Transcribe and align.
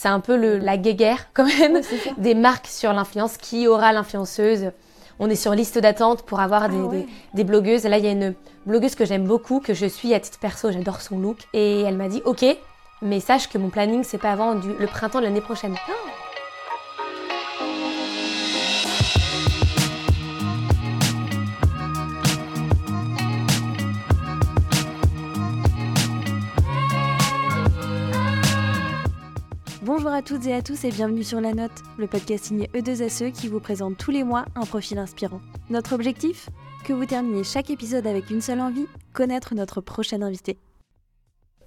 c'est 0.00 0.08
un 0.08 0.20
peu 0.20 0.34
le, 0.34 0.56
la 0.56 0.78
guéguerre 0.78 1.26
quand 1.34 1.44
même 1.44 1.82
des 2.16 2.34
marques 2.34 2.68
sur 2.68 2.90
l'influence. 2.94 3.36
Qui 3.36 3.68
aura 3.68 3.92
l'influenceuse? 3.92 4.70
On 5.18 5.28
est 5.28 5.36
sur 5.36 5.54
liste 5.54 5.78
d'attente 5.78 6.22
pour 6.22 6.40
avoir 6.40 6.70
des, 6.70 6.78
ah 6.78 7.06
des, 7.34 7.44
blogueuses. 7.44 7.84
Là, 7.84 7.98
il 7.98 8.06
y 8.06 8.08
a 8.08 8.12
une 8.12 8.34
blogueuse 8.64 8.94
que 8.94 9.04
j'aime 9.04 9.24
beaucoup, 9.24 9.60
que 9.60 9.74
je 9.74 9.84
suis 9.84 10.14
à 10.14 10.20
titre 10.20 10.38
perso, 10.38 10.72
j'adore 10.72 11.02
son 11.02 11.18
look. 11.18 11.36
Et 11.52 11.82
elle 11.82 11.98
m'a 11.98 12.08
dit, 12.08 12.22
ok, 12.24 12.46
mais 13.02 13.20
sache 13.20 13.50
que 13.50 13.58
mon 13.58 13.68
planning, 13.68 14.02
c'est 14.02 14.16
pas 14.16 14.30
avant 14.30 14.54
le 14.54 14.86
printemps 14.86 15.18
de 15.18 15.24
l'année 15.24 15.42
prochaine. 15.42 15.76
Ah. 15.86 16.19
Bonjour 30.02 30.14
à 30.14 30.22
toutes 30.22 30.46
et 30.46 30.54
à 30.54 30.62
tous 30.62 30.84
et 30.84 30.90
bienvenue 30.90 31.22
sur 31.22 31.42
La 31.42 31.52
Note, 31.52 31.82
le 31.98 32.06
podcast 32.06 32.46
signé 32.46 32.68
E2SE 32.68 33.32
qui 33.32 33.48
vous 33.48 33.60
présente 33.60 33.98
tous 33.98 34.10
les 34.10 34.24
mois 34.24 34.46
un 34.54 34.64
profil 34.64 34.96
inspirant. 34.96 35.42
Notre 35.68 35.94
objectif? 35.94 36.48
Que 36.86 36.94
vous 36.94 37.04
terminiez 37.04 37.44
chaque 37.44 37.68
épisode 37.68 38.06
avec 38.06 38.30
une 38.30 38.40
seule 38.40 38.62
envie, 38.62 38.86
connaître 39.12 39.54
notre 39.54 39.82
prochaine 39.82 40.22
invité. 40.22 40.56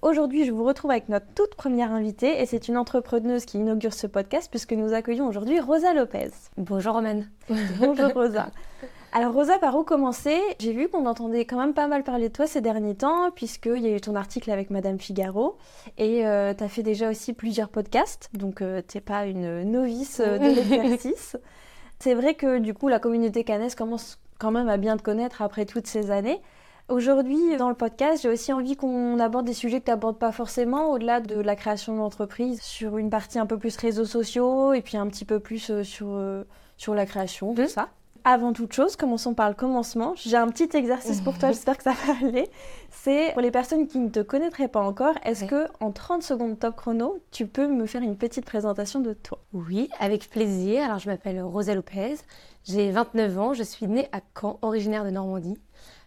Aujourd'hui, 0.02 0.46
je 0.46 0.50
vous 0.50 0.64
retrouve 0.64 0.90
avec 0.90 1.08
notre 1.08 1.32
toute 1.36 1.54
première 1.54 1.92
invitée 1.92 2.42
et 2.42 2.46
c'est 2.46 2.66
une 2.66 2.76
entrepreneuse 2.76 3.44
qui 3.44 3.58
inaugure 3.58 3.94
ce 3.94 4.08
podcast 4.08 4.48
puisque 4.50 4.72
nous 4.72 4.94
accueillons 4.94 5.28
aujourd'hui 5.28 5.60
Rosa 5.60 5.94
Lopez. 5.94 6.30
Bonjour 6.56 6.94
Romane. 6.94 7.30
Bonjour 7.78 8.12
Rosa. 8.14 8.48
Alors 9.16 9.32
Rosa, 9.32 9.60
par 9.60 9.76
où 9.76 9.84
commencer? 9.84 10.40
J'ai 10.58 10.72
vu 10.72 10.88
qu'on 10.88 11.06
entendait 11.06 11.44
quand 11.44 11.56
même 11.56 11.72
pas 11.72 11.86
mal 11.86 12.02
parler 12.02 12.30
de 12.30 12.32
toi 12.34 12.48
ces 12.48 12.60
derniers 12.60 12.96
temps, 12.96 13.30
puisqu'il 13.30 13.78
y 13.78 13.86
a 13.86 13.94
eu 13.94 14.00
ton 14.00 14.16
article 14.16 14.50
avec 14.50 14.70
Madame 14.70 14.98
Figaro, 14.98 15.56
et 15.98 16.26
euh, 16.26 16.52
tu 16.52 16.64
as 16.64 16.68
fait 16.68 16.82
déjà 16.82 17.08
aussi 17.10 17.32
plusieurs 17.32 17.68
podcasts, 17.68 18.28
donc 18.32 18.60
euh, 18.60 18.82
t'es 18.82 19.00
pas 19.00 19.26
une 19.26 19.62
novice 19.70 20.18
euh, 20.18 20.38
de 20.38 20.46
l'exercice. 20.70 21.36
C'est 22.00 22.14
vrai 22.14 22.34
que 22.34 22.58
du 22.58 22.74
coup 22.74 22.88
la 22.88 22.98
communauté 22.98 23.44
cannaise 23.44 23.76
commence 23.76 24.18
quand 24.40 24.50
même 24.50 24.68
à 24.68 24.78
bien 24.78 24.96
te 24.96 25.02
connaître 25.02 25.42
après 25.42 25.64
toutes 25.64 25.86
ces 25.86 26.10
années. 26.10 26.42
Aujourd'hui, 26.88 27.56
dans 27.56 27.68
le 27.68 27.76
podcast, 27.76 28.24
j'ai 28.24 28.28
aussi 28.28 28.52
envie 28.52 28.74
qu'on 28.74 29.20
aborde 29.20 29.46
des 29.46 29.54
sujets 29.54 29.78
que 29.78 29.84
tu 29.84 29.92
n'abordes 29.92 30.18
pas 30.18 30.32
forcément, 30.32 30.90
au-delà 30.90 31.20
de 31.20 31.40
la 31.40 31.54
création 31.54 31.96
d'entreprise, 31.96 32.60
sur 32.60 32.98
une 32.98 33.10
partie 33.10 33.38
un 33.38 33.46
peu 33.46 33.58
plus 33.58 33.76
réseaux 33.76 34.06
sociaux 34.06 34.72
et 34.72 34.82
puis 34.82 34.96
un 34.96 35.06
petit 35.06 35.24
peu 35.24 35.38
plus 35.38 35.84
sur, 35.84 36.44
sur 36.76 36.94
la 36.96 37.06
création, 37.06 37.54
tout 37.54 37.68
ça. 37.68 37.90
Avant 38.26 38.54
toute 38.54 38.72
chose, 38.72 38.96
commençons 38.96 39.34
par 39.34 39.50
le 39.50 39.54
commencement. 39.54 40.14
J'ai 40.16 40.38
un 40.38 40.48
petit 40.48 40.74
exercice 40.74 41.20
pour 41.20 41.36
toi, 41.38 41.48
j'espère 41.52 41.76
que 41.76 41.82
ça 41.82 41.92
va 41.92 42.26
aller. 42.26 42.48
C'est 42.90 43.32
pour 43.34 43.42
les 43.42 43.50
personnes 43.50 43.86
qui 43.86 43.98
ne 43.98 44.08
te 44.08 44.20
connaîtraient 44.20 44.68
pas 44.68 44.80
encore, 44.80 45.14
est-ce 45.24 45.44
que 45.44 45.66
en 45.80 45.92
30 45.92 46.22
secondes 46.22 46.58
top 46.58 46.74
chrono, 46.74 47.18
tu 47.32 47.46
peux 47.46 47.68
me 47.68 47.84
faire 47.84 48.00
une 48.00 48.16
petite 48.16 48.46
présentation 48.46 49.00
de 49.00 49.12
toi? 49.12 49.40
Oui, 49.52 49.90
avec 49.98 50.30
plaisir. 50.30 50.84
Alors 50.84 51.00
je 51.00 51.10
m'appelle 51.10 51.42
Rosa 51.42 51.74
Lopez, 51.74 52.14
j'ai 52.64 52.90
29 52.92 53.38
ans, 53.38 53.52
je 53.52 53.62
suis 53.62 53.86
née 53.86 54.08
à 54.12 54.20
Caen, 54.40 54.58
originaire 54.62 55.04
de 55.04 55.10
Normandie. 55.10 55.58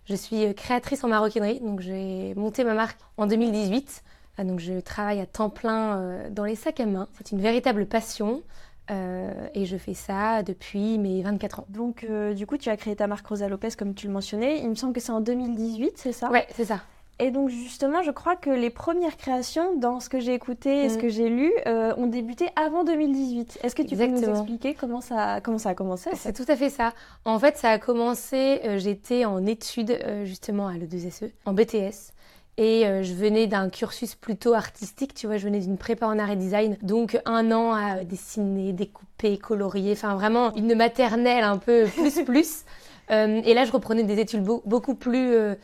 Je 0.06 0.16
suis 0.16 0.44
euh, 0.44 0.54
créatrice 0.54 1.04
en 1.04 1.10
maroquinerie, 1.10 1.60
donc 1.60 1.82
j'ai 1.82 2.34
monté 2.34 2.64
ma 2.64 2.74
marque 2.74 2.98
en 3.18 3.28
2018. 3.28 4.04
Ah, 4.40 4.44
donc 4.44 4.60
je 4.60 4.80
travaille 4.80 5.20
à 5.20 5.28
temps 5.28 5.52
plein 5.52 5.98
euh, 5.98 6.30
dans 6.32 6.46
les 6.46 6.56
sacs 6.56 6.80
à 6.80 6.88
main. 6.88 7.08
C'est 7.18 7.32
une 7.32 7.42
véritable 7.42 7.86
passion. 7.86 8.42
Euh, 8.90 9.48
et 9.54 9.66
je 9.66 9.78
fais 9.78 9.94
ça 9.94 10.44
depuis 10.44 10.98
mes 10.98 11.22
24 11.22 11.60
ans. 11.62 11.66
Donc, 11.70 12.06
euh, 12.10 12.34
du 12.34 12.46
coup, 12.46 12.58
tu 12.58 12.70
as 12.70 12.78
créé 12.78 12.96
ta 12.96 13.08
marque 13.08 13.28
Rosa 13.28 13.48
Lopez, 13.48 13.70
comme 13.78 13.94
tu 13.94 14.08
le 14.08 14.14
mentionnais. 14.14 14.60
Il 14.60 14.70
me 14.70 14.76
semble 14.76 14.94
que 14.94 15.00
c'est 15.00 15.12
en 15.12 15.22
2018, 15.22 15.94
c'est 15.96 16.12
ça? 16.12 16.30
Ouais, 16.30 16.48
c'est 16.56 16.66
ça. 16.66 16.82
Et 17.20 17.32
donc, 17.32 17.50
justement, 17.50 18.04
je 18.04 18.12
crois 18.12 18.36
que 18.36 18.52
les 18.52 18.70
premières 18.70 19.18
créations, 19.18 19.76
dans 19.76 20.00
ce 20.00 20.08
que 20.08 20.20
j'ai 20.20 20.36
écouté 20.36 20.86
et 20.86 20.90
ce 20.90 20.98
mm. 20.98 21.02
que 21.02 21.10
j'ai 21.10 21.30
lu, 21.30 21.52
euh, 21.66 21.94
ont 21.98 22.06
débuté 22.06 22.48
avant 22.56 22.84
2018. 22.84 23.60
Est-ce 23.64 23.76
que 23.76 23.82
tu 23.82 23.98
peux 23.98 24.06
nous 24.06 24.24
expliquer 24.24 24.76
comment 24.76 25.02
ça, 25.02 25.42
comment 25.42 25.58
ça 25.58 25.70
a 25.70 25.74
commencé 25.74 26.12
C'est 26.14 26.34
tout 26.34 26.46
à 26.48 26.56
fait 26.56 26.70
ça. 26.70 26.94
En 27.26 27.40
fait, 27.40 27.58
ça 27.58 27.72
a 27.72 27.80
commencé, 27.80 28.62
j'étais 28.78 29.26
en 29.26 29.46
études, 29.48 29.98
justement, 30.26 30.68
à 30.68 30.74
l'E2SE, 30.74 31.32
en 31.46 31.54
BTS. 31.54 32.14
Et 32.60 32.88
euh, 32.88 33.04
je 33.04 33.14
venais 33.14 33.46
d'un 33.46 33.70
cursus 33.70 34.16
plutôt 34.16 34.54
artistique, 34.54 35.14
tu 35.14 35.28
vois, 35.28 35.38
je 35.38 35.44
venais 35.44 35.60
d'une 35.60 35.78
prépa 35.78 36.08
en 36.08 36.18
art 36.18 36.32
et 36.32 36.36
design. 36.36 36.76
Donc 36.82 37.20
un 37.26 37.52
an 37.52 37.72
à 37.74 38.04
dessiner, 38.04 38.74
découper, 38.74 39.38
colorier, 39.38 39.92
enfin 39.92 40.16
vraiment 40.16 40.56
une 40.56 40.74
maternelle 40.74 41.44
un 41.44 41.58
peu 41.58 41.86
plus 41.86 42.24
plus. 42.26 42.64
Euh, 43.12 43.42
et 43.46 43.54
là, 43.54 43.64
je 43.64 43.72
reprenais 43.72 44.04
des 44.04 44.20
études 44.20 44.44
beaucoup 44.44 44.96
plus, 44.96 45.34
euh, 45.34 45.56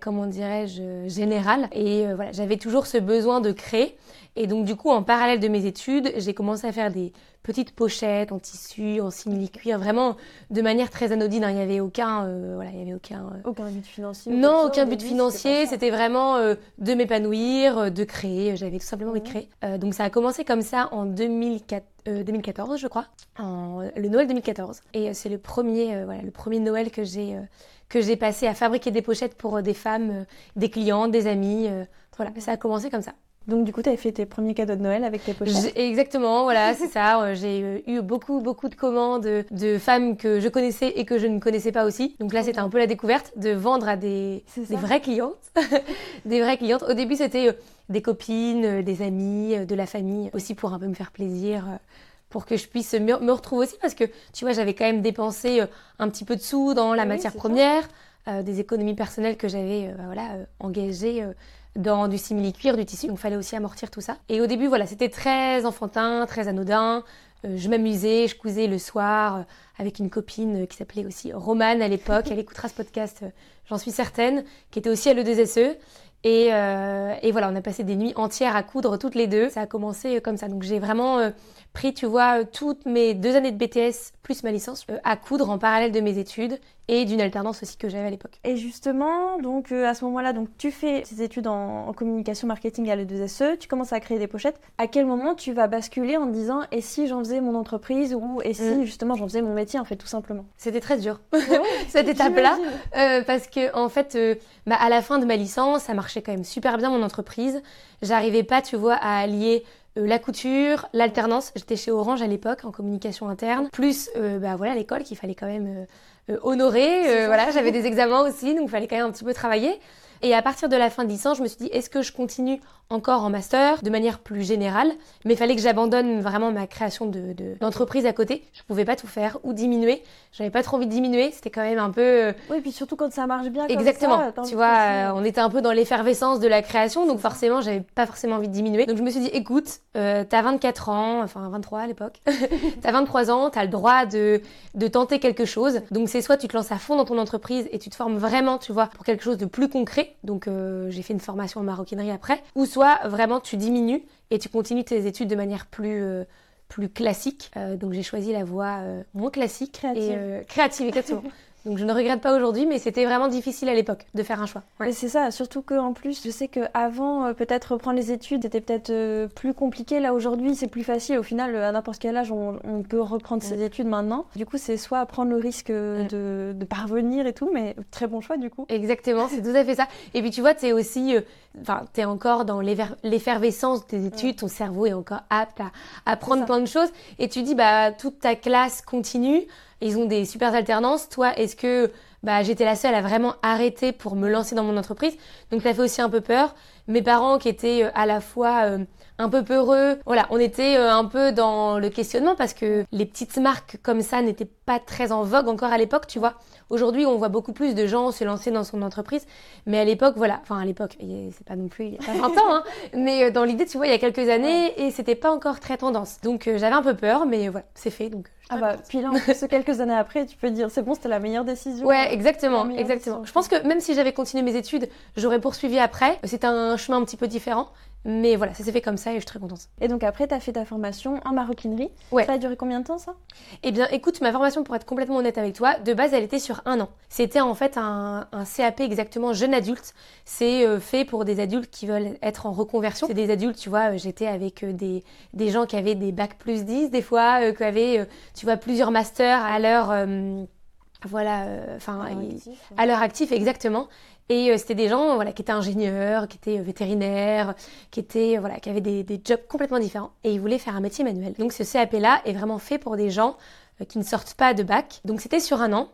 comment 0.00 0.26
dirais-je, 0.26 1.08
générales. 1.08 1.68
Et 1.72 2.06
voilà, 2.14 2.32
j'avais 2.32 2.56
toujours 2.56 2.86
ce 2.86 2.98
besoin 2.98 3.40
de 3.40 3.52
créer. 3.52 3.96
Et 4.36 4.46
donc, 4.46 4.64
du 4.64 4.76
coup, 4.76 4.90
en 4.90 5.02
parallèle 5.02 5.40
de 5.40 5.48
mes 5.48 5.66
études, 5.66 6.12
j'ai 6.16 6.34
commencé 6.34 6.66
à 6.66 6.72
faire 6.72 6.90
des 6.90 7.12
petites 7.42 7.72
pochettes 7.72 8.32
en 8.32 8.38
tissu, 8.38 9.00
en 9.00 9.10
simili-cuir, 9.10 9.78
vraiment 9.78 10.16
de 10.50 10.62
manière 10.62 10.90
très 10.90 11.10
anodine. 11.10 11.44
Hein. 11.44 11.50
Il 11.50 11.56
n'y 11.56 11.62
avait 11.62 11.80
aucun, 11.80 12.24
euh, 12.24 12.52
voilà, 12.54 12.70
il 12.70 12.78
y 12.78 12.82
avait 12.82 12.94
aucun, 12.94 13.24
euh, 13.24 13.48
aucun 13.48 13.70
but 13.70 13.84
financier. 13.84 14.32
Non, 14.32 14.66
aucun 14.66 14.86
but 14.86 15.02
financier. 15.02 15.66
C'était 15.66 15.90
vraiment 15.90 16.36
euh, 16.36 16.54
de 16.78 16.94
m'épanouir, 16.94 17.90
de 17.90 18.04
créer. 18.04 18.56
J'avais 18.56 18.78
tout 18.78 18.86
simplement 18.86 19.10
envie 19.10 19.22
de 19.22 19.28
créer. 19.28 19.48
donc, 19.78 19.94
ça 19.94 20.04
a 20.04 20.10
commencé 20.10 20.44
comme 20.44 20.62
ça 20.62 20.88
en 20.92 21.06
2004, 21.06 21.84
2014, 22.06 22.78
je 22.78 22.86
crois, 22.86 23.06
en, 23.38 23.82
le 23.96 24.08
Noël 24.08 24.26
2014. 24.26 24.80
Et 24.94 25.12
c'est 25.14 25.28
le 25.28 25.38
premier, 25.38 26.04
voilà, 26.04 26.22
le 26.22 26.30
premier 26.30 26.60
Noël 26.60 26.90
que 26.90 27.04
j'ai 27.04 27.36
que 27.90 28.00
j'ai 28.00 28.16
passé 28.16 28.46
à 28.46 28.54
fabriquer 28.54 28.90
des 28.90 29.02
pochettes 29.02 29.34
pour 29.34 29.60
des 29.60 29.74
femmes, 29.74 30.24
des 30.56 30.70
clients, 30.70 31.08
des 31.08 31.26
amis. 31.26 31.68
voilà, 32.16 32.32
ça 32.38 32.52
a 32.52 32.56
commencé 32.56 32.88
comme 32.88 33.02
ça. 33.02 33.12
Donc 33.46 33.64
du 33.64 33.72
coup, 33.72 33.82
tu 33.82 33.88
avais 33.88 33.96
fait 33.98 34.12
tes 34.12 34.26
premiers 34.26 34.54
cadeaux 34.54 34.76
de 34.76 34.82
Noël 34.82 35.02
avec 35.02 35.24
tes 35.24 35.32
pochettes 35.32 35.72
Exactement, 35.76 36.44
voilà, 36.44 36.74
c'est 36.74 36.88
ça. 36.88 37.22
Euh, 37.22 37.34
j'ai 37.34 37.62
euh, 37.62 37.78
eu 37.86 38.02
beaucoup, 38.02 38.40
beaucoup 38.40 38.68
de 38.68 38.74
commandes 38.74 39.44
de 39.50 39.78
femmes 39.78 40.16
que 40.16 40.40
je 40.40 40.48
connaissais 40.48 40.88
et 40.88 41.04
que 41.04 41.18
je 41.18 41.26
ne 41.26 41.40
connaissais 41.40 41.72
pas 41.72 41.84
aussi. 41.84 42.16
Donc 42.20 42.32
là, 42.34 42.42
c'était 42.42 42.58
un 42.58 42.68
peu 42.68 42.78
la 42.78 42.86
découverte 42.86 43.32
de 43.36 43.50
vendre 43.50 43.88
à 43.88 43.96
des, 43.96 44.44
des 44.56 44.76
vraies 44.76 45.00
clientes. 45.00 45.52
des 46.26 46.40
vraies 46.40 46.58
clientes. 46.58 46.84
Au 46.88 46.92
début, 46.92 47.16
c'était 47.16 47.48
euh, 47.48 47.52
des 47.88 48.02
copines, 48.02 48.82
des 48.82 49.02
amis, 49.02 49.56
de 49.66 49.74
la 49.74 49.86
famille, 49.86 50.30
aussi 50.34 50.54
pour 50.54 50.72
un 50.74 50.78
peu 50.78 50.86
me 50.86 50.94
faire 50.94 51.10
plaisir 51.10 51.64
pour 52.30 52.46
que 52.46 52.56
je 52.56 52.66
puisse 52.66 52.94
me, 52.94 53.32
retrouver 53.32 53.66
aussi 53.66 53.76
parce 53.80 53.94
que 53.94 54.04
tu 54.32 54.44
vois 54.44 54.52
j'avais 54.52 54.74
quand 54.74 54.84
même 54.84 55.02
dépensé 55.02 55.62
un 55.98 56.08
petit 56.08 56.24
peu 56.24 56.36
de 56.36 56.40
sous 56.40 56.74
dans 56.74 56.94
la 56.94 57.04
matière 57.04 57.34
première, 57.34 57.86
des 58.26 58.60
économies 58.60 58.94
personnelles 58.94 59.36
que 59.36 59.48
j'avais 59.48 59.92
voilà 60.06 60.36
engagées 60.60 61.26
dans 61.76 62.08
du 62.08 62.18
simili-cuir, 62.18 62.76
du 62.76 62.84
tissu. 62.84 63.06
Donc, 63.06 63.18
il 63.18 63.20
fallait 63.20 63.36
aussi 63.36 63.56
amortir 63.56 63.90
tout 63.90 64.00
ça. 64.00 64.16
Et 64.28 64.40
au 64.40 64.46
début, 64.46 64.66
voilà, 64.66 64.86
c'était 64.86 65.08
très 65.08 65.64
enfantin, 65.64 66.26
très 66.26 66.48
anodin. 66.48 67.04
Euh, 67.44 67.56
je 67.56 67.68
m'amusais, 67.68 68.26
je 68.26 68.36
cousais 68.36 68.66
le 68.66 68.78
soir 68.78 69.36
euh, 69.36 69.42
avec 69.78 69.98
une 69.98 70.10
copine 70.10 70.62
euh, 70.62 70.66
qui 70.66 70.76
s'appelait 70.76 71.06
aussi 71.06 71.32
Romane 71.32 71.80
à 71.80 71.88
l'époque. 71.88 72.26
Elle 72.30 72.38
écoutera 72.38 72.68
ce 72.68 72.74
podcast, 72.74 73.24
j'en 73.68 73.78
suis 73.78 73.92
certaine, 73.92 74.44
qui 74.70 74.78
était 74.78 74.90
aussi 74.90 75.08
à 75.08 75.14
l'E2SE. 75.14 75.76
Et, 76.24 76.46
et, 76.48 77.32
voilà, 77.32 77.50
on 77.50 77.56
a 77.56 77.62
passé 77.62 77.82
des 77.82 77.96
nuits 77.96 78.12
entières 78.16 78.54
à 78.54 78.62
coudre 78.62 78.98
toutes 78.98 79.14
les 79.14 79.26
deux. 79.26 79.48
Ça 79.48 79.62
a 79.62 79.66
commencé 79.66 80.20
comme 80.20 80.36
ça. 80.36 80.48
Donc 80.48 80.62
j'ai 80.62 80.78
vraiment 80.78 81.18
pris, 81.72 81.94
tu 81.94 82.06
vois, 82.06 82.44
toutes 82.44 82.84
mes 82.86 83.14
deux 83.14 83.36
années 83.36 83.52
de 83.52 83.56
BTS 83.56 84.12
plus 84.22 84.42
ma 84.42 84.50
licence 84.52 84.86
à 85.04 85.16
coudre 85.16 85.50
en 85.50 85.58
parallèle 85.58 85.92
de 85.92 86.00
mes 86.00 86.18
études 86.18 86.58
et 86.90 87.04
d'une 87.04 87.20
alternance 87.20 87.62
aussi 87.62 87.76
que 87.76 87.88
j'avais 87.88 88.08
à 88.08 88.10
l'époque. 88.10 88.40
Et 88.42 88.56
justement, 88.56 89.38
donc 89.38 89.70
euh, 89.70 89.86
à 89.86 89.94
ce 89.94 90.04
moment-là, 90.06 90.32
donc 90.32 90.48
tu 90.58 90.72
fais 90.72 91.02
tes 91.02 91.22
études 91.22 91.46
en, 91.46 91.92
communication 91.92 92.48
marketing 92.48 92.90
à 92.90 92.96
l'E2SE, 92.96 93.58
tu 93.58 93.68
commences 93.68 93.92
à 93.92 94.00
créer 94.00 94.18
des 94.18 94.26
pochettes. 94.26 94.60
À 94.76 94.88
quel 94.88 95.06
moment 95.06 95.36
tu 95.36 95.52
vas 95.52 95.68
basculer 95.68 96.16
en 96.16 96.26
disant 96.26 96.62
et 96.72 96.80
si 96.80 97.06
j'en 97.06 97.20
faisais 97.20 97.40
mon 97.40 97.54
entreprise 97.54 98.12
ou 98.12 98.40
et 98.42 98.54
si 98.54 98.62
mm. 98.62 98.84
justement 98.84 99.14
j'en 99.14 99.28
faisais 99.28 99.42
mon 99.42 99.54
métier 99.54 99.78
en 99.78 99.84
fait 99.84 99.94
tout 99.94 100.08
simplement? 100.08 100.44
C'était 100.56 100.80
très 100.80 100.98
dur 100.98 101.20
cette 101.88 102.08
étape-là 102.08 102.58
euh, 102.96 103.22
parce 103.24 103.46
que 103.46 103.72
en 103.76 103.88
fait, 103.88 104.16
euh, 104.16 104.34
bah, 104.66 104.76
à 104.80 104.88
la 104.88 105.00
fin 105.00 105.20
de 105.20 105.26
ma 105.26 105.36
licence, 105.36 105.82
ça 105.82 105.94
marchait 106.10 106.22
quand 106.22 106.32
même 106.32 106.44
super 106.44 106.76
bien 106.76 106.90
mon 106.90 107.02
entreprise. 107.04 107.62
J'arrivais 108.02 108.42
pas, 108.42 108.62
tu 108.62 108.74
vois, 108.74 108.94
à 108.94 109.20
allier 109.20 109.64
la 109.94 110.18
couture, 110.18 110.88
l'alternance. 110.92 111.52
J'étais 111.54 111.76
chez 111.76 111.92
Orange 111.92 112.20
à 112.20 112.26
l'époque 112.26 112.64
en 112.64 112.72
communication 112.72 113.28
interne, 113.28 113.68
plus 113.70 114.10
bah 114.16 114.56
voilà 114.56 114.74
l'école 114.74 115.04
qu'il 115.04 115.16
fallait 115.16 115.36
quand 115.36 115.46
même 115.46 115.86
euh, 116.30 116.36
honorée. 116.42 117.08
Euh, 117.08 117.26
voilà, 117.26 117.52
j'avais 117.52 117.70
des 117.78 117.86
examens 117.86 118.22
aussi, 118.28 118.54
donc 118.54 118.64
il 118.64 118.70
fallait 118.70 118.88
quand 118.88 118.96
même 118.96 119.06
un 119.06 119.12
petit 119.12 119.24
peu 119.24 119.34
travailler. 119.34 119.78
Et 120.22 120.34
à 120.34 120.42
partir 120.42 120.68
de 120.68 120.76
la 120.76 120.90
fin 120.90 121.04
de 121.04 121.08
licence, 121.08 121.38
je 121.38 121.42
me 121.42 121.48
suis 121.48 121.58
dit, 121.58 121.70
est-ce 121.72 121.88
que 121.88 122.02
je 122.02 122.12
continue 122.12 122.60
encore 122.90 123.22
en 123.22 123.30
master 123.30 123.82
de 123.82 123.90
manière 123.90 124.18
plus 124.18 124.42
générale? 124.42 124.90
Mais 125.24 125.34
il 125.34 125.36
fallait 125.36 125.56
que 125.56 125.62
j'abandonne 125.62 126.20
vraiment 126.20 126.52
ma 126.52 126.66
création 126.66 127.06
de, 127.06 127.34
d'entreprise 127.60 128.04
à 128.04 128.12
côté. 128.12 128.44
Je 128.52 128.62
pouvais 128.64 128.84
pas 128.84 128.96
tout 128.96 129.06
faire 129.06 129.38
ou 129.44 129.52
diminuer. 129.52 130.02
J'avais 130.32 130.50
pas 130.50 130.62
trop 130.62 130.76
envie 130.76 130.86
de 130.86 130.90
diminuer. 130.90 131.30
C'était 131.32 131.50
quand 131.50 131.62
même 131.62 131.78
un 131.78 131.90
peu. 131.90 132.00
Euh, 132.00 132.32
oui, 132.50 132.58
et 132.58 132.60
puis 132.60 132.72
surtout 132.72 132.96
quand 132.96 133.12
ça 133.12 133.26
marche 133.26 133.48
bien. 133.48 133.66
Exactement. 133.68 134.32
tu 134.46 134.54
vois, 134.54 134.66
euh, 134.66 135.12
on 135.14 135.24
était 135.24 135.40
un 135.40 135.48
peu 135.48 135.62
dans 135.62 135.72
l'effervescence 135.72 136.40
de 136.40 136.48
la 136.48 136.60
création, 136.62 137.06
donc 137.06 137.20
forcément, 137.20 137.60
j'avais 137.60 137.80
pas 137.80 138.06
forcément 138.06 138.36
envie 138.36 138.48
de 138.48 138.52
diminuer. 138.52 138.86
Donc 138.86 138.98
je 138.98 139.02
me 139.02 139.10
suis 139.10 139.20
dit, 139.20 139.30
écoute, 139.32 139.80
euh, 139.96 140.24
t'as 140.28 140.42
24 140.42 140.88
ans, 140.90 141.22
enfin 141.22 141.48
23 141.48 141.80
à 141.80 141.86
l'époque. 141.86 142.20
t'as 142.82 142.92
23 142.92 143.30
ans, 143.30 143.50
t'as 143.50 143.62
le 143.62 143.70
droit 143.70 144.04
de, 144.04 144.42
de 144.74 144.88
tenter 144.88 145.18
quelque 145.18 145.44
chose. 145.44 145.80
Donc 145.90 146.08
c'est 146.08 146.20
soit 146.20 146.36
tu 146.36 146.48
te 146.48 146.56
lances 146.56 146.72
à 146.72 146.78
fond 146.78 146.96
dans 146.96 147.04
ton 147.04 147.18
entreprise 147.18 147.68
et 147.72 147.78
tu 147.78 147.88
te 147.88 147.96
formes 147.96 148.18
vraiment, 148.18 148.58
tu 148.58 148.72
vois, 148.72 148.86
pour 148.86 149.04
quelque 149.04 149.22
chose 149.22 149.38
de 149.38 149.46
plus 149.46 149.68
concret. 149.68 150.09
Donc 150.24 150.48
j'ai 150.88 151.02
fait 151.02 151.12
une 151.12 151.20
formation 151.20 151.60
en 151.60 151.64
maroquinerie 151.64 152.10
après, 152.10 152.42
ou 152.54 152.66
soit 152.66 153.00
vraiment 153.08 153.40
tu 153.40 153.56
diminues 153.56 154.02
et 154.30 154.38
tu 154.38 154.48
continues 154.48 154.84
tes 154.84 155.06
études 155.06 155.28
de 155.28 155.36
manière 155.36 155.66
plus 155.66 156.04
plus 156.68 156.88
classique. 156.88 157.50
donc 157.76 157.92
j'ai 157.92 158.02
choisi 158.02 158.32
la 158.32 158.44
voie 158.44 158.78
moins 159.12 159.30
classique 159.30 159.72
créative. 159.72 160.12
et 160.12 160.44
créative 160.46 160.86
exactement. 160.88 161.22
Donc 161.66 161.78
je 161.78 161.84
ne 161.84 161.92
regrette 161.92 162.20
pas 162.20 162.34
aujourd'hui, 162.34 162.66
mais 162.66 162.78
c'était 162.78 163.04
vraiment 163.04 163.28
difficile 163.28 163.68
à 163.68 163.74
l'époque 163.74 164.06
de 164.14 164.22
faire 164.22 164.40
un 164.40 164.46
choix. 164.46 164.62
Ouais. 164.80 164.92
C'est 164.92 165.08
ça, 165.08 165.30
surtout 165.30 165.62
qu'en 165.62 165.92
plus, 165.92 166.22
je 166.24 166.30
sais 166.30 166.48
qu'avant, 166.48 167.26
euh, 167.26 167.32
peut-être 167.34 167.72
reprendre 167.72 167.96
les 167.96 168.12
études 168.12 168.44
était 168.44 168.60
peut-être 168.60 168.90
euh, 168.90 169.28
plus 169.28 169.52
compliqué. 169.52 170.00
Là 170.00 170.14
aujourd'hui, 170.14 170.54
c'est 170.54 170.68
plus 170.68 170.84
facile. 170.84 171.18
Au 171.18 171.22
final, 171.22 171.54
à 171.56 171.72
n'importe 171.72 171.98
quel 171.98 172.16
âge, 172.16 172.32
on, 172.32 172.58
peut 172.88 173.00
reprendre 173.00 173.42
ses 173.42 173.62
études 173.62 173.86
maintenant. 173.86 174.24
Du 174.36 174.46
coup, 174.46 174.56
c'est 174.56 174.76
soit 174.76 175.04
prendre 175.06 175.30
le 175.30 175.36
risque 175.36 175.70
euh, 175.70 176.06
de, 176.08 176.58
de, 176.58 176.64
parvenir 176.64 177.26
et 177.26 177.32
tout, 177.32 177.50
mais 177.52 177.76
très 177.90 178.06
bon 178.06 178.20
choix 178.20 178.36
du 178.36 178.48
coup. 178.48 178.64
Exactement, 178.68 179.28
c'est 179.28 179.42
tout 179.42 179.56
à 179.56 179.64
fait 179.64 179.74
ça. 179.74 179.86
Et 180.14 180.22
puis 180.22 180.30
tu 180.30 180.40
vois, 180.40 180.54
es 180.62 180.72
aussi, 180.72 181.14
enfin, 181.60 181.84
tu 181.94 182.00
es 182.00 182.04
encore 182.04 182.44
dans 182.44 182.60
l'effervescence 182.60 183.80
de 183.82 183.86
tes 183.86 184.06
études, 184.06 184.36
ton 184.36 184.48
cerveau 184.48 184.86
est 184.86 184.92
encore 184.92 185.22
apte 185.30 185.60
à 185.60 185.70
apprendre 186.06 186.44
plein 186.44 186.60
de 186.60 186.66
choses. 186.66 186.90
Et 187.18 187.28
tu 187.28 187.42
dis, 187.42 187.54
bah, 187.54 187.92
toute 187.92 188.20
ta 188.20 188.34
classe 188.34 188.82
continue 188.82 189.46
ils 189.80 189.98
ont 189.98 190.04
des 190.04 190.24
super 190.24 190.54
alternances. 190.54 191.08
Toi, 191.08 191.36
est-ce 191.38 191.56
que 191.56 191.90
bah, 192.22 192.42
j'étais 192.42 192.64
la 192.64 192.76
seule 192.76 192.94
à 192.94 193.00
vraiment 193.00 193.34
arrêter 193.42 193.92
pour 193.92 194.14
me 194.14 194.28
lancer 194.28 194.54
dans 194.54 194.64
mon 194.64 194.76
entreprise? 194.76 195.16
Donc 195.50 195.62
ça 195.62 195.74
fait 195.74 195.82
aussi 195.82 196.02
un 196.02 196.10
peu 196.10 196.20
peur. 196.20 196.54
Mes 196.90 197.02
parents 197.02 197.38
qui 197.38 197.48
étaient 197.48 197.84
euh, 197.84 197.90
à 197.94 198.04
la 198.04 198.20
fois 198.20 198.64
euh, 198.64 198.78
un 199.18 199.28
peu 199.28 199.44
peureux, 199.44 200.00
voilà, 200.06 200.26
on 200.30 200.40
était 200.40 200.76
euh, 200.76 200.92
un 200.92 201.04
peu 201.04 201.30
dans 201.30 201.78
le 201.78 201.88
questionnement 201.88 202.34
parce 202.34 202.52
que 202.52 202.84
les 202.90 203.06
petites 203.06 203.36
marques 203.38 203.76
comme 203.84 204.00
ça 204.00 204.22
n'étaient 204.22 204.48
pas 204.66 204.80
très 204.80 205.12
en 205.12 205.22
vogue 205.22 205.46
encore 205.46 205.72
à 205.72 205.78
l'époque, 205.78 206.08
tu 206.08 206.18
vois. 206.18 206.34
Aujourd'hui, 206.68 207.06
on 207.06 207.16
voit 207.16 207.28
beaucoup 207.28 207.52
plus 207.52 207.76
de 207.76 207.86
gens 207.86 208.10
se 208.10 208.24
lancer 208.24 208.50
dans 208.50 208.64
son 208.64 208.82
entreprise, 208.82 209.24
mais 209.66 209.78
à 209.78 209.84
l'époque, 209.84 210.14
voilà, 210.16 210.40
enfin 210.42 210.58
à 210.58 210.64
l'époque, 210.64 210.96
c'est 210.98 211.46
pas 211.46 211.54
non 211.54 211.68
plus 211.68 211.86
il 211.86 211.92
y 211.92 211.96
a 211.96 212.00
pas 212.00 212.12
20 212.12 212.28
ans, 212.28 212.54
hein, 212.54 212.64
mais 212.94 213.30
dans 213.30 213.44
l'idée, 213.44 213.66
tu 213.66 213.76
vois, 213.76 213.86
il 213.86 213.90
y 213.90 213.94
a 213.94 213.98
quelques 213.98 214.28
années, 214.28 214.72
et 214.76 214.90
c'était 214.90 215.14
pas 215.14 215.30
encore 215.30 215.60
très 215.60 215.76
tendance. 215.76 216.20
Donc 216.24 216.46
j'avais 216.46 216.74
un 216.74 216.82
peu 216.82 216.94
peur, 216.94 217.24
mais 217.24 217.48
voilà, 217.48 217.66
c'est 217.74 217.90
fait, 217.90 218.08
donc 218.08 218.26
ah 218.52 218.56
bah, 218.56 218.76
puis 218.88 219.00
là, 219.00 219.10
en 219.10 219.14
plus, 219.14 219.46
quelques 219.48 219.80
années 219.80 219.94
après, 219.94 220.26
tu 220.26 220.36
peux 220.36 220.50
dire, 220.50 220.70
c'est 220.70 220.82
bon, 220.82 220.94
c'était 220.94 221.08
la 221.08 221.20
meilleure 221.20 221.44
décision. 221.44 221.86
Ouais, 221.86 222.12
exactement, 222.12 222.68
exactement. 222.70 223.24
Je 223.24 223.30
pense 223.30 223.46
que 223.46 223.64
même 223.66 223.78
si 223.78 223.94
j'avais 223.94 224.12
continué 224.12 224.42
mes 224.42 224.56
études, 224.56 224.88
j'aurais 225.16 225.40
poursuivi 225.40 225.78
après. 225.78 226.18
C'est 226.24 226.44
un 226.44 226.76
chemin 226.80 226.98
un 226.98 227.04
petit 227.04 227.16
peu 227.16 227.28
différent. 227.28 227.68
Mais 228.04 228.36
voilà, 228.36 228.54
ça 228.54 228.64
s'est 228.64 228.72
fait 228.72 228.80
comme 228.80 228.96
ça 228.96 229.10
et 229.10 229.16
je 229.16 229.20
suis 229.20 229.26
très 229.26 229.38
contente. 229.38 229.68
Et 229.80 229.86
donc 229.86 230.02
après, 230.02 230.26
tu 230.26 230.32
as 230.32 230.40
fait 230.40 230.52
ta 230.52 230.64
formation 230.64 231.20
en 231.26 231.32
maroquinerie. 231.32 231.90
Ouais. 232.12 232.24
Ça 232.24 232.32
a 232.32 232.38
duré 232.38 232.56
combien 232.56 232.80
de 232.80 232.86
temps 232.86 232.96
ça? 232.96 233.14
Eh 233.62 233.72
bien, 233.72 233.86
écoute, 233.88 234.22
ma 234.22 234.32
formation, 234.32 234.64
pour 234.64 234.74
être 234.74 234.86
complètement 234.86 235.16
honnête 235.16 235.36
avec 235.36 235.54
toi, 235.54 235.78
de 235.78 235.92
base, 235.92 236.14
elle 236.14 236.22
était 236.22 236.38
sur 236.38 236.62
un 236.64 236.80
an. 236.80 236.88
C'était 237.10 237.42
en 237.42 237.54
fait 237.54 237.76
un, 237.76 238.26
CAP 238.56 238.80
exactement 238.80 239.34
jeune 239.34 239.52
adulte. 239.52 239.94
C'est 240.24 240.66
euh, 240.66 240.80
fait 240.80 241.04
pour 241.04 241.26
des 241.26 241.40
adultes 241.40 241.70
qui 241.70 241.86
veulent 241.86 242.16
être 242.22 242.46
en 242.46 242.52
reconversion. 242.52 243.06
C'est 243.06 243.12
des 243.14 243.30
adultes, 243.30 243.58
tu 243.58 243.68
vois, 243.68 243.92
euh, 243.92 243.98
j'étais 243.98 244.26
avec 244.26 244.62
euh, 244.62 244.72
des, 244.72 245.04
des 245.34 245.50
gens 245.50 245.66
qui 245.66 245.76
avaient 245.76 245.94
des 245.94 246.12
bacs 246.12 246.38
plus 246.38 246.64
10 246.64 246.90
des 246.90 247.02
fois, 247.02 247.52
qui 247.52 247.62
avaient, 247.62 248.08
tu 248.34 248.46
vois, 248.46 248.56
plusieurs 248.56 248.90
masters 248.92 249.44
à 249.44 249.58
leur 249.58 249.90
voilà, 251.08 251.46
enfin, 251.76 252.06
à 252.76 252.86
leur 252.86 253.00
actif, 253.02 253.32
exactement. 253.32 253.88
Et 254.30 254.52
euh, 254.52 254.56
c'était 254.56 254.76
des 254.76 254.88
gens 254.88 255.16
voilà, 255.16 255.32
qui 255.32 255.42
étaient 255.42 255.52
ingénieurs, 255.52 256.28
qui 256.28 256.36
étaient 256.36 256.60
euh, 256.60 256.62
vétérinaires, 256.62 257.54
qui, 257.90 257.98
étaient, 257.98 258.36
euh, 258.36 258.40
voilà, 258.40 258.60
qui 258.60 258.70
avaient 258.70 258.80
des, 258.80 259.02
des, 259.02 259.20
jobs 259.22 259.40
complètement 259.48 259.80
différents. 259.80 260.12
Et 260.22 260.32
ils 260.32 260.40
voulaient 260.40 260.60
faire 260.60 260.76
un 260.76 260.80
métier 260.80 261.04
manuel. 261.04 261.34
Donc 261.36 261.52
ce 261.52 261.64
CAP-là 261.64 262.22
est 262.24 262.32
vraiment 262.32 262.58
fait 262.58 262.78
pour 262.78 262.96
des 262.96 263.10
gens 263.10 263.36
qui 263.88 263.98
ne 263.98 264.04
sortent 264.04 264.34
pas 264.34 264.54
de 264.54 264.62
bac. 264.62 265.00
Donc 265.04 265.20
c'était 265.20 265.40
sur 265.40 265.60
un 265.60 265.72
an. 265.72 265.88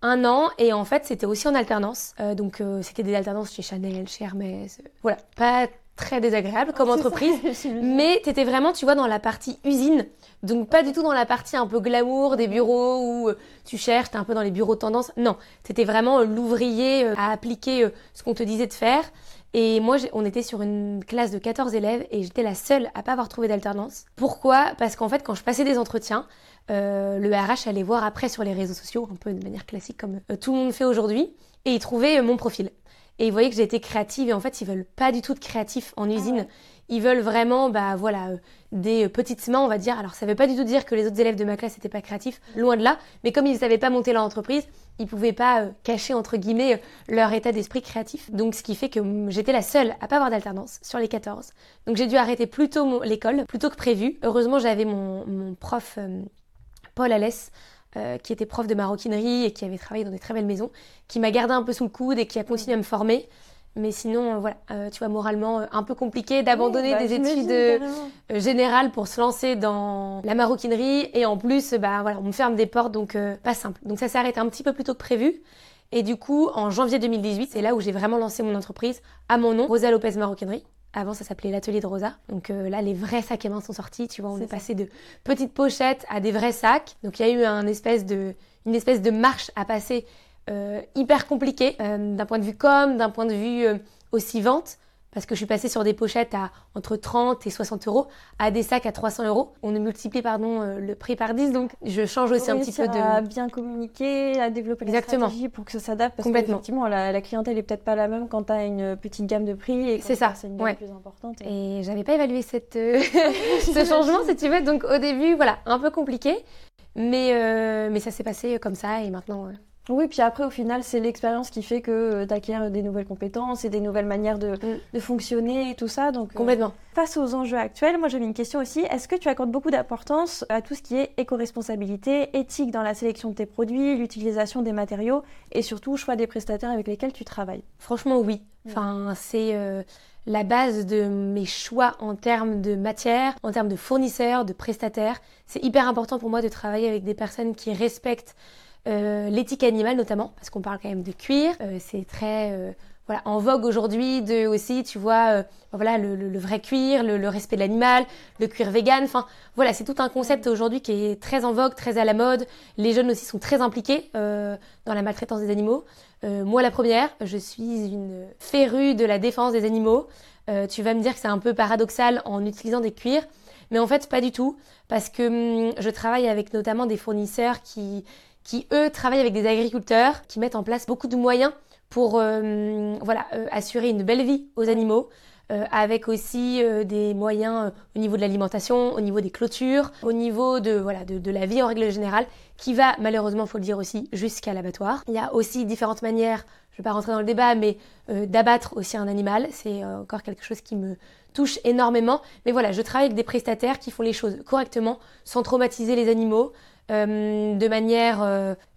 Un 0.00 0.24
an, 0.24 0.48
et 0.58 0.72
en 0.72 0.84
fait 0.84 1.04
c'était 1.04 1.26
aussi 1.26 1.46
en 1.46 1.54
alternance. 1.54 2.14
donc 2.36 2.60
c'était 2.82 3.04
des 3.04 3.14
alternances 3.14 3.52
chez 3.52 3.62
Chanel, 3.62 4.08
chez 4.08 4.24
Hermès. 4.24 4.80
voilà, 5.02 5.18
pas 5.36 5.68
très 5.94 6.20
désagréable 6.20 6.72
comme 6.72 6.90
entreprise. 6.90 7.36
mais 7.82 8.20
tu 8.24 8.30
étais 8.30 8.44
vraiment, 8.44 8.72
tu 8.72 8.84
vois, 8.84 8.96
dans 8.96 9.06
la 9.06 9.20
partie 9.20 9.60
usine. 9.64 10.06
Donc 10.42 10.68
pas 10.68 10.82
du 10.82 10.92
tout 10.92 11.02
dans 11.02 11.12
la 11.12 11.24
partie 11.24 11.56
un 11.56 11.68
peu 11.68 11.78
glamour 11.78 12.36
des 12.36 12.48
bureaux 12.48 12.98
où 12.98 13.28
euh, 13.28 13.38
tu 13.64 13.78
cherches, 13.78 14.10
t'es 14.10 14.16
un 14.16 14.24
peu 14.24 14.34
dans 14.34 14.42
les 14.42 14.50
bureaux 14.50 14.74
de 14.74 14.80
tendance. 14.80 15.12
Non, 15.16 15.36
c'était 15.62 15.84
vraiment 15.84 16.18
euh, 16.18 16.24
l'ouvrier 16.24 17.04
euh, 17.04 17.14
à 17.16 17.30
appliquer 17.30 17.88
ce 18.12 18.24
qu'on 18.24 18.34
te 18.34 18.42
disait 18.42 18.66
de 18.66 18.72
faire. 18.72 19.04
Et 19.54 19.78
moi, 19.78 19.98
on 20.12 20.24
était 20.24 20.42
sur 20.42 20.62
une 20.62 21.04
classe 21.04 21.30
de 21.30 21.38
14 21.38 21.74
élèves 21.74 22.06
et 22.10 22.22
j'étais 22.22 22.42
la 22.42 22.54
seule 22.54 22.90
à 22.94 23.02
pas 23.02 23.12
avoir 23.12 23.28
trouvé 23.28 23.46
d'alternance. 23.46 24.06
Pourquoi? 24.16 24.72
Parce 24.78 24.96
qu'en 24.96 25.08
fait, 25.08 25.22
quand 25.22 25.34
je 25.34 25.44
passais 25.44 25.64
des 25.64 25.78
entretiens, 25.78 26.26
le 26.70 27.28
RH 27.28 27.68
allait 27.68 27.82
voir 27.82 28.02
après 28.02 28.30
sur 28.30 28.44
les 28.44 28.54
réseaux 28.54 28.72
sociaux, 28.72 29.06
un 29.12 29.16
peu 29.16 29.34
de 29.34 29.44
manière 29.44 29.66
classique 29.66 29.98
comme 29.98 30.20
tout 30.40 30.52
le 30.52 30.58
monde 30.58 30.72
fait 30.72 30.86
aujourd'hui, 30.86 31.34
et 31.66 31.74
il 31.74 31.78
trouvait 31.80 32.22
mon 32.22 32.38
profil. 32.38 32.70
Et 33.18 33.26
ils 33.26 33.32
voyaient 33.32 33.50
que 33.50 33.56
j'étais 33.56 33.78
créative 33.78 34.30
et 34.30 34.32
en 34.32 34.40
fait, 34.40 34.62
ils 34.62 34.66
veulent 34.66 34.86
pas 34.86 35.12
du 35.12 35.20
tout 35.20 35.34
de 35.34 35.38
créatif 35.38 35.92
en 35.98 36.08
ah 36.08 36.14
usine. 36.14 36.46
Ils 36.88 37.02
veulent 37.02 37.20
vraiment, 37.20 37.68
bah 37.68 37.94
voilà, 37.94 38.30
des 38.72 39.08
petites 39.08 39.46
mains, 39.48 39.60
on 39.60 39.68
va 39.68 39.78
dire. 39.78 39.98
Alors, 39.98 40.14
ça 40.14 40.26
veut 40.26 40.34
pas 40.34 40.46
du 40.46 40.56
tout 40.56 40.64
dire 40.64 40.84
que 40.84 40.94
les 40.94 41.06
autres 41.06 41.20
élèves 41.20 41.36
de 41.36 41.44
ma 41.44 41.56
classe 41.56 41.76
n'étaient 41.76 41.88
pas 41.88 42.00
créatifs, 42.00 42.40
loin 42.56 42.76
de 42.76 42.82
là. 42.82 42.98
Mais 43.22 43.30
comme 43.30 43.46
ils 43.46 43.52
ne 43.52 43.58
savaient 43.58 43.78
pas 43.78 43.90
monter 43.90 44.12
leur 44.12 44.22
entreprise, 44.22 44.66
ils 44.98 45.06
pouvaient 45.06 45.32
pas 45.32 45.62
euh, 45.62 45.70
cacher 45.84 46.14
entre 46.14 46.36
guillemets 46.36 46.74
euh, 46.74 47.14
leur 47.14 47.32
état 47.32 47.52
d'esprit 47.52 47.82
créatif. 47.82 48.30
Donc, 48.30 48.54
ce 48.54 48.62
qui 48.62 48.74
fait 48.74 48.88
que 48.88 49.00
j'étais 49.28 49.52
la 49.52 49.62
seule 49.62 49.94
à 50.00 50.08
pas 50.08 50.16
avoir 50.16 50.30
d'alternance 50.30 50.80
sur 50.82 50.98
les 50.98 51.08
14. 51.08 51.50
Donc, 51.86 51.96
j'ai 51.96 52.06
dû 52.06 52.16
arrêter 52.16 52.46
plus 52.46 52.70
tôt 52.70 53.02
l'école, 53.02 53.44
plutôt 53.46 53.68
que 53.68 53.76
prévu. 53.76 54.18
Heureusement, 54.22 54.58
j'avais 54.58 54.86
mon, 54.86 55.54
prof 55.60 55.98
Paul 56.94 57.12
Alès. 57.12 57.50
qui 58.22 58.32
était 58.32 58.46
prof 58.46 58.66
de 58.66 58.74
maroquinerie 58.74 59.44
et 59.44 59.52
qui 59.52 59.66
avait 59.66 59.76
travaillé 59.76 60.04
dans 60.04 60.10
des 60.10 60.18
très 60.18 60.32
belles 60.32 60.46
maisons, 60.46 60.70
qui 61.08 61.20
m'a 61.20 61.30
gardé 61.30 61.52
un 61.52 61.62
peu 61.62 61.74
sous 61.74 61.84
le 61.84 61.90
coude 61.90 62.18
et 62.18 62.26
qui 62.26 62.38
a 62.38 62.44
continué 62.44 62.72
à 62.72 62.78
me 62.78 62.82
former. 62.82 63.28
Mais 63.74 63.90
sinon, 63.90 64.34
euh, 64.34 64.38
voilà, 64.38 64.56
euh, 64.70 64.90
tu 64.90 64.98
vois, 64.98 65.08
moralement, 65.08 65.60
euh, 65.60 65.66
un 65.72 65.82
peu 65.82 65.94
compliqué 65.94 66.42
d'abandonner 66.42 66.92
bah, 66.92 66.98
des 66.98 67.14
études 67.14 67.82
générales 68.30 68.90
pour 68.90 69.08
se 69.08 69.20
lancer 69.20 69.56
dans 69.56 70.20
la 70.24 70.34
maroquinerie. 70.34 71.10
Et 71.14 71.24
en 71.24 71.38
plus, 71.38 71.74
bah 71.74 72.02
voilà, 72.02 72.18
on 72.20 72.24
me 72.24 72.32
ferme 72.32 72.54
des 72.54 72.66
portes, 72.66 72.92
donc 72.92 73.16
pas 73.42 73.54
simple. 73.54 73.80
Donc 73.84 73.98
ça 73.98 74.08
s'est 74.08 74.18
arrêté 74.18 74.40
un 74.40 74.48
petit 74.48 74.62
peu 74.62 74.72
plus 74.72 74.84
tôt 74.84 74.92
que 74.92 74.98
prévu. 74.98 75.42
Et 75.90 76.02
du 76.02 76.16
coup, 76.16 76.48
en 76.54 76.70
janvier 76.70 76.98
2018, 76.98 77.50
c'est 77.52 77.62
là 77.62 77.74
où 77.74 77.80
j'ai 77.80 77.92
vraiment 77.92 78.16
lancé 78.16 78.42
mon 78.42 78.54
entreprise 78.54 79.02
à 79.28 79.36
mon 79.36 79.54
nom, 79.54 79.66
Rosa 79.66 79.90
Lopez 79.90 80.12
Maroquinerie. 80.16 80.64
Avant, 80.94 81.14
ça 81.14 81.24
s'appelait 81.24 81.50
l'atelier 81.50 81.80
de 81.80 81.86
Rosa. 81.86 82.16
Donc 82.28 82.48
là, 82.48 82.82
les 82.82 82.92
vrais 82.92 83.22
sacs 83.22 83.44
à 83.46 83.48
main 83.48 83.62
sont 83.62 83.72
sortis. 83.72 84.08
Tu 84.08 84.20
vois, 84.20 84.30
on 84.30 84.38
est, 84.38 84.46
passé 84.46 84.74
de 84.74 84.88
petites 85.24 85.54
pochettes 85.54 86.04
à 86.10 86.20
des 86.20 86.32
vrais 86.32 86.52
sacs. 86.52 86.96
Donc 87.02 87.18
il 87.18 87.26
y 87.26 87.30
a 87.30 87.32
eu 87.32 87.44
un 87.44 87.66
espèce 87.66 88.04
de, 88.04 88.34
une 88.66 88.74
espèce 88.74 89.00
de 89.00 89.10
marche 89.10 89.50
à 89.56 89.64
passer 89.64 90.04
euh, 90.04 90.06
hyper 90.94 91.26
compliqué 91.26 91.76
euh, 91.80 92.16
d'un 92.16 92.26
point 92.26 92.38
de 92.38 92.44
vue 92.44 92.56
com, 92.56 92.96
d'un 92.96 93.10
point 93.10 93.26
de 93.26 93.34
vue 93.34 93.66
euh, 93.66 93.76
aussi 94.12 94.40
vente, 94.40 94.78
parce 95.12 95.26
que 95.26 95.34
je 95.34 95.38
suis 95.38 95.46
passée 95.46 95.68
sur 95.68 95.84
des 95.84 95.92
pochettes 95.92 96.34
à 96.34 96.50
entre 96.74 96.96
30 96.96 97.46
et 97.46 97.50
60 97.50 97.86
euros, 97.86 98.06
à 98.38 98.50
des 98.50 98.62
sacs 98.62 98.86
à 98.86 98.92
300 98.92 99.26
euros. 99.26 99.52
On 99.62 99.74
a 99.76 99.78
multiplié 99.78 100.22
pardon, 100.22 100.60
le 100.78 100.94
prix 100.94 101.16
par 101.16 101.34
10, 101.34 101.52
donc 101.52 101.72
je 101.84 102.06
change 102.06 102.32
aussi 102.32 102.50
un 102.50 102.58
petit 102.58 102.72
peu 102.72 102.88
de... 102.88 102.96
à 102.96 103.20
bien 103.20 103.50
communiquer, 103.50 104.40
à 104.40 104.48
développer 104.48 104.86
Exactement. 104.86 105.30
pour 105.52 105.66
que 105.66 105.72
ça 105.72 105.80
s'adapte, 105.80 106.16
parce 106.16 106.26
Complètement. 106.26 106.54
qu'effectivement, 106.54 106.88
la, 106.88 107.12
la, 107.12 107.20
clientèle 107.20 107.58
est 107.58 107.62
peut-être 107.62 107.84
pas 107.84 107.94
la 107.94 108.08
même 108.08 108.26
quand 108.26 108.44
tu 108.44 108.52
as 108.52 108.64
une 108.64 108.96
petite 108.96 109.26
gamme 109.26 109.44
de 109.44 109.52
prix 109.52 109.90
et 109.90 110.00
c'est 110.00 110.16
ça. 110.16 110.32
c'est 110.34 110.46
une 110.46 110.56
gamme 110.56 110.76
plus 110.76 110.90
importante. 110.90 111.42
Et, 111.42 111.80
et 111.80 111.82
j'avais 111.82 112.04
pas 112.04 112.14
évalué 112.14 112.40
cette, 112.40 112.72
ce 112.72 113.84
changement, 113.84 114.24
si 114.26 114.34
tu 114.34 114.48
veux, 114.48 114.62
donc 114.62 114.82
au 114.84 114.96
début, 114.96 115.34
voilà, 115.34 115.58
un 115.66 115.78
peu 115.78 115.90
compliqué, 115.90 116.42
mais, 116.96 117.88
mais 117.90 118.00
ça 118.00 118.10
s'est 118.10 118.24
passé 118.24 118.58
comme 118.58 118.74
ça, 118.74 119.02
et 119.02 119.10
maintenant... 119.10 119.52
Oui, 119.88 120.06
puis 120.06 120.20
après, 120.20 120.44
au 120.44 120.50
final, 120.50 120.84
c'est 120.84 121.00
l'expérience 121.00 121.50
qui 121.50 121.62
fait 121.62 121.80
que 121.80 121.90
euh, 121.90 122.26
tu 122.26 122.32
acquiers 122.32 122.70
des 122.70 122.82
nouvelles 122.82 123.06
compétences 123.06 123.64
et 123.64 123.68
des 123.68 123.80
nouvelles 123.80 124.06
manières 124.06 124.38
de, 124.38 124.54
mm. 124.94 125.00
fonctionner 125.00 125.70
et 125.70 125.74
tout 125.74 125.88
ça. 125.88 126.12
Donc, 126.12 126.30
euh, 126.32 126.38
Complètement. 126.38 126.72
face 126.94 127.16
aux 127.16 127.34
enjeux 127.34 127.58
actuels, 127.58 127.98
moi 127.98 128.08
j'avais 128.08 128.24
une 128.24 128.34
question 128.34 128.60
aussi. 128.60 128.80
Est-ce 128.80 129.08
que 129.08 129.16
tu 129.16 129.28
accordes 129.28 129.50
beaucoup 129.50 129.72
d'importance 129.72 130.44
à 130.48 130.62
tout 130.62 130.76
ce 130.76 130.82
qui 130.82 130.96
est 130.96 131.12
éco-responsabilité, 131.16 132.36
éthique 132.38 132.70
dans 132.70 132.82
la 132.82 132.94
sélection 132.94 133.30
de 133.30 133.34
tes 133.34 133.46
produits, 133.46 133.96
l'utilisation 133.96 134.62
des 134.62 134.72
matériaux 134.72 135.22
et 135.50 135.62
surtout 135.62 135.96
choix 135.96 136.14
des 136.14 136.28
prestataires 136.28 136.70
avec 136.70 136.86
lesquels 136.86 137.12
tu 137.12 137.24
travailles? 137.24 137.64
Franchement, 137.78 138.20
oui. 138.20 138.40
Mm. 138.64 138.70
Enfin, 138.70 139.14
c'est 139.16 139.56
euh, 139.56 139.82
la 140.26 140.44
base 140.44 140.86
de 140.86 141.06
mes 141.06 141.44
choix 141.44 141.96
en 141.98 142.14
termes 142.14 142.60
de 142.60 142.76
matière, 142.76 143.34
en 143.42 143.50
termes 143.50 143.68
de 143.68 143.74
fournisseurs, 143.74 144.44
de 144.44 144.52
prestataires. 144.52 145.20
C'est 145.46 145.64
hyper 145.64 145.88
important 145.88 146.20
pour 146.20 146.30
moi 146.30 146.40
de 146.40 146.48
travailler 146.48 146.88
avec 146.88 147.02
des 147.02 147.14
personnes 147.14 147.56
qui 147.56 147.72
respectent 147.72 148.36
euh, 148.88 149.30
l'éthique 149.30 149.62
animale 149.62 149.96
notamment, 149.96 150.32
parce 150.36 150.50
qu'on 150.50 150.60
parle 150.60 150.78
quand 150.82 150.88
même 150.88 151.04
de 151.04 151.12
cuir. 151.12 151.54
Euh, 151.60 151.78
c'est 151.78 152.04
très 152.04 152.50
euh, 152.50 152.72
voilà, 153.06 153.22
en 153.24 153.38
vogue 153.38 153.64
aujourd'hui 153.64 154.22
de 154.22 154.46
aussi, 154.46 154.82
tu 154.82 154.98
vois, 154.98 155.44
voilà, 155.72 155.98
le, 155.98 156.38
vrai 156.38 156.60
cuir, 156.60 157.02
le, 157.02 157.28
respect 157.28 157.56
de 157.56 157.60
l'animal, 157.60 158.04
le 158.40 158.46
cuir 158.46 158.70
vegan. 158.70 159.04
Enfin, 159.04 159.26
voilà, 159.56 159.72
c'est 159.72 159.84
tout 159.84 159.96
un 159.98 160.08
concept 160.08 160.46
aujourd'hui 160.46 160.80
qui 160.80 160.92
est 160.92 161.20
très 161.20 161.44
en 161.44 161.52
vogue, 161.52 161.74
très 161.74 161.98
à 161.98 162.04
la 162.04 162.14
mode. 162.14 162.46
Les 162.76 162.92
jeunes 162.92 163.10
aussi 163.10 163.24
sont 163.24 163.40
très 163.40 163.60
impliqués 163.60 164.08
dans 164.14 164.58
la 164.86 165.02
maltraitance 165.02 165.40
des 165.40 165.50
animaux. 165.50 165.84
moi, 166.22 166.62
la 166.62 166.70
première, 166.70 167.10
je 167.20 167.36
suis 167.36 167.88
une 167.88 168.24
férue 168.38 168.94
de 168.94 169.04
la 169.04 169.18
défense 169.18 169.52
des 169.52 169.64
animaux. 169.64 170.06
tu 170.70 170.82
vas 170.82 170.94
me 170.94 171.02
dire 171.02 171.12
que 171.14 171.18
c'est 171.18 171.26
un 171.26 171.38
peu 171.38 171.54
paradoxal 171.54 172.22
en 172.24 172.46
utilisant 172.46 172.80
des 172.80 172.92
cuirs, 172.92 173.24
mais 173.72 173.80
en 173.80 173.86
fait, 173.88 174.08
pas 174.08 174.20
du 174.20 174.30
tout, 174.30 174.56
parce 174.86 175.08
que 175.08 175.26
hum, 175.68 175.72
je 175.78 175.90
travaille 175.90 176.28
avec 176.28 176.52
notamment 176.52 176.86
des 176.86 176.96
fournisseurs 176.98 177.62
qui 177.62 178.04
qui 178.44 178.66
eux 178.72 178.90
travaillent 178.90 179.20
avec 179.20 179.32
des 179.32 179.46
agriculteurs, 179.46 180.26
qui 180.26 180.38
mettent 180.38 180.56
en 180.56 180.62
place 180.62 180.86
beaucoup 180.86 181.06
de 181.06 181.16
moyens 181.16 181.52
pour 181.88 182.18
euh, 182.18 182.94
voilà, 183.02 183.26
euh, 183.34 183.46
assurer 183.50 183.90
une 183.90 184.02
belle 184.02 184.24
vie 184.24 184.46
aux 184.56 184.68
animaux, 184.68 185.08
avec 185.70 186.08
aussi 186.08 186.62
des 186.86 187.12
moyens 187.12 187.72
au 187.94 187.98
niveau 187.98 188.16
de 188.16 188.22
l'alimentation, 188.22 188.94
au 188.94 189.02
niveau 189.02 189.20
des 189.20 189.28
clôtures, 189.28 189.92
au 190.02 190.14
niveau 190.14 190.60
de, 190.60 190.72
voilà, 190.72 191.04
de, 191.04 191.30
la 191.30 191.44
vie 191.44 191.60
en 191.60 191.66
règle 191.66 191.90
générale, 191.90 192.24
qui 192.56 192.72
va 192.72 192.94
malheureusement, 192.98 193.44
faut 193.44 193.58
le 193.58 193.64
dire 193.64 193.76
aussi, 193.76 194.08
jusqu'à 194.14 194.54
l'abattoir. 194.54 195.04
Il 195.08 195.14
y 195.14 195.18
a 195.18 195.34
aussi 195.34 195.66
différentes 195.66 196.00
manières 196.00 196.46
je 196.72 196.80
ne 196.80 196.84
vais 196.84 196.88
pas 196.88 196.92
rentrer 196.92 197.12
dans 197.12 197.18
le 197.18 197.26
débat, 197.26 197.54
mais 197.54 197.76
euh, 198.08 198.24
d'abattre 198.24 198.76
aussi 198.76 198.96
un 198.96 199.06
animal, 199.06 199.46
c'est 199.50 199.84
euh, 199.84 200.00
encore 200.00 200.22
quelque 200.22 200.42
chose 200.42 200.62
qui 200.62 200.74
me 200.74 200.96
touche 201.34 201.58
énormément. 201.64 202.22
Mais 202.46 202.52
voilà, 202.52 202.72
je 202.72 202.80
travaille 202.80 203.06
avec 203.06 203.16
des 203.16 203.24
prestataires 203.24 203.78
qui 203.78 203.90
font 203.90 204.02
les 204.02 204.14
choses 204.14 204.38
correctement, 204.46 204.98
sans 205.24 205.42
traumatiser 205.42 205.96
les 205.96 206.10
animaux, 206.10 206.52
euh, 206.90 207.54
de 207.54 207.68
manière 207.68 208.26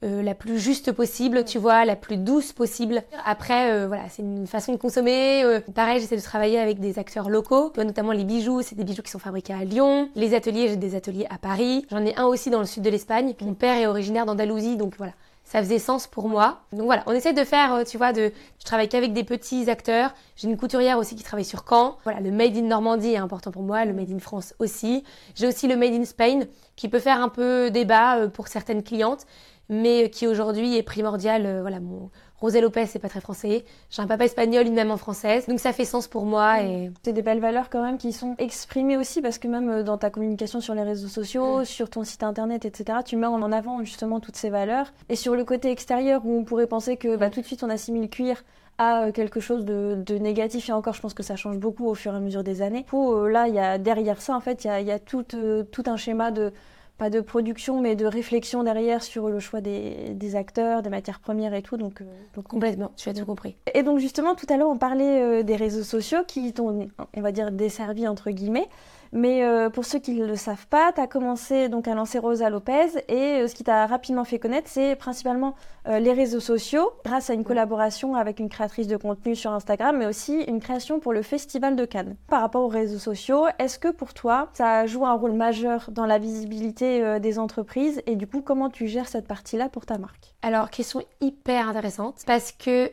la 0.01 0.35
plus 0.35 0.59
juste 0.59 0.91
possible, 0.91 1.43
tu 1.43 1.57
vois, 1.57 1.85
la 1.85 1.95
plus 1.95 2.17
douce 2.17 2.53
possible. 2.53 3.03
Après, 3.25 3.88
voilà, 3.88 4.03
c'est 4.09 4.21
une 4.21 4.47
façon 4.47 4.74
de 4.74 4.77
consommer. 4.77 5.43
pareil, 5.74 6.00
j'essaie 6.00 6.17
de 6.17 6.21
travailler 6.21 6.59
avec 6.59 6.79
des 6.79 7.00
acteurs 7.00 7.29
locaux, 7.29 7.74
notamment 7.77 8.12
les 8.12 8.24
bijoux, 8.24 8.62
c'est 8.62 8.75
des 8.75 8.83
bijoux 8.83 9.01
qui 9.01 9.12
sont 9.12 9.19
fabriqués 9.19 9.53
à 9.53 9.63
Lyon. 9.63 10.09
Les 10.15 10.33
ateliers, 10.33 10.67
j'ai 10.69 10.75
des 10.75 10.95
ateliers 10.95 11.27
à 11.29 11.38
Paris. 11.38 11.85
J'en 11.89 12.05
ai 12.05 12.15
un 12.15 12.25
aussi 12.25 12.50
dans 12.50 12.59
le 12.59 12.65
sud 12.65 12.83
de 12.83 12.89
l'Espagne. 12.89 13.33
Mon 13.41 13.53
père 13.53 13.75
est 13.77 13.88
originaire 13.88 14.25
d'Andalousie, 14.25 14.77
donc 14.77 14.93
voilà 14.97 15.13
ça 15.45 15.59
faisait 15.61 15.79
sens 15.79 16.07
pour 16.07 16.27
moi. 16.27 16.61
Donc 16.73 16.85
voilà, 16.85 17.03
on 17.05 17.11
essaie 17.11 17.31
de 17.31 17.43
faire, 17.43 17.73
euh, 17.73 17.83
tu 17.83 17.97
vois, 17.97 18.11
de, 18.11 18.31
je 18.59 18.65
travaille 18.65 18.89
qu'avec 18.89 19.13
des 19.13 19.23
petits 19.23 19.69
acteurs. 19.69 20.13
J'ai 20.35 20.49
une 20.49 20.57
couturière 20.57 20.97
aussi 20.97 21.15
qui 21.15 21.23
travaille 21.23 21.45
sur 21.45 21.63
Caen. 21.69 21.97
Voilà, 22.03 22.19
le 22.19 22.31
Made 22.31 22.57
in 22.57 22.63
Normandie 22.63 23.13
est 23.13 23.17
important 23.17 23.51
pour 23.51 23.61
moi, 23.61 23.85
le 23.85 23.93
Made 23.93 24.11
in 24.11 24.19
France 24.19 24.55
aussi. 24.59 25.03
J'ai 25.35 25.47
aussi 25.47 25.67
le 25.67 25.77
Made 25.77 25.93
in 25.93 26.03
Spain 26.03 26.41
qui 26.75 26.89
peut 26.89 26.99
faire 26.99 27.21
un 27.21 27.29
peu 27.29 27.69
débat 27.69 28.17
euh, 28.17 28.27
pour 28.27 28.47
certaines 28.47 28.83
clientes, 28.83 29.27
mais 29.69 30.09
qui 30.09 30.27
aujourd'hui 30.27 30.77
est 30.77 30.83
primordial. 30.83 31.45
Euh, 31.45 31.61
voilà, 31.61 31.79
mon, 31.79 32.09
Rosé 32.42 32.60
Lopez, 32.60 32.86
c'est 32.86 33.00
pas 33.00 33.08
très 33.08 33.22
français. 33.22 33.63
J'ai 33.89 34.01
un 34.01 34.08
papa 34.08 34.25
espagnol, 34.25 34.68
une 34.68 34.75
maman 34.75 34.98
française. 34.98 35.48
Donc 35.48 35.60
ça 35.60 35.72
fait 35.72 35.86
sens 35.86 36.08
pour 36.08 36.25
moi. 36.25 36.62
Et... 36.62 36.92
C'est 37.04 37.13
des 37.13 37.22
belles 37.22 37.39
valeurs 37.39 37.70
quand 37.70 37.82
même 37.82 37.98
qui 37.98 38.12
sont 38.12 38.36
exprimées 38.38 38.98
aussi 38.98 39.22
parce 39.22 39.38
que 39.38 39.48
même 39.48 39.70
euh, 39.70 39.84
dans 39.84 39.98
ta 39.98 40.10
communication 40.10 40.60
sur 40.60 40.75
les 40.75 40.84
réseaux 40.84 41.08
sociaux, 41.08 41.63
sur 41.63 41.89
ton 41.89 42.04
site 42.04 42.24
internet, 42.24 42.65
etc., 42.65 43.00
tu 43.06 43.15
mets 43.15 43.25
en 43.25 43.51
avant 43.51 43.84
justement 43.84 44.20
toutes 44.20 44.36
ces 44.36 44.50
valeurs. 44.50 44.92
Et 45.08 45.15
sur 45.15 45.36
le 45.36 45.46
côté 45.46 45.72
extérieur 45.72 46.25
où 46.25 46.38
on 46.38 46.44
pourrait 46.44 46.68
penser 46.68 46.98
que 46.98 47.15
bah, 47.15 47.30
tout 47.30 47.42
de 47.42 47.46
suite 47.46 47.63
on 47.63 47.70
assimile 47.70 48.10
cuir 48.10 48.44
à 48.77 49.04
euh, 49.06 49.12
quelque 49.13 49.39
chose 49.39 49.63
de, 49.63 50.04
négatif 50.18 50.68
et 50.68 50.74
encore 50.74 50.94
je 50.94 51.01
pense 51.01 51.13
que 51.13 51.24
ça 51.24 51.38
change 51.38 51.58
beaucoup 51.58 51.88
au 51.88 51.96
fur 51.96 52.13
et 52.13 52.18
à 52.18 52.20
mesure 52.20 52.44
des 52.44 52.62
années. 52.62 52.84
Pour, 52.86 53.13
euh, 53.15 53.30
là, 53.30 53.48
il 53.48 53.56
y 53.56 53.60
a 53.60 53.77
derrière 53.77 54.22
ça 54.22 54.36
en 54.36 54.42
fait, 54.42 54.65
il 54.65 54.86
y 54.86 54.92
a, 54.92 55.00
tout, 55.00 55.24
tout 55.24 55.84
un 55.86 55.96
schéma 55.98 56.32
de 56.32 56.51
pas 56.97 57.09
de 57.09 57.19
production, 57.19 57.81
mais 57.81 57.95
de 57.95 58.05
réflexion 58.05 58.63
derrière 58.63 59.03
sur 59.03 59.29
le 59.29 59.39
choix 59.39 59.61
des, 59.61 60.35
acteurs, 60.35 60.81
des 60.81 60.89
matières 60.89 61.19
premières 61.19 61.53
et 61.53 61.61
tout. 61.61 61.77
Donc, 61.77 62.01
euh, 62.01 62.41
complètement, 62.41 62.91
tu 62.95 63.09
as 63.09 63.13
tout 63.13 63.25
compris. 63.25 63.55
Et 63.73 63.83
donc 63.83 63.99
justement, 63.99 64.35
tout 64.35 64.45
à 64.49 64.57
l'heure, 64.57 64.69
on 64.69 64.77
parlait 64.77 65.21
euh, 65.21 65.43
des 65.43 65.55
réseaux 65.55 65.83
sociaux 65.83 66.19
qui 66.25 66.53
t'ont, 66.53 66.87
on 67.15 67.21
va 67.21 67.31
dire, 67.31 67.51
desservi 67.51 68.07
entre 68.07 68.31
guillemets. 68.31 68.69
Mais 69.15 69.45
euh, 69.45 69.69
pour 69.69 69.86
ceux 69.86 70.00
qui 70.00 70.12
ne 70.12 70.25
le 70.25 70.36
savent 70.36 70.67
pas, 70.67 70.91
tu 70.91 71.00
as 71.00 71.07
commencé 71.07 71.69
donc 71.69 71.88
à 71.88 71.95
lancer 71.95 72.19
Rosa 72.19 72.50
Lopez 72.50 73.01
et 73.07 73.39
euh, 73.39 73.48
ce 73.48 73.55
qui 73.55 73.63
t'a 73.63 73.88
rapidement 73.88 74.25
fait 74.25 74.39
connaître, 74.39 74.67
c'est 74.69 74.98
principalement 74.98 75.55
euh, 75.88 76.00
les 76.00 76.12
réseaux 76.12 76.41
sociaux 76.41 76.91
grâce 77.05 77.29
à 77.29 77.34
une 77.34 77.45
collaboration 77.45 78.15
avec 78.15 78.41
une 78.41 78.50
créatrice 78.50 78.88
de 78.88 78.98
contenu 78.98 79.34
sur 79.34 79.53
Instagram, 79.53 79.95
mais 79.98 80.05
aussi 80.05 80.41
une 80.41 80.60
création 80.60 81.00
pour 81.00 81.13
le 81.13 81.22
Festival 81.22 81.77
de 81.77 81.86
Cannes. 81.86 82.17
Par 82.27 82.41
rapport 82.41 82.63
aux 82.63 82.67
réseaux 82.67 83.00
sociaux, 83.00 83.45
est-ce 83.57 83.79
que 83.79 83.88
pour 83.88 84.13
toi, 84.13 84.50
ça 84.51 84.86
joue 84.86 85.05
un 85.05 85.13
rôle 85.13 85.31
majeur 85.31 85.89
dans 85.91 86.05
la 86.05 86.17
visibilité 86.17 87.19
des 87.22 87.39
entreprises? 87.39 88.01
Et 88.07 88.17
du 88.17 88.27
coup, 88.27 88.41
comment 88.41 88.69
tu 88.69 88.88
gères 88.88 89.07
cette 89.07 89.27
partie-là 89.27 89.69
pour 89.69 89.86
ta 89.86 89.98
marque? 89.98 90.35
Alors, 90.45 90.69
question 90.69 91.01
hyper 91.21 91.67
intéressante 91.67 92.21
parce 92.27 92.51
que 92.51 92.91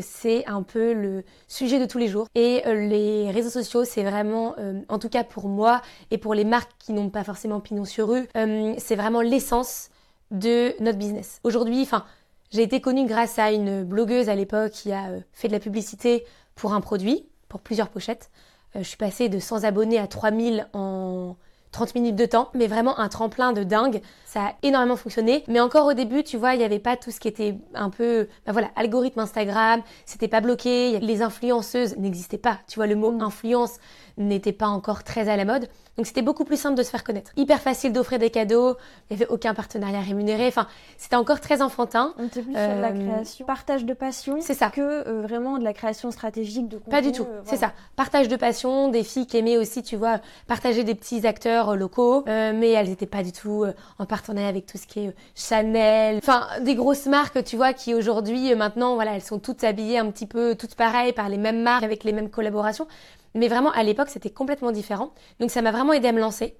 c'est 0.00 0.46
un 0.46 0.62
peu 0.62 0.94
le 0.94 1.22
sujet 1.46 1.78
de 1.78 1.84
tous 1.84 1.98
les 1.98 2.08
jours 2.08 2.28
et 2.34 2.62
les 2.64 3.30
réseaux 3.30 3.50
sociaux, 3.50 3.84
c'est 3.84 4.02
vraiment, 4.02 4.56
en 4.88 4.98
tout 4.98 5.10
cas 5.10 5.22
pour 5.22 5.50
moi 5.50 5.82
et 6.10 6.16
pour 6.16 6.32
les 6.32 6.44
marques 6.44 6.72
qui 6.78 6.94
n'ont 6.94 7.10
pas 7.10 7.24
forcément 7.24 7.60
pignon 7.60 7.84
sur 7.84 8.08
rue, 8.08 8.26
euh, 8.38 8.72
c'est 8.78 8.96
vraiment 8.96 9.20
l'essence 9.20 9.90
de 10.30 10.74
notre 10.82 10.96
business. 10.96 11.40
Aujourd'hui, 11.44 11.82
enfin, 11.82 12.06
j'ai 12.50 12.62
été 12.62 12.80
connue 12.80 13.04
grâce 13.04 13.38
à 13.38 13.52
une 13.52 13.84
blogueuse 13.84 14.30
à 14.30 14.34
l'époque 14.34 14.72
qui 14.72 14.92
a 14.92 15.10
euh, 15.10 15.20
fait 15.34 15.48
de 15.48 15.52
la 15.52 15.60
publicité 15.60 16.24
pour 16.54 16.72
un 16.72 16.80
produit, 16.80 17.28
pour 17.50 17.60
plusieurs 17.60 17.90
pochettes. 17.90 18.30
Euh, 18.76 18.78
je 18.78 18.88
suis 18.88 18.96
passée 18.96 19.28
de 19.28 19.38
100 19.38 19.64
abonnés 19.64 19.98
à 19.98 20.06
3000 20.06 20.68
en 20.72 21.36
30 21.72 21.94
minutes 21.94 22.16
de 22.16 22.26
temps, 22.26 22.50
mais 22.54 22.66
vraiment 22.66 22.98
un 22.98 23.08
tremplin 23.08 23.52
de 23.52 23.64
dingue. 23.64 24.02
Ça 24.26 24.48
a 24.48 24.52
énormément 24.62 24.96
fonctionné. 24.96 25.42
Mais 25.48 25.58
encore 25.58 25.86
au 25.86 25.94
début, 25.94 26.22
tu 26.22 26.36
vois, 26.36 26.54
il 26.54 26.58
n'y 26.58 26.64
avait 26.64 26.78
pas 26.78 26.96
tout 26.96 27.10
ce 27.10 27.18
qui 27.18 27.28
était 27.28 27.56
un 27.74 27.90
peu, 27.90 28.28
bah 28.46 28.52
voilà, 28.52 28.70
algorithme 28.76 29.20
Instagram, 29.20 29.82
c'était 30.04 30.28
pas 30.28 30.40
bloqué, 30.40 31.00
les 31.00 31.22
influenceuses 31.22 31.96
n'existaient 31.96 32.38
pas. 32.38 32.58
Tu 32.68 32.76
vois, 32.76 32.86
le 32.86 32.94
mot 32.94 33.10
mm. 33.10 33.22
influence 33.22 33.78
n'était 34.18 34.52
pas 34.52 34.68
encore 34.68 35.04
très 35.04 35.28
à 35.28 35.36
la 35.36 35.44
mode. 35.44 35.68
Donc 35.98 36.06
c'était 36.06 36.22
beaucoup 36.22 36.44
plus 36.44 36.58
simple 36.58 36.76
de 36.76 36.82
se 36.82 36.90
faire 36.90 37.04
connaître. 37.04 37.32
Hyper 37.36 37.60
facile 37.60 37.92
d'offrir 37.92 38.18
des 38.18 38.30
cadeaux, 38.30 38.76
il 39.10 39.16
n'y 39.16 39.22
avait 39.22 39.30
aucun 39.30 39.52
partenariat 39.52 40.00
rémunéré, 40.00 40.46
enfin 40.46 40.66
c'était 40.96 41.16
encore 41.16 41.40
très 41.40 41.60
enfantin. 41.60 42.14
On 42.18 42.26
était 42.26 42.40
plus 42.40 42.52
sur 42.52 42.60
la 42.60 42.88
euh, 42.88 43.08
création, 43.08 43.44
partage 43.44 43.84
de 43.84 43.92
passion 43.92 44.38
c'est 44.40 44.54
ça. 44.54 44.70
que 44.70 44.80
euh, 44.80 45.20
vraiment 45.22 45.58
de 45.58 45.64
la 45.64 45.74
création 45.74 46.10
stratégique 46.10 46.68
de 46.68 46.78
contenu. 46.78 46.90
Pas 46.90 47.02
du 47.02 47.12
tout, 47.12 47.24
euh, 47.24 47.42
c'est 47.44 47.58
ça. 47.58 47.72
Partage 47.94 48.28
de 48.28 48.36
passion, 48.36 48.88
des 48.88 49.04
filles 49.04 49.26
qui 49.26 49.36
aimaient 49.36 49.58
aussi, 49.58 49.82
tu 49.82 49.96
vois, 49.96 50.20
partager 50.46 50.82
des 50.82 50.94
petits 50.94 51.26
acteurs 51.26 51.76
locaux, 51.76 52.24
mais 52.26 52.70
elles 52.70 52.88
n'étaient 52.88 53.06
pas 53.06 53.22
du 53.22 53.32
tout 53.32 53.66
en 53.98 54.06
partenariat 54.06 54.48
avec 54.48 54.64
tout 54.64 54.78
ce 54.78 54.86
qui 54.86 55.00
est 55.00 55.14
Chanel, 55.34 56.18
enfin 56.18 56.46
des 56.62 56.74
grosses 56.74 57.06
marques, 57.06 57.44
tu 57.44 57.56
vois, 57.56 57.74
qui 57.74 57.92
aujourd'hui 57.92 58.54
maintenant, 58.54 58.94
voilà, 58.94 59.14
elles 59.14 59.22
sont 59.22 59.38
toutes 59.38 59.62
habillées 59.62 59.98
un 59.98 60.10
petit 60.10 60.26
peu 60.26 60.54
toutes 60.54 60.74
pareilles 60.74 61.12
par 61.12 61.28
les 61.28 61.36
mêmes 61.36 61.62
marques 61.62 61.84
avec 61.84 62.04
les 62.04 62.12
mêmes 62.12 62.30
collaborations. 62.30 62.86
Mais 63.34 63.48
vraiment, 63.48 63.70
à 63.72 63.82
l'époque, 63.82 64.08
c'était 64.08 64.30
complètement 64.30 64.72
différent. 64.72 65.12
Donc 65.40 65.50
ça 65.50 65.62
m'a 65.62 65.72
vraiment 65.72 65.92
aidé 65.92 66.08
à 66.08 66.12
me 66.12 66.20
lancer. 66.20 66.56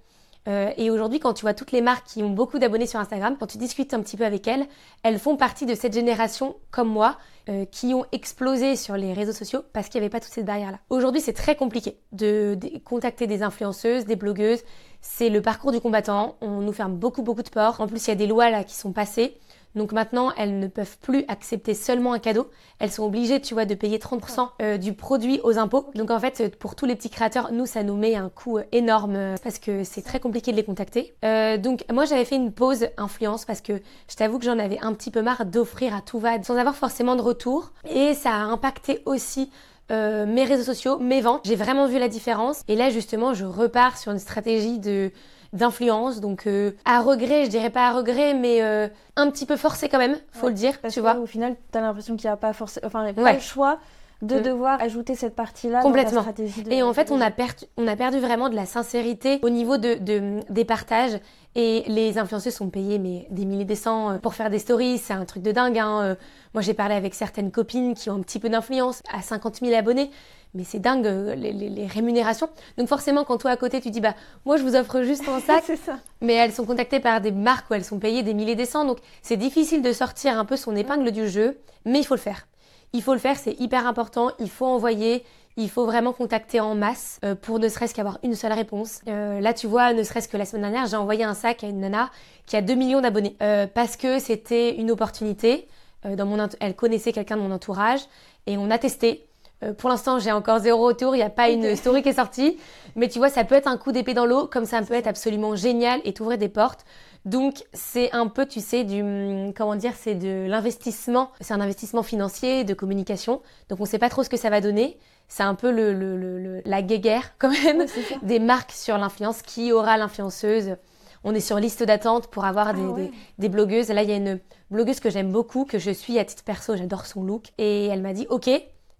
Euh, 0.48 0.70
et 0.76 0.90
aujourd'hui, 0.90 1.20
quand 1.20 1.34
tu 1.34 1.42
vois 1.42 1.54
toutes 1.54 1.70
les 1.70 1.80
marques 1.80 2.06
qui 2.06 2.22
ont 2.22 2.30
beaucoup 2.30 2.58
d'abonnés 2.58 2.86
sur 2.86 2.98
Instagram, 2.98 3.36
quand 3.38 3.46
tu 3.46 3.58
discutes 3.58 3.94
un 3.94 4.00
petit 4.00 4.16
peu 4.16 4.24
avec 4.24 4.48
elles, 4.48 4.66
elles 5.04 5.18
font 5.18 5.36
partie 5.36 5.66
de 5.66 5.74
cette 5.74 5.92
génération 5.92 6.56
comme 6.70 6.88
moi, 6.88 7.16
euh, 7.48 7.64
qui 7.64 7.94
ont 7.94 8.06
explosé 8.12 8.74
sur 8.74 8.96
les 8.96 9.12
réseaux 9.12 9.32
sociaux 9.32 9.62
parce 9.72 9.88
qu'il 9.88 10.00
n'y 10.00 10.06
avait 10.06 10.10
pas 10.10 10.20
toutes 10.20 10.32
ces 10.32 10.42
barrières-là. 10.42 10.78
Aujourd'hui, 10.90 11.20
c'est 11.20 11.32
très 11.32 11.54
compliqué 11.54 11.96
de, 12.10 12.56
de, 12.60 12.78
contacter 12.78 13.26
des 13.26 13.42
influenceuses, 13.42 14.04
des 14.04 14.16
blogueuses. 14.16 14.62
C'est 15.00 15.28
le 15.28 15.42
parcours 15.42 15.70
du 15.70 15.80
combattant. 15.80 16.36
On 16.40 16.60
nous 16.60 16.72
ferme 16.72 16.96
beaucoup, 16.96 17.22
beaucoup 17.22 17.42
de 17.42 17.50
portes. 17.50 17.80
En 17.80 17.86
plus, 17.86 18.04
il 18.06 18.10
y 18.10 18.12
a 18.12 18.16
des 18.16 18.26
lois 18.26 18.50
là 18.50 18.64
qui 18.64 18.74
sont 18.74 18.92
passées 18.92 19.38
donc 19.74 19.92
maintenant, 19.92 20.32
elles 20.36 20.58
ne 20.58 20.66
peuvent 20.66 20.98
plus 20.98 21.24
accepter 21.28 21.74
seulement 21.74 22.12
un 22.12 22.18
cadeau. 22.18 22.50
Elles 22.78 22.90
sont 22.90 23.04
obligées, 23.04 23.40
tu 23.40 23.54
vois, 23.54 23.64
de 23.64 23.74
payer 23.74 23.98
30% 23.98 24.48
euh, 24.60 24.76
du 24.76 24.92
produit 24.92 25.40
aux 25.44 25.58
impôts. 25.58 25.86
Donc 25.94 26.10
en 26.10 26.20
fait, 26.20 26.56
pour 26.58 26.74
tous 26.74 26.84
les 26.84 26.94
petits 26.94 27.10
créateurs, 27.10 27.52
nous, 27.52 27.66
ça 27.66 27.82
nous 27.82 27.96
met 27.96 28.14
un 28.14 28.28
coût 28.28 28.58
euh, 28.58 28.64
énorme 28.72 29.16
euh, 29.16 29.36
parce 29.42 29.58
que 29.58 29.84
c'est 29.84 30.02
très 30.02 30.20
compliqué 30.20 30.52
de 30.52 30.56
les 30.56 30.64
contacter. 30.64 31.14
donc 31.58 31.84
moi, 31.92 32.04
j'avais 32.04 32.24
fait 32.24 32.36
une 32.36 32.52
pause 32.52 32.88
influence 32.96 33.44
parce 33.44 33.60
que 33.60 33.80
je 34.08 34.16
t'avoue 34.16 34.38
que 34.38 34.44
j'en 34.44 34.58
avais 34.58 34.78
un 34.80 34.92
petit 34.92 35.10
peu 35.10 35.22
marre 35.22 35.46
d'offrir 35.46 35.94
à 35.94 36.00
tout 36.00 36.18
va 36.18 36.42
sans 36.42 36.56
avoir 36.56 36.74
forcément 36.74 37.16
de 37.16 37.22
retour. 37.22 37.72
Et 37.88 38.14
ça 38.14 38.30
a 38.30 38.42
impacté 38.42 39.02
aussi 39.06 39.50
mes 39.90 40.44
réseaux 40.44 40.64
sociaux, 40.64 40.98
mes 40.98 41.20
ventes. 41.20 41.42
J'ai 41.44 41.54
vraiment 41.54 41.86
vu 41.86 41.98
la 41.98 42.08
différence. 42.08 42.62
Et 42.66 42.76
là, 42.76 42.88
justement, 42.88 43.34
je 43.34 43.44
repars 43.44 43.98
sur 43.98 44.10
une 44.10 44.18
stratégie 44.18 44.78
de 44.78 45.12
d'influence. 45.52 46.20
Donc 46.20 46.46
euh, 46.46 46.72
à 46.84 47.00
regret, 47.00 47.44
je 47.44 47.50
dirais 47.50 47.70
pas 47.70 47.88
à 47.88 47.92
regret, 47.92 48.34
mais 48.34 48.62
euh, 48.62 48.88
un 49.16 49.30
petit 49.30 49.46
peu 49.46 49.56
forcé 49.56 49.88
quand 49.88 49.98
même, 49.98 50.16
faut 50.32 50.48
le 50.48 50.54
dire, 50.54 50.74
tu 50.90 51.00
vois. 51.00 51.16
Au 51.16 51.26
final, 51.26 51.56
tu 51.70 51.78
as 51.78 51.80
l'impression 51.80 52.16
qu'il 52.16 52.28
n'y 52.28 52.32
a 52.32 52.36
pas 52.36 52.52
forcément, 52.52 52.86
enfin, 52.86 53.12
pas 53.12 53.32
le 53.32 53.40
choix 53.40 53.78
de 54.22 54.36
mm. 54.36 54.42
devoir 54.42 54.80
ajouter 54.80 55.16
cette 55.16 55.34
partie-là 55.34 55.82
Complètement. 55.82 56.16
Dans 56.16 56.20
stratégie 56.22 56.62
et 56.70 56.82
en 56.82 56.92
fait, 56.92 57.10
on 57.10 57.20
a, 57.20 57.32
perdu, 57.32 57.64
on 57.76 57.88
a 57.88 57.96
perdu 57.96 58.20
vraiment 58.20 58.48
de 58.48 58.54
la 58.54 58.66
sincérité 58.66 59.40
au 59.42 59.50
niveau 59.50 59.78
de, 59.78 59.94
de 59.94 60.40
des 60.48 60.64
partages. 60.64 61.18
Et 61.54 61.82
les 61.86 62.16
influenceurs 62.16 62.52
sont 62.52 62.70
payés 62.70 62.98
mais 62.98 63.26
des 63.30 63.44
milliers 63.44 63.66
des 63.66 63.74
cents 63.74 64.12
euh, 64.12 64.18
pour 64.18 64.32
faire 64.32 64.48
des 64.48 64.58
stories, 64.60 64.96
c'est 64.96 65.12
un 65.12 65.24
truc 65.26 65.42
de 65.42 65.52
dingue. 65.52 65.78
Hein. 65.78 66.16
Moi, 66.54 66.62
j'ai 66.62 66.72
parlé 66.72 66.94
avec 66.94 67.14
certaines 67.14 67.50
copines 67.50 67.94
qui 67.94 68.08
ont 68.08 68.14
un 68.14 68.20
petit 68.20 68.38
peu 68.38 68.48
d'influence, 68.48 69.02
à 69.12 69.20
50 69.20 69.56
000 69.56 69.74
abonnés 69.74 70.10
mais 70.54 70.64
c'est 70.64 70.78
dingue 70.78 71.06
euh, 71.06 71.34
les, 71.34 71.86
rémunérations. 71.86 72.48
Donc 72.76 72.88
forcément, 72.88 73.24
quand 73.24 73.38
toi 73.38 73.50
à 73.50 73.56
côté, 73.56 73.80
tu 73.80 73.90
dis 73.90 74.00
bah 74.00 74.14
moi 74.44 74.56
je 74.56 74.62
vous 74.62 74.76
offre 74.76 75.02
juste 75.02 75.28
un 75.28 75.40
sac, 75.40 75.64
ça. 75.84 75.98
mais 76.20 76.34
elles 76.34 76.52
sont 76.52 76.64
contactées 76.64 77.00
par 77.00 77.20
des 77.20 77.32
marques 77.32 77.70
où 77.70 77.74
elles 77.74 77.84
sont 77.84 77.98
payées 77.98 78.22
des 78.22 78.34
milliers 78.34 78.54
des 78.54 78.66
cents, 78.66 78.84
donc 78.84 78.98
c'est 79.22 79.36
difficile 79.36 79.82
de 79.82 79.92
sortir 79.92 80.38
un 80.38 80.44
peu 80.44 80.56
son 80.56 80.76
épingle 80.76 81.10
du 81.10 81.28
jeu, 81.28 81.58
mais 81.84 81.98
il 82.00 82.04
faut 82.04 82.14
le 82.14 82.20
faire. 82.20 82.46
Il 82.92 83.02
faut 83.02 83.14
le 83.14 83.18
faire, 83.18 83.38
c'est 83.38 83.58
hyper 83.58 83.86
important. 83.86 84.30
Il 84.38 84.50
faut 84.50 84.66
envoyer. 84.66 85.24
Il 85.56 85.68
faut 85.68 85.84
vraiment 85.84 86.14
contacter 86.14 86.60
en 86.60 86.74
masse 86.74 87.20
euh, 87.24 87.34
pour 87.34 87.58
ne 87.58 87.68
serait-ce 87.68 87.94
qu'avoir 87.94 88.18
une 88.22 88.34
seule 88.34 88.52
réponse. 88.52 89.00
Euh, 89.08 89.38
là, 89.40 89.52
tu 89.52 89.66
vois, 89.66 89.92
ne 89.92 90.02
serait-ce 90.02 90.28
que 90.28 90.38
la 90.38 90.46
semaine 90.46 90.62
dernière, 90.62 90.86
j'ai 90.86 90.96
envoyé 90.96 91.24
un 91.24 91.34
sac 91.34 91.64
à 91.64 91.68
une 91.68 91.80
nana 91.80 92.10
qui 92.46 92.56
a 92.56 92.62
2 92.62 92.74
millions 92.74 93.00
d'abonnés 93.00 93.36
parce 93.74 93.96
que 93.96 94.18
c'était 94.18 94.76
une 94.76 94.90
opportunité. 94.90 95.68
dans 96.04 96.26
mon 96.26 96.48
elle 96.60 96.74
connaissait 96.74 97.12
quelqu'un 97.12 97.36
de 97.36 97.42
mon 97.42 97.50
entourage 97.50 98.00
et 98.46 98.56
on 98.58 98.70
a 98.70 98.78
testé. 98.78 99.26
Euh, 99.62 99.72
pour 99.72 99.90
l'instant, 99.90 100.18
j'ai 100.18 100.32
encore 100.32 100.60
zéro 100.60 100.86
retour. 100.86 101.14
Il 101.14 101.18
n'y 101.18 101.24
a 101.24 101.30
pas 101.30 101.50
une 101.50 101.76
story 101.76 102.02
qui 102.02 102.10
est 102.10 102.14
sortie. 102.14 102.58
Mais 102.96 103.08
tu 103.08 103.18
vois, 103.18 103.28
ça 103.28 103.44
peut 103.44 103.54
être 103.54 103.68
un 103.68 103.76
coup 103.76 103.92
d'épée 103.92 104.14
dans 104.14 104.26
l'eau, 104.26 104.46
comme 104.46 104.64
ça 104.64 104.82
peut 104.82 104.94
être 104.94 105.06
absolument 105.06 105.54
génial 105.56 106.00
et 106.04 106.12
t'ouvrir 106.12 106.38
des 106.38 106.48
portes. 106.48 106.84
Donc, 107.24 107.62
c'est 107.72 108.10
un 108.12 108.26
peu, 108.26 108.46
tu 108.46 108.60
sais, 108.60 108.82
du, 108.82 109.00
hum, 109.00 109.52
comment 109.54 109.76
dire, 109.76 109.92
c'est 109.96 110.16
de 110.16 110.46
l'investissement. 110.48 111.30
C'est 111.40 111.54
un 111.54 111.60
investissement 111.60 112.02
financier, 112.02 112.64
de 112.64 112.74
communication. 112.74 113.40
Donc, 113.68 113.78
on 113.80 113.84
ne 113.84 113.88
sait 113.88 113.98
pas 113.98 114.08
trop 114.08 114.24
ce 114.24 114.28
que 114.28 114.36
ça 114.36 114.50
va 114.50 114.60
donner. 114.60 114.98
c'est 115.28 115.44
un 115.44 115.54
peu 115.54 115.70
le, 115.70 115.92
le, 115.92 116.16
le, 116.16 116.62
la 116.64 116.82
guéguerre 116.82 117.34
quand 117.38 117.50
même 117.50 117.86
des 118.22 118.40
marques 118.40 118.72
sur 118.72 118.98
l'influence. 118.98 119.42
Qui 119.42 119.72
aura 119.72 119.96
l'influenceuse? 119.96 120.76
On 121.24 121.36
est 121.36 121.40
sur 121.40 121.60
liste 121.60 121.84
d'attente 121.84 122.26
pour 122.26 122.44
avoir 122.44 122.68
ah 122.68 122.72
des, 122.72 123.12
des, 123.38 123.48
blogueuses. 123.48 123.90
Là, 123.90 124.02
il 124.02 124.10
y 124.10 124.12
a 124.12 124.16
une 124.16 124.40
blogueuse 124.72 124.98
que 124.98 125.08
j'aime 125.08 125.30
beaucoup, 125.30 125.64
que 125.64 125.78
je 125.78 125.92
suis 125.92 126.18
à 126.18 126.24
titre 126.24 126.42
perso, 126.42 126.74
j'adore 126.76 127.06
son 127.06 127.22
look. 127.22 127.44
Et 127.58 127.86
elle 127.86 128.02
m'a 128.02 128.12
dit, 128.12 128.26
ok, 128.28 128.50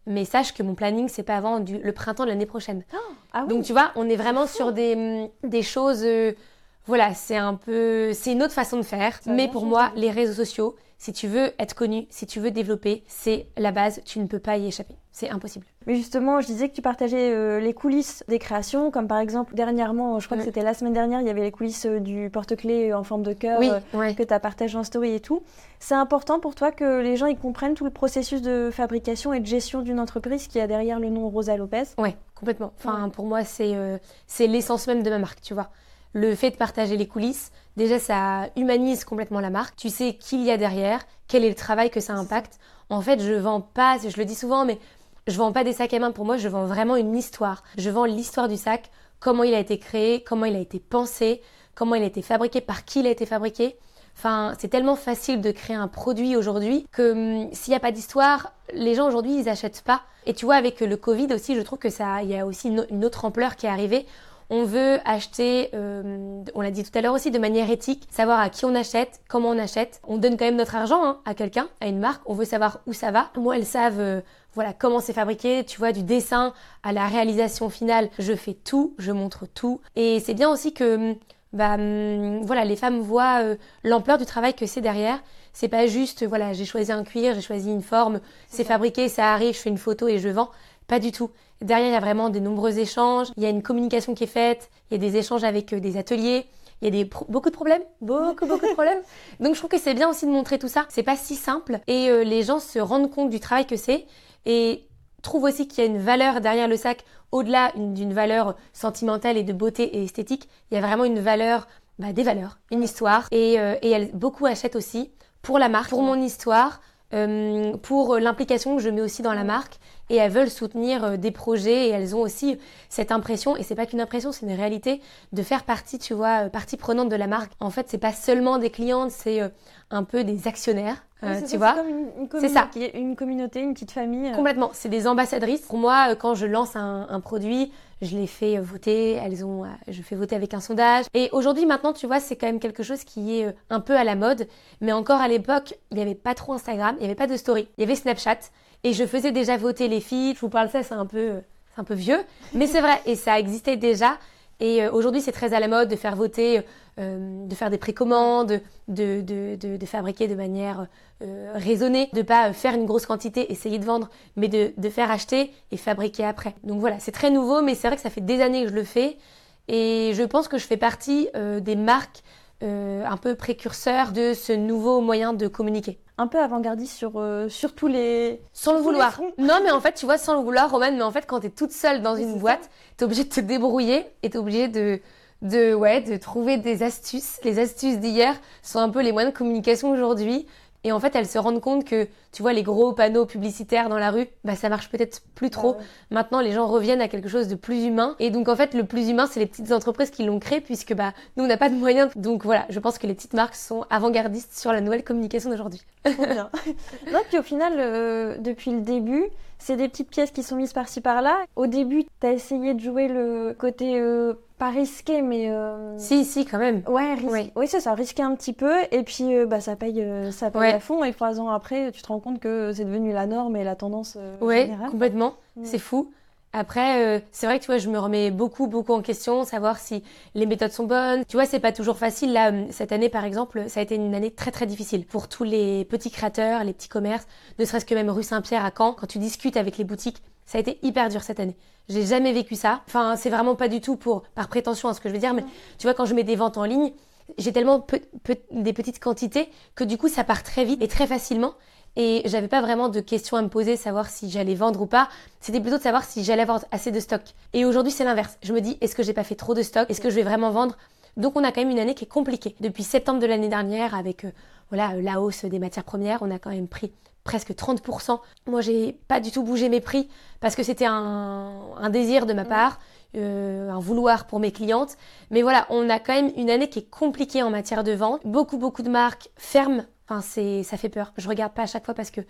mais 0.07 0.25
sache 0.25 0.53
que 0.53 0.63
mon 0.63 0.75
planning, 0.75 1.09
c'est 1.09 1.23
pas 1.23 1.37
avant 1.37 1.61
du, 1.61 1.79
le 1.79 1.93
printemps 1.93 2.25
de 2.25 2.29
l'année 2.29 2.47
prochaine. 2.47 2.85
Ah, 2.93 2.97
ah 3.33 3.47
Donc 3.47 3.65
tu 3.65 3.73
vois, 3.73 3.93
on 3.97 4.09
est 4.09 4.17
vraiment 4.17 4.47
sur 4.47 4.73
des, 4.73 5.31
des 5.43 5.63
choses... 5.63 6.05
Euh, 6.83 6.87
voilà, 6.87 7.15
c'est 7.15 7.37
un 7.37 7.55
peu... 7.55 8.13
C'est 8.13 8.33
une 8.33 8.43
autre 8.43 8.53
façon 8.53 8.77
de 8.77 8.83
faire. 8.83 9.21
Mais 9.27 9.49
pour 9.49 9.67
moi, 9.67 9.93
les 9.97 10.11
réseaux 10.11 10.35
sociaux, 10.35 10.77
si 11.03 11.13
tu 11.13 11.27
veux 11.27 11.53
être 11.59 11.75
connu, 11.75 12.07
si 12.11 12.27
tu 12.27 12.39
veux 12.39 12.53
développer, 12.53 13.03
c'est 13.09 13.49
la 13.57 13.73
base, 13.73 14.01
tu 14.05 14.21
ne 14.21 14.27
peux 14.27 14.39
pas 14.39 14.57
y 14.57 14.69
échapper. 14.69 14.95
C'est 15.11 15.29
impossible. 15.29 15.67
Mais 15.87 15.97
justement, 15.97 16.41
je 16.41 16.47
disais 16.47 16.69
que 16.69 16.75
tu 16.75 16.81
partageais 16.81 17.33
euh, 17.35 17.59
les 17.59 17.75
coulisses 17.75 18.23
des 18.29 18.39
créations, 18.39 18.93
comme 18.93 19.09
par 19.09 19.19
exemple 19.19 19.55
dernièrement, 19.55 20.21
je 20.21 20.27
crois 20.27 20.39
que 20.39 20.45
c'était 20.45 20.63
la 20.63 20.75
semaine 20.75 20.93
dernière, 20.93 21.21
il 21.21 21.27
y 21.27 21.31
avait 21.31 21.43
les 21.43 21.51
coulisses 21.51 21.87
euh, 21.87 21.99
du 21.99 22.31
porte-clés 22.31 22.95
en 22.95 23.03
forme 23.03 23.25
de 23.25 23.33
cœur 23.33 23.61
euh, 23.61 24.15
que 24.15 24.23
tu 24.23 24.33
as 24.33 24.39
partagé 24.39 24.79
en 24.79 24.85
story 24.85 25.13
et 25.13 25.21
tout. 25.21 25.43
C'est 25.81 25.97
important 25.97 26.39
pour 26.39 26.55
toi 26.55 26.71
que 26.71 27.01
les 27.01 27.17
gens 27.17 27.27
ils 27.27 27.37
comprennent 27.37 27.75
tout 27.75 27.85
le 27.85 27.91
processus 27.91 28.41
de 28.41 28.71
fabrication 28.73 29.33
et 29.33 29.41
de 29.41 29.47
gestion 29.47 29.83
d'une 29.83 29.99
entreprise 29.99 30.47
qui 30.47 30.61
a 30.61 30.69
derrière 30.69 31.01
le 31.01 31.11
nom 31.11 31.29
Rosa 31.29 31.57
Lopez? 31.57 31.83
Oui, 31.99 32.15
complètement. 32.35 32.73
Enfin, 32.79 33.09
pour 33.09 33.27
moi, 33.27 33.45
c'est 33.45 33.75
c'est 34.29 34.47
l'essence 34.47 34.87
même 34.87 35.03
de 35.03 35.11
ma 35.11 35.19
marque, 35.19 35.41
tu 35.41 35.53
vois 35.53 35.71
le 36.13 36.35
fait 36.35 36.51
de 36.51 36.57
partager 36.57 36.97
les 36.97 37.09
coulisses, 37.09 37.53
déjà 37.77 37.99
ça 37.99 38.49
humanise 38.57 39.05
complètement 39.05 39.41
la 39.41 39.51
marque. 39.51 39.77
Tu 39.77 39.89
sais 39.89 40.15
qui 40.15 40.37
il 40.37 40.45
y 40.45 40.51
a 40.51 40.57
derrière, 40.57 41.01
quel 41.29 41.45
est 41.45 41.49
le 41.49 41.55
travail 41.55 41.91
que 41.91 42.01
ça 42.01 42.15
impacte. 42.15 42.59
En 42.91 43.01
fait, 43.01 43.23
je 43.23 43.33
vends 43.33 43.61
pas, 43.63 43.99
je 43.99 44.17
le 44.19 44.25
dis 44.25 44.35
souvent, 44.35 44.65
mais 44.65 44.79
je 45.27 45.37
vends 45.37 45.53
pas 45.53 45.65
des 45.65 45.73
sacs 45.73 45.95
à 45.95 45.99
main 45.99 46.13
pour 46.13 46.25
moi, 46.25 46.37
je 46.37 46.49
vends 46.49 46.67
vraiment 46.67 46.97
une 46.97 47.17
histoire. 47.17 47.63
Je 47.79 47.91
vends 47.91 48.05
l'histoire 48.05 48.49
du 48.49 48.57
sac, 48.57 48.91
comment 49.21 49.45
il 49.45 49.55
a 49.55 49.59
été 49.59 49.79
créé, 49.79 50.23
comment 50.23 50.45
il 50.45 50.57
a 50.57 50.61
été 50.61 50.79
pensé, 50.79 51.41
comment 51.75 51.95
il 51.95 52.03
a 52.03 52.07
été 52.07 52.23
fabriqué, 52.23 52.61
par 52.61 52.85
qui 52.85 53.01
il 53.01 53.07
a 53.07 53.11
été 53.11 53.25
fabriqué. 53.25 53.77
Enfin, 54.15 54.53
c'est 54.59 54.69
tellement 54.69 54.97
facile 54.97 55.41
de 55.41 55.51
créer 55.51 55.77
un 55.77 55.89
produit 55.89 56.37
aujourd'hui 56.37 56.87
que 56.93 57.13
hum, 57.45 57.49
s'il 57.53 57.71
n'y 57.71 57.77
a 57.77 57.81
pas 57.81 57.93
d'histoire, 57.93 58.53
les 58.75 58.95
gens 58.95 59.07
aujourd'hui 59.07 59.39
ils 59.39 59.49
achètent 59.49 59.83
pas. 59.83 60.03
Et 60.27 60.35
tu 60.35 60.45
vois, 60.45 60.57
avec 60.57 60.81
le 60.81 60.97
Covid 60.97 61.29
aussi, 61.33 61.57
je 61.57 61.63
trouve 61.63 61.79
que 61.79 61.89
ça, 61.89 62.23
il 62.23 62.29
y 62.29 62.39
a 62.39 62.45
aussi 62.45 62.69
une 62.69 63.05
autre 63.05 63.25
ampleur 63.25 63.57
qui 63.57 63.67
est 63.67 63.71
arrivée 63.71 64.07
on 64.53 64.65
veut 64.65 64.99
acheter, 65.07 65.71
euh, 65.73 66.45
on 66.55 66.61
l'a 66.61 66.71
dit 66.71 66.85
tout 66.85 66.97
à 66.97 67.01
l'heure 67.01 67.15
aussi, 67.15 67.31
de 67.31 67.39
manière 67.39 67.71
éthique, 67.71 68.07
savoir 68.11 68.39
à 68.39 68.51
qui 68.51 68.67
on 68.67 68.75
achète, 68.75 69.23
comment 69.27 69.49
on 69.49 69.59
achète. 69.59 70.03
On 70.07 70.19
donne 70.19 70.37
quand 70.37 70.45
même 70.45 70.57
notre 70.57 70.77
argent 70.77 71.03
hein, 71.03 71.21
à 71.25 71.33
quelqu'un, 71.33 71.69
à 71.81 71.87
une 71.87 71.99
marque. 71.99 72.21
On 72.27 72.35
veut 72.35 72.45
savoir 72.45 72.81
où 72.87 72.93
ça 72.93 73.11
va. 73.11 73.31
Moi, 73.35 73.57
elles 73.57 73.65
savent, 73.65 73.99
euh, 73.99 74.21
voilà, 74.55 74.75
comment 74.75 75.01
c'est 75.01 75.15
fabriqué. 75.15 75.65
Tu 75.65 75.79
vois, 75.79 75.93
du 75.93 76.03
dessin 76.03 76.53
à 76.83 76.93
la 76.93 77.07
réalisation 77.07 77.71
finale, 77.71 78.11
je 78.19 78.35
fais 78.35 78.53
tout, 78.53 78.95
je 78.99 79.11
montre 79.11 79.47
tout. 79.47 79.81
Et 79.97 80.21
c'est 80.21 80.35
bien 80.35 80.51
aussi 80.51 80.75
que, 80.75 81.15
bah, 81.55 81.77
hum, 81.77 82.43
voilà, 82.43 82.67
les 82.67 82.77
femmes 82.77 83.01
voient 83.01 83.41
euh, 83.41 83.57
l'ampleur 83.85 84.19
du 84.19 84.27
travail 84.27 84.53
que 84.53 84.67
c'est 84.67 84.83
derrière. 84.83 85.19
C'est 85.55 85.69
pas 85.69 85.87
juste, 85.87 86.27
voilà, 86.27 86.53
j'ai 86.53 86.67
choisi 86.67 86.93
un 86.93 87.05
cuir, 87.05 87.35
j'ai 87.35 87.41
choisi 87.41 87.71
une 87.71 87.83
forme, 87.83 88.21
c'est 88.49 88.65
fabriqué, 88.65 89.09
ça 89.09 89.33
arrive, 89.33 89.55
je 89.55 89.61
fais 89.61 89.71
une 89.71 89.79
photo 89.79 90.09
et 90.09 90.19
je 90.19 90.29
vends. 90.29 90.51
Pas 90.93 90.99
du 90.99 91.11
tout. 91.11 91.31
Derrière, 91.63 91.89
il 91.89 91.93
y 91.93 91.97
a 91.97 92.01
vraiment 92.01 92.29
de 92.29 92.39
nombreux 92.39 92.79
échanges, 92.79 93.29
il 93.39 93.43
y 93.43 93.47
a 93.47 93.49
une 93.49 93.63
communication 93.63 94.13
qui 94.15 94.25
est 94.25 94.27
faite, 94.27 94.69
il 94.91 94.93
y 94.93 94.97
a 94.97 95.11
des 95.11 95.17
échanges 95.17 95.43
avec 95.43 95.73
euh, 95.73 95.81
des 95.81 95.97
ateliers, 95.97 96.45
il 96.83 96.85
y 96.85 96.89
a 96.89 96.91
des 96.91 97.11
beaucoup 97.31 97.49
de 97.49 97.55
problèmes, 97.55 97.81
beaucoup 98.03 98.45
beaucoup 98.45 98.67
de 98.67 98.75
problèmes. 98.75 99.01
Donc 99.41 99.55
je 99.55 99.59
trouve 99.59 99.71
que 99.71 99.79
c'est 99.79 99.95
bien 99.95 100.11
aussi 100.11 100.27
de 100.27 100.31
montrer 100.31 100.59
tout 100.59 100.69
ça. 100.69 100.85
C'est 100.91 101.03
pas 101.03 101.17
si 101.17 101.35
simple 101.35 101.81
et 101.87 102.11
euh, 102.11 102.25
les 102.25 102.43
gens 102.43 102.59
se 102.59 102.79
rendent 102.79 103.11
compte 103.11 103.31
du 103.31 103.41
travail 103.41 103.67
que 103.67 103.77
c'est 103.77 104.05
et 104.45 104.87
trouvent 105.23 105.45
aussi 105.45 105.67
qu'il 105.67 105.83
y 105.83 105.87
a 105.87 105.89
une 105.89 105.97
valeur 105.97 106.43
derrière 106.43 106.69
le 106.69 106.77
sac 106.77 107.07
au-delà 107.31 107.73
d'une 107.75 108.13
valeur 108.13 108.55
sentimentale 108.75 109.39
et 109.39 109.45
de 109.45 109.55
beauté 109.55 109.97
et 109.97 110.05
esthétique. 110.05 110.47
Il 110.71 110.75
y 110.75 110.77
a 110.77 110.87
vraiment 110.87 111.07
une 111.07 111.21
valeur, 111.21 111.69
bah, 112.01 112.13
des 112.13 112.23
valeurs, 112.23 112.59
une 112.71 112.83
histoire 112.83 113.29
et, 113.31 113.59
euh, 113.59 113.77
et 113.81 113.89
elles, 113.93 114.11
beaucoup 114.13 114.45
achètent 114.45 114.77
aussi 114.77 115.11
pour 115.41 115.59
la 115.59 115.71
marque, 115.71 115.89
pour 115.89 116.03
mon 116.03 116.21
histoire, 116.21 116.83
euh, 117.15 117.77
pour 117.79 118.19
l'implication 118.19 118.77
que 118.77 118.83
je 118.83 118.91
mets 118.91 119.01
aussi 119.01 119.23
dans 119.23 119.35
la 119.35 119.45
marque 119.45 119.79
et 120.11 120.17
elles 120.17 120.31
veulent 120.31 120.51
soutenir 120.51 121.05
euh, 121.05 121.17
des 121.17 121.31
projets 121.31 121.89
et 121.89 121.91
elles 121.91 122.15
ont 122.15 122.21
aussi 122.21 122.59
cette 122.89 123.13
impression 123.13 123.57
et 123.57 123.63
c'est 123.63 123.75
pas 123.75 123.87
qu'une 123.87 124.01
impression 124.01 124.33
c'est 124.33 124.47
une 124.47 124.55
réalité 124.55 125.01
de 125.33 125.43
faire 125.43 125.65
partie 125.65 125.99
tu 125.99 126.15
vois 126.15 126.47
euh, 126.47 126.49
partie 126.49 126.77
prenante 126.77 127.09
de 127.09 127.17
la 127.17 127.27
marque 127.27 127.53
en 127.61 127.71
fait 127.71 127.87
c'est 127.89 127.99
pas 127.99 128.13
seulement 128.13 128.59
des 128.59 128.71
clientes 128.71 129.11
c'est 129.11 129.41
un 129.91 130.05
peu 130.05 130.25
des 130.25 130.49
actionnaires 130.49 131.05
tu 131.49 131.57
vois 131.57 131.77
c'est 132.41 132.49
ça 132.49 132.69
une 132.95 133.15
communauté 133.15 133.61
une 133.61 133.75
petite 133.75 133.93
famille 133.93 134.33
complètement 134.33 134.71
c'est 134.73 134.89
des 134.89 135.07
ambassadrices 135.07 135.63
pour 135.63 135.79
moi 135.79 136.15
quand 136.17 136.35
je 136.35 136.47
lance 136.47 136.77
un, 136.77 137.07
un 137.09 137.21
produit 137.21 137.71
je 138.03 138.17
les 138.17 138.27
fais 138.27 138.59
voter, 138.59 139.13
elles 139.13 139.45
ont, 139.45 139.65
je 139.89 140.03
fais 140.03 140.17
voter 140.17 140.35
avec 140.35 140.53
un 140.55 140.61
sondage. 140.61 141.07
Et 141.15 141.29
aujourd'hui, 141.33 141.65
maintenant, 141.67 141.93
tu 141.93 142.07
vois, 142.07 142.19
c'est 142.19 142.37
quand 142.37 142.47
même 142.47 142.59
quelque 142.59 142.83
chose 142.83 143.05
qui 143.05 143.39
est 143.39 143.47
euh, 143.47 143.53
un 143.71 143.81
peu 143.81 143.97
à 143.97 144.05
la 144.05 144.17
mode. 144.17 144.49
Mais 144.81 144.93
encore 144.93 145.21
à 145.21 145.29
l'époque, 145.29 145.75
il 145.91 145.97
n'y 145.97 146.03
avait 146.03 146.17
pas 146.17 146.35
trop 146.35 146.53
Instagram, 146.53 146.97
il 146.99 147.01
n'y 147.01 147.07
avait 147.07 147.15
pas 147.15 147.29
de 147.29 147.37
story. 147.37 147.69
Il 147.79 147.83
y 147.83 147.85
avait 147.85 147.95
Snapchat. 147.95 148.39
Et 148.85 148.93
je 148.93 149.07
faisais 149.07 149.33
déjà 149.33 149.57
voter 149.57 149.89
les 149.89 150.01
filles. 150.01 150.35
Je 150.35 150.41
vous 150.41 150.49
parle 150.49 150.69
ça, 150.69 150.83
c'est 150.83 150.95
un 150.95 151.07
peu, 151.07 151.41
c'est 151.75 151.81
un 151.81 151.85
peu 151.85 151.95
vieux. 151.95 152.21
Mais 152.55 152.67
c'est 152.67 152.81
vrai. 152.81 153.01
Et 153.07 153.15
ça 153.15 153.39
existait 153.39 153.77
déjà. 153.77 154.19
Et 154.63 154.83
euh, 154.83 154.93
aujourd'hui, 154.93 155.21
c'est 155.21 155.33
très 155.33 155.55
à 155.55 155.61
la 155.61 155.69
mode 155.69 155.89
de 155.89 155.97
faire 155.97 156.15
voter 156.15 156.63
euh, 156.99 157.47
de 157.47 157.55
faire 157.55 157.69
des 157.69 157.79
précommandes, 157.79 158.61
de, 158.87 159.21
de, 159.21 159.57
de, 159.57 159.87
fabriquer 159.87 160.29
de 160.29 160.35
manière 160.35 160.87
euh, 161.23 161.53
raisonnée, 161.55 162.11
de 162.13 162.23
pas 162.23 162.53
faire 162.53 162.75
une 162.75 162.87
grosse 162.87 163.07
quantité, 163.07 163.51
essayer 163.51 163.79
de 163.79 163.85
vendre, 163.85 164.09
mais 164.37 164.49
de, 164.49 164.73
de 164.77 164.89
faire 164.89 165.11
acheter 165.11 165.53
et 165.73 165.77
fabriquer 165.77 166.25
après. 166.25 166.55
Donc 166.63 166.81
voilà, 166.81 167.01
c'est 167.01 167.11
très 167.11 167.31
nouveau, 167.31 167.61
mais 167.61 167.75
c'est 167.75 167.89
vrai 167.89 167.97
que 167.97 168.03
ça 168.03 168.11
fait 168.11 168.21
des 168.21 168.41
années 168.41 168.63
que 168.63 168.71
je 168.71 168.75
le 168.75 168.85
fais. 168.85 169.17
Et 169.69 170.13
je 170.15 170.23
pense 170.23 170.49
que 170.49 170.59
je 170.59 170.67
fais 170.67 170.77
partie 170.77 171.29
des 171.61 171.77
marques 171.77 172.23
un 172.63 173.17
peu 173.17 173.35
précurseurs 173.35 174.13
de 174.13 174.35
ce 174.35 174.53
nouveau 174.53 175.01
moyen 175.01 175.33
de 175.33 175.49
communiquer. 175.49 175.99
Un 176.19 176.27
peu 176.27 176.39
avant-gardiste 176.39 176.97
sur, 176.97 177.13
sur 177.49 177.75
tous 177.75 177.89
les... 177.89 178.41
Sans 178.53 178.75
le 178.75 178.81
vouloir. 178.81 179.21
Non, 179.39 179.59
mais 179.65 179.71
en 179.71 179.81
fait, 179.81 179.95
tu 179.95 180.07
vois, 180.07 180.19
sans 180.19 180.35
le 180.35 180.41
vouloir, 180.41 180.71
Romane, 180.71 180.97
mais 180.97 181.03
en 181.03 181.11
fait, 181.11 181.27
quand 181.27 181.41
tu 181.41 181.47
es 181.47 181.51
toute 181.51 181.73
seule 181.73 182.03
dans 182.03 182.15
une 182.15 182.39
boîte, 182.39 182.71
tu 182.97 183.03
es 183.03 183.05
obligée 183.05 183.25
de 183.25 183.31
te 183.31 183.41
débrouiller 183.41 184.07
et 184.23 184.31
tu 184.31 184.37
es 184.37 184.39
obligée 184.39 184.69
de 184.69 185.01
de, 185.43 185.75
ouais, 185.75 186.01
de 186.01 186.17
trouver 186.17 186.57
des 186.57 186.83
astuces. 186.83 187.39
Les 187.45 187.59
astuces 187.59 187.99
d'hier 187.99 188.35
sont 188.63 188.79
un 188.79 188.89
peu 188.89 189.03
les 189.03 189.13
moyens 189.13 189.33
de 189.33 189.37
communication 189.37 189.91
aujourd'hui. 189.91 190.47
Et 190.85 190.93
en 190.93 190.99
fait, 190.99 191.15
elles 191.15 191.29
se 191.29 191.39
rendent 191.39 191.61
compte 191.61 191.85
que, 191.85 192.09
tu 192.33 192.43
vois, 192.43 192.53
les 192.53 192.65
gros 192.65 192.93
panneaux 192.93 193.25
publicitaires 193.25 193.89
dans 193.89 193.99
la 193.99 194.11
rue, 194.11 194.27
bah, 194.45 194.57
ça 194.57 194.69
marche 194.69 194.89
peut-être 194.91 195.23
plus 195.35 195.51
trop. 195.51 195.77
Maintenant, 196.11 196.41
les 196.41 196.53
gens 196.53 196.67
reviennent 196.67 197.01
à 197.01 197.09
quelque 197.09 197.29
chose 197.29 197.47
de 197.47 197.55
plus 197.55 197.85
humain. 197.85 198.17
Et 198.19 198.31
donc, 198.31 198.49
en 198.49 198.57
fait, 198.57 198.75
le 198.75 198.85
plus 198.85 199.09
humain, 199.09 199.27
c'est 199.31 199.39
les 199.39 199.47
petites 199.47 199.71
entreprises 199.71 200.11
qui 200.11 200.25
l'ont 200.25 200.41
créé, 200.41 200.61
puisque, 200.61 200.95
bah, 200.95 201.13
nous, 201.37 201.45
on 201.45 201.47
n'a 201.47 201.57
pas 201.57 201.69
de 201.69 201.77
moyens. 201.77 202.11
Donc, 202.17 202.45
voilà, 202.45 202.67
je 202.69 202.81
pense 202.81 202.99
que 202.99 203.07
les 203.07 203.15
petites 203.15 203.35
marques 203.35 203.55
sont 203.55 203.85
avant-gardistes 203.91 204.59
sur 204.59 204.73
la 204.73 204.81
nouvelle 204.81 205.05
communication 205.05 205.51
d'aujourd'hui. 205.51 205.83
bien. 206.05 206.51
non, 207.13 207.21
puis 207.29 207.39
au 207.39 207.43
final, 207.43 207.75
euh, 207.79 208.37
depuis 208.39 208.73
le 208.73 208.81
début, 208.81 209.29
c'est 209.63 209.77
des 209.77 209.89
petites 209.89 210.11
pièces 210.11 210.33
qui 210.33 210.43
sont 210.43 210.57
mises 210.57 210.73
par-ci 210.73 211.01
par-là. 211.01 211.39
Au 211.55 211.69
début, 211.69 212.05
tu 212.21 212.27
as 212.27 212.33
essayé 212.33 212.75
de 212.75 212.81
jouer 212.81 213.07
le 213.07 213.55
côté 213.57 214.01
euh, 214.01 214.35
pas 214.63 214.71
risqué, 214.71 215.23
mais. 215.23 215.51
Euh, 215.51 215.99
si, 215.99 216.25
si, 216.25 216.45
quand 216.45 216.59
même. 216.59 216.83
Ouais, 216.87 217.17
oui, 217.25 217.51
oui 217.57 217.67
c'est 217.67 217.81
ça, 217.81 217.95
risqué 217.95 218.23
un 218.23 218.37
petit 218.37 218.53
peu. 218.53 218.73
Et 218.93 219.03
puis, 219.03 219.35
euh, 219.35 219.45
bah, 219.45 219.61
ça 219.61 219.75
paye, 219.75 220.07
ça 220.31 220.53
paye 220.53 220.71
à 220.71 220.79
fond. 220.79 221.03
Et 221.03 221.13
trois 221.13 221.41
ans 221.41 221.49
après, 221.49 221.91
tu 221.91 222.01
te 222.01 222.07
rends 222.07 222.21
compte 222.21 222.39
que 222.39 222.73
c'est 222.73 222.85
devenu 222.85 223.13
la 223.13 223.27
norme 223.27 223.57
et 223.57 223.65
la 223.65 223.75
tendance. 223.75 224.17
ouais, 224.41 224.71
complètement. 224.91 225.35
C'est 225.65 225.79
fou. 225.79 226.13
Après, 226.55 227.03
euh, 227.03 227.21
c'est 227.33 227.47
vrai 227.47 227.59
que 227.59 227.65
tu 227.65 227.71
vois, 227.71 227.79
je 227.79 227.89
me 227.89 227.99
remets 227.99 228.31
beaucoup, 228.31 228.67
beaucoup 228.67 228.93
en 228.93 229.01
question, 229.01 229.45
savoir 229.45 229.79
si 229.79 230.03
les 230.35 230.45
méthodes 230.45 230.71
sont 230.71 230.85
bonnes. 230.85 231.25
Tu 231.27 231.39
vois, 231.39 231.47
c'est 231.47 231.61
pas 231.61 231.73
toujours 231.73 231.97
facile. 231.97 232.35
Là, 232.35 232.53
euh, 232.53 232.67
cette 232.71 232.93
année, 232.93 233.09
par 233.09 233.25
exemple, 233.25 233.65
ça 233.69 233.81
a 233.81 233.83
été 233.83 233.95
une 233.95 234.15
année 234.15 234.31
très, 234.31 234.51
très 234.51 234.67
difficile 234.67 235.07
pour 235.07 235.29
tous 235.29 235.45
les 235.45 235.87
petits 235.87 236.11
créateurs, 236.11 236.63
les 236.63 236.75
petits 236.75 236.91
commerces, 236.91 237.27
ne 237.59 237.65
serait-ce 237.65 237.87
que 237.87 237.95
même 237.95 238.11
rue 238.11 238.23
Saint-Pierre 238.23 238.67
à 238.67 238.71
Caen. 238.77 238.93
Quand 238.93 239.07
tu 239.07 239.19
discutes 239.19 239.57
avec 239.57 239.79
les 239.79 239.85
boutiques, 239.85 240.23
ça 240.53 240.59
a 240.59 240.61
été 240.61 240.79
hyper 240.83 241.09
dur 241.09 241.23
cette 241.23 241.41
année. 241.41 241.57
J'ai 241.89 242.05
jamais 242.05 242.31
vécu 242.35 242.57
ça. 242.57 242.83
Enfin, 242.87 243.17
c'est 243.17 243.31
vraiment 243.31 243.55
pas 243.55 243.69
du 243.69 243.81
tout 243.81 243.97
pour 243.97 244.21
par 244.35 244.49
prétention 244.49 244.91
à 244.91 244.93
ce 244.93 245.01
que 245.01 245.09
je 245.09 245.15
veux 245.15 245.19
dire, 245.19 245.33
mais 245.33 245.47
tu 245.79 245.87
vois, 245.87 245.95
quand 245.95 246.05
je 246.05 246.15
mets 246.15 246.25
des 246.25 246.37
ventes 246.37 246.59
en 246.59 246.65
ligne, 246.65 246.93
j'ai 247.39 247.55
tellement 247.55 247.81
peu, 247.81 248.03
des 248.51 248.75
petites 248.75 249.01
quantités 249.01 249.49
que 249.75 249.83
du 249.83 249.97
coup, 249.97 250.09
ça 250.09 250.25
part 250.25 250.43
très 250.43 250.67
vite 250.67 250.83
et 250.83 250.89
très 250.89 251.07
facilement 251.07 251.55
et 251.97 252.21
j'avais 252.27 252.49
pas 252.49 252.61
vraiment 252.61 252.91
de 252.91 253.01
questions 253.01 253.39
à 253.39 253.43
me 253.43 253.49
poser, 253.49 253.79
savoir 253.79 254.11
si 254.11 254.29
j'allais 254.29 254.55
vendre 254.55 254.83
ou 254.83 254.87
pas. 254.87 255.09
C'était 255.41 255.59
plutôt 255.59 255.79
de 255.79 255.83
savoir 255.83 256.05
si 256.05 256.23
j'allais 256.23 256.43
avoir 256.43 256.63
assez 256.71 256.91
de 256.91 257.01
stock. 257.01 257.23
Et 257.55 257.65
aujourd'hui, 257.65 257.91
c'est 257.91 258.05
l'inverse. 258.05 258.37
Je 258.43 258.53
me 258.53 258.61
dis, 258.61 258.77
est-ce 258.83 258.95
que 258.95 259.03
j'ai 259.03 259.15
pas 259.15 259.25
fait 259.25 259.37
trop 259.37 259.55
de 259.55 259.63
stock? 259.63 259.89
Est-ce 259.89 260.03
que 260.03 260.11
je 260.11 260.17
vais 260.17 260.23
vraiment 260.23 260.51
vendre? 260.51 260.77
Donc, 261.17 261.35
on 261.35 261.45
a 261.45 261.51
quand 261.51 261.63
même 261.63 261.71
une 261.71 261.79
année 261.79 261.95
qui 261.95 262.05
est 262.05 262.09
compliquée. 262.09 262.57
Depuis 262.61 262.83
septembre 262.83 263.21
de 263.21 263.27
l'année 263.27 263.49
dernière, 263.49 263.95
avec 263.95 264.27
euh, 264.27 264.31
voilà 264.69 265.01
la 265.01 265.23
hausse 265.23 265.47
des 265.47 265.59
matières 265.59 265.85
premières, 265.85 266.19
on 266.21 266.31
a 266.31 266.39
quand 266.39 266.51
même 266.51 266.69
pris 266.69 266.93
presque 267.25 267.53
30%. 267.53 268.21
Moi, 268.47 268.61
j'ai 268.61 268.93
pas 269.09 269.21
du 269.21 269.31
tout 269.31 269.43
bougé 269.43 269.69
mes 269.69 269.81
prix 269.81 270.09
parce 270.41 270.57
que 270.57 270.63
c'était 270.63 270.87
un, 270.87 271.53
un, 271.79 271.91
désir 271.91 272.27
de 272.27 272.33
ma 272.33 272.45
part, 272.45 272.79
euh, 273.17 273.71
un 273.71 273.79
vouloir 273.79 274.27
pour 274.27 274.41
mes 274.41 274.53
clientes. 274.53 274.97
Mais 275.31 275.43
voilà, 275.43 275.67
on 275.71 275.89
a 275.89 275.99
quand 275.99 276.15
même 276.15 276.33
une 276.37 276.51
année 276.51 276.69
qui 276.69 276.81
est 276.81 276.91
compliquée 276.91 277.43
en 277.43 277.51
matière 277.51 277.85
de 277.85 277.93
vente. 277.93 278.21
Beaucoup, 278.25 278.59
beaucoup 278.59 278.83
de 278.83 278.91
marques 278.91 279.29
ferment 279.37 279.85
Enfin, 280.09 280.21
c'est, 280.21 280.63
ça 280.63 280.77
fait 280.77 280.89
peur. 280.89 281.13
Je 281.17 281.29
regarde 281.29 281.53
pas 281.53 281.63
à 281.63 281.67
chaque 281.67 281.85
fois 281.85 281.95
parce 281.95 282.11
que 282.11 282.21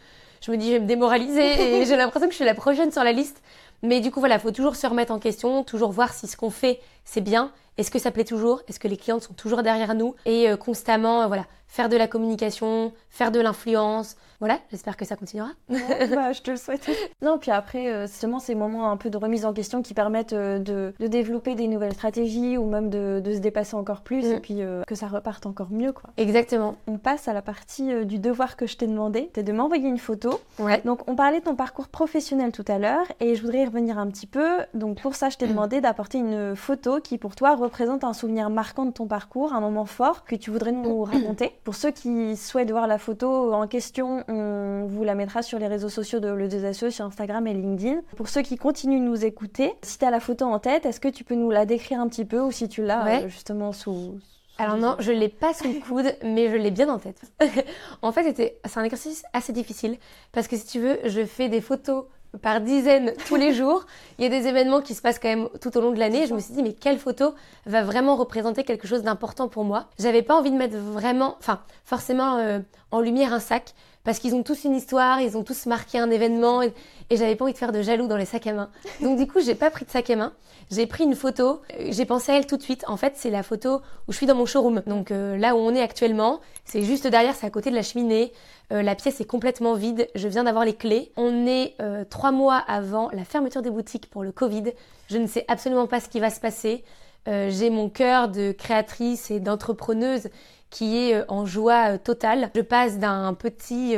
je 0.40 0.50
me 0.50 0.56
dis 0.56 0.68
je 0.68 0.72
vais 0.74 0.80
me 0.80 0.86
démoraliser 0.86 1.40
et 1.80 1.86
j'ai 1.86 1.96
l'impression 1.96 2.28
que 2.28 2.32
je 2.32 2.36
suis 2.36 2.44
la 2.44 2.54
prochaine 2.54 2.92
sur 2.92 3.02
la 3.02 3.12
liste. 3.12 3.42
Mais 3.82 4.00
du 4.00 4.10
coup, 4.10 4.20
voilà, 4.20 4.38
faut 4.38 4.52
toujours 4.52 4.76
se 4.76 4.86
remettre 4.86 5.12
en 5.12 5.18
question, 5.18 5.64
toujours 5.64 5.90
voir 5.90 6.12
si 6.12 6.28
ce 6.28 6.36
qu'on 6.36 6.50
fait, 6.50 6.80
c'est 7.04 7.20
bien. 7.20 7.52
Est-ce 7.78 7.90
que 7.90 7.98
ça 7.98 8.10
plaît 8.10 8.24
toujours? 8.24 8.62
Est-ce 8.68 8.78
que 8.78 8.88
les 8.88 8.96
clientes 8.96 9.22
sont 9.22 9.34
toujours 9.34 9.62
derrière 9.62 9.94
nous? 9.94 10.14
Et 10.26 10.48
euh, 10.48 10.56
constamment, 10.56 11.26
voilà, 11.26 11.46
faire 11.72 11.88
de 11.88 11.96
la 11.96 12.06
communication, 12.06 12.92
faire 13.08 13.32
de 13.32 13.40
l'influence. 13.40 14.16
Voilà, 14.40 14.58
j'espère 14.70 14.96
que 14.96 15.06
ça 15.06 15.16
continuera. 15.16 15.50
bah, 15.68 16.32
je 16.32 16.42
te 16.42 16.50
le 16.50 16.56
souhaite. 16.56 16.90
Non, 17.22 17.38
puis 17.38 17.50
après, 17.50 17.90
euh, 17.90 18.06
seulement 18.06 18.40
ces 18.40 18.54
moments 18.54 18.90
un 18.90 18.96
peu 18.98 19.08
de 19.08 19.16
remise 19.16 19.46
en 19.46 19.54
question 19.54 19.80
qui 19.80 19.94
permettent 19.94 20.34
euh, 20.34 20.58
de, 20.58 20.92
de, 20.98 21.06
développer 21.06 21.54
des 21.54 21.68
nouvelles 21.68 21.94
stratégies 21.94 22.58
ou 22.58 22.66
même 22.66 22.90
de, 22.90 23.22
de 23.24 23.32
se 23.32 23.38
dépasser 23.38 23.74
encore 23.74 24.02
plus 24.02 24.24
mm. 24.24 24.32
et 24.32 24.40
puis 24.40 24.56
euh, 24.60 24.82
que 24.82 24.96
ça 24.96 25.06
reparte 25.06 25.46
encore 25.46 25.70
mieux. 25.70 25.92
Quoi. 25.92 26.10
Exactement. 26.18 26.74
On 26.88 26.98
passe 26.98 27.28
à 27.28 27.32
la 27.32 27.40
partie 27.40 28.04
du 28.04 28.18
devoir 28.18 28.56
que 28.56 28.66
je 28.66 28.76
t'ai 28.76 28.86
demandé, 28.86 29.30
c'est 29.34 29.44
de 29.44 29.52
m'envoyer 29.52 29.88
une 29.88 29.96
photo. 29.96 30.40
Ouais. 30.58 30.82
Donc, 30.84 31.08
on 31.08 31.14
parlait 31.14 31.38
de 31.38 31.44
ton 31.44 31.54
parcours 31.54 31.88
professionnel 31.88 32.52
tout 32.52 32.64
à 32.68 32.78
l'heure 32.78 33.06
et 33.20 33.34
je 33.34 33.42
voudrais 33.42 33.62
y 33.62 33.64
revenir 33.64 33.96
un 33.96 34.08
petit 34.08 34.26
peu. 34.26 34.58
Donc, 34.74 35.00
pour 35.00 35.14
ça, 35.14 35.30
je 35.30 35.38
t'ai 35.38 35.46
demandé 35.46 35.80
d'apporter 35.80 36.18
une 36.18 36.54
photo 36.54 36.91
qui, 37.00 37.18
pour 37.18 37.34
toi, 37.34 37.54
représente 37.54 38.04
un 38.04 38.12
souvenir 38.12 38.50
marquant 38.50 38.84
de 38.84 38.92
ton 38.92 39.06
parcours, 39.06 39.52
un 39.52 39.60
moment 39.60 39.84
fort 39.84 40.24
que 40.24 40.36
tu 40.36 40.50
voudrais 40.50 40.72
nous 40.72 41.04
raconter. 41.04 41.52
Pour 41.64 41.74
ceux 41.74 41.90
qui 41.90 42.36
souhaitent 42.36 42.70
voir 42.70 42.86
la 42.86 42.98
photo 42.98 43.52
en 43.52 43.66
question, 43.66 44.24
on 44.28 44.86
vous 44.88 45.04
la 45.04 45.14
mettra 45.14 45.42
sur 45.42 45.58
les 45.58 45.68
réseaux 45.68 45.88
sociaux 45.88 46.20
de 46.20 46.28
Le 46.28 46.48
2 46.48 46.72
sur 46.72 47.04
Instagram 47.04 47.46
et 47.46 47.54
LinkedIn. 47.54 48.00
Pour 48.16 48.28
ceux 48.28 48.42
qui 48.42 48.56
continuent 48.56 49.00
de 49.00 49.04
nous 49.04 49.24
écouter, 49.24 49.74
si 49.82 49.98
tu 49.98 50.04
as 50.04 50.10
la 50.10 50.20
photo 50.20 50.44
en 50.44 50.58
tête, 50.58 50.86
est-ce 50.86 51.00
que 51.00 51.08
tu 51.08 51.24
peux 51.24 51.34
nous 51.34 51.50
la 51.50 51.66
décrire 51.66 52.00
un 52.00 52.08
petit 52.08 52.24
peu 52.24 52.40
ou 52.40 52.50
si 52.50 52.68
tu 52.68 52.82
l'as 52.82 53.22
euh, 53.22 53.28
justement 53.28 53.72
sous, 53.72 54.14
alors 54.58 54.76
non, 54.76 54.96
je 54.98 55.12
l'ai 55.12 55.28
pas 55.28 55.54
sous 55.54 55.64
le 55.64 55.80
coude, 55.80 56.14
mais 56.22 56.50
je 56.50 56.56
l'ai 56.56 56.70
bien 56.70 56.88
en 56.88 56.98
tête. 56.98 57.20
en 58.02 58.12
fait, 58.12 58.32
c'est 58.36 58.78
un 58.78 58.84
exercice 58.84 59.24
assez 59.32 59.52
difficile 59.52 59.96
parce 60.30 60.46
que 60.46 60.56
si 60.56 60.66
tu 60.66 60.78
veux, 60.78 60.98
je 61.04 61.24
fais 61.24 61.48
des 61.48 61.60
photos 61.60 62.04
par 62.40 62.60
dizaines 62.60 63.12
tous 63.26 63.36
les 63.36 63.52
jours. 63.52 63.84
Il 64.18 64.24
y 64.24 64.26
a 64.26 64.30
des 64.30 64.46
événements 64.46 64.80
qui 64.80 64.94
se 64.94 65.02
passent 65.02 65.18
quand 65.18 65.28
même 65.28 65.48
tout 65.60 65.76
au 65.76 65.80
long 65.80 65.90
de 65.90 65.98
l'année. 65.98 66.26
Je 66.26 66.34
me 66.34 66.40
suis 66.40 66.54
dit, 66.54 66.62
mais 66.62 66.72
quelle 66.72 66.98
photo 66.98 67.34
va 67.66 67.82
vraiment 67.82 68.16
représenter 68.16 68.64
quelque 68.64 68.86
chose 68.86 69.02
d'important 69.02 69.48
pour 69.48 69.64
moi? 69.64 69.88
J'avais 69.98 70.22
pas 70.22 70.34
envie 70.34 70.50
de 70.50 70.56
mettre 70.56 70.76
vraiment, 70.76 71.36
enfin, 71.38 71.60
forcément 71.84 72.38
euh, 72.38 72.60
en 72.90 73.00
lumière 73.00 73.32
un 73.32 73.40
sac, 73.40 73.74
parce 74.04 74.18
qu'ils 74.18 74.34
ont 74.34 74.42
tous 74.42 74.64
une 74.64 74.74
histoire, 74.74 75.20
ils 75.20 75.36
ont 75.36 75.44
tous 75.44 75.66
marqué 75.66 75.98
un 75.98 76.10
événement, 76.10 76.62
et, 76.62 76.72
j'avais 77.10 77.36
pas 77.36 77.44
envie 77.44 77.52
de 77.52 77.58
faire 77.58 77.72
de 77.72 77.82
jaloux 77.82 78.06
dans 78.06 78.16
les 78.16 78.24
sacs 78.24 78.46
à 78.46 78.52
main. 78.52 78.70
Donc 79.00 79.18
du 79.18 79.26
coup, 79.26 79.40
j'ai 79.40 79.54
pas 79.54 79.70
pris 79.70 79.84
de 79.84 79.90
sac 79.90 80.08
à 80.10 80.16
main. 80.16 80.32
J'ai 80.70 80.86
pris 80.86 81.04
une 81.04 81.14
photo, 81.14 81.60
euh, 81.78 81.88
j'ai 81.90 82.06
pensé 82.06 82.32
à 82.32 82.36
elle 82.36 82.46
tout 82.46 82.56
de 82.56 82.62
suite. 82.62 82.84
En 82.88 82.96
fait, 82.96 83.12
c'est 83.16 83.28
la 83.28 83.42
photo 83.42 83.82
où 84.08 84.12
je 84.12 84.16
suis 84.16 84.26
dans 84.26 84.34
mon 84.34 84.46
showroom. 84.46 84.82
Donc 84.86 85.10
euh, 85.10 85.36
là 85.36 85.54
où 85.54 85.58
on 85.58 85.74
est 85.74 85.82
actuellement, 85.82 86.40
c'est 86.64 86.82
juste 86.82 87.06
derrière, 87.06 87.34
c'est 87.34 87.46
à 87.46 87.50
côté 87.50 87.70
de 87.70 87.74
la 87.74 87.82
cheminée. 87.82 88.32
Euh, 88.72 88.80
la 88.80 88.94
pièce 88.94 89.20
est 89.20 89.26
complètement 89.26 89.74
vide. 89.74 90.08
Je 90.14 90.28
viens 90.28 90.44
d'avoir 90.44 90.64
les 90.64 90.74
clés. 90.74 91.12
On 91.16 91.46
est 91.46 91.76
trois 92.08 92.32
mois 92.32 92.56
avant 92.56 93.10
la 93.12 93.24
fermeture 93.24 93.60
des 93.60 93.70
boutiques 93.70 94.08
pour 94.08 94.22
le 94.24 94.32
Covid. 94.32 94.72
Je 95.10 95.18
ne 95.18 95.26
sais 95.26 95.44
absolument 95.48 95.86
pas 95.86 96.00
ce 96.00 96.08
qui 96.08 96.20
va 96.20 96.30
se 96.30 96.40
passer. 96.40 96.84
j'ai 97.26 97.68
mon 97.68 97.90
cœur 97.90 98.28
de 98.28 98.52
créatrice 98.52 99.30
et 99.30 99.40
d'entrepreneuse 99.40 100.28
qui 100.72 100.98
est 100.98 101.22
en 101.28 101.46
joie 101.46 101.98
totale. 101.98 102.50
Je 102.56 102.62
passe 102.62 102.98
d'un 102.98 103.32
petit 103.34 103.94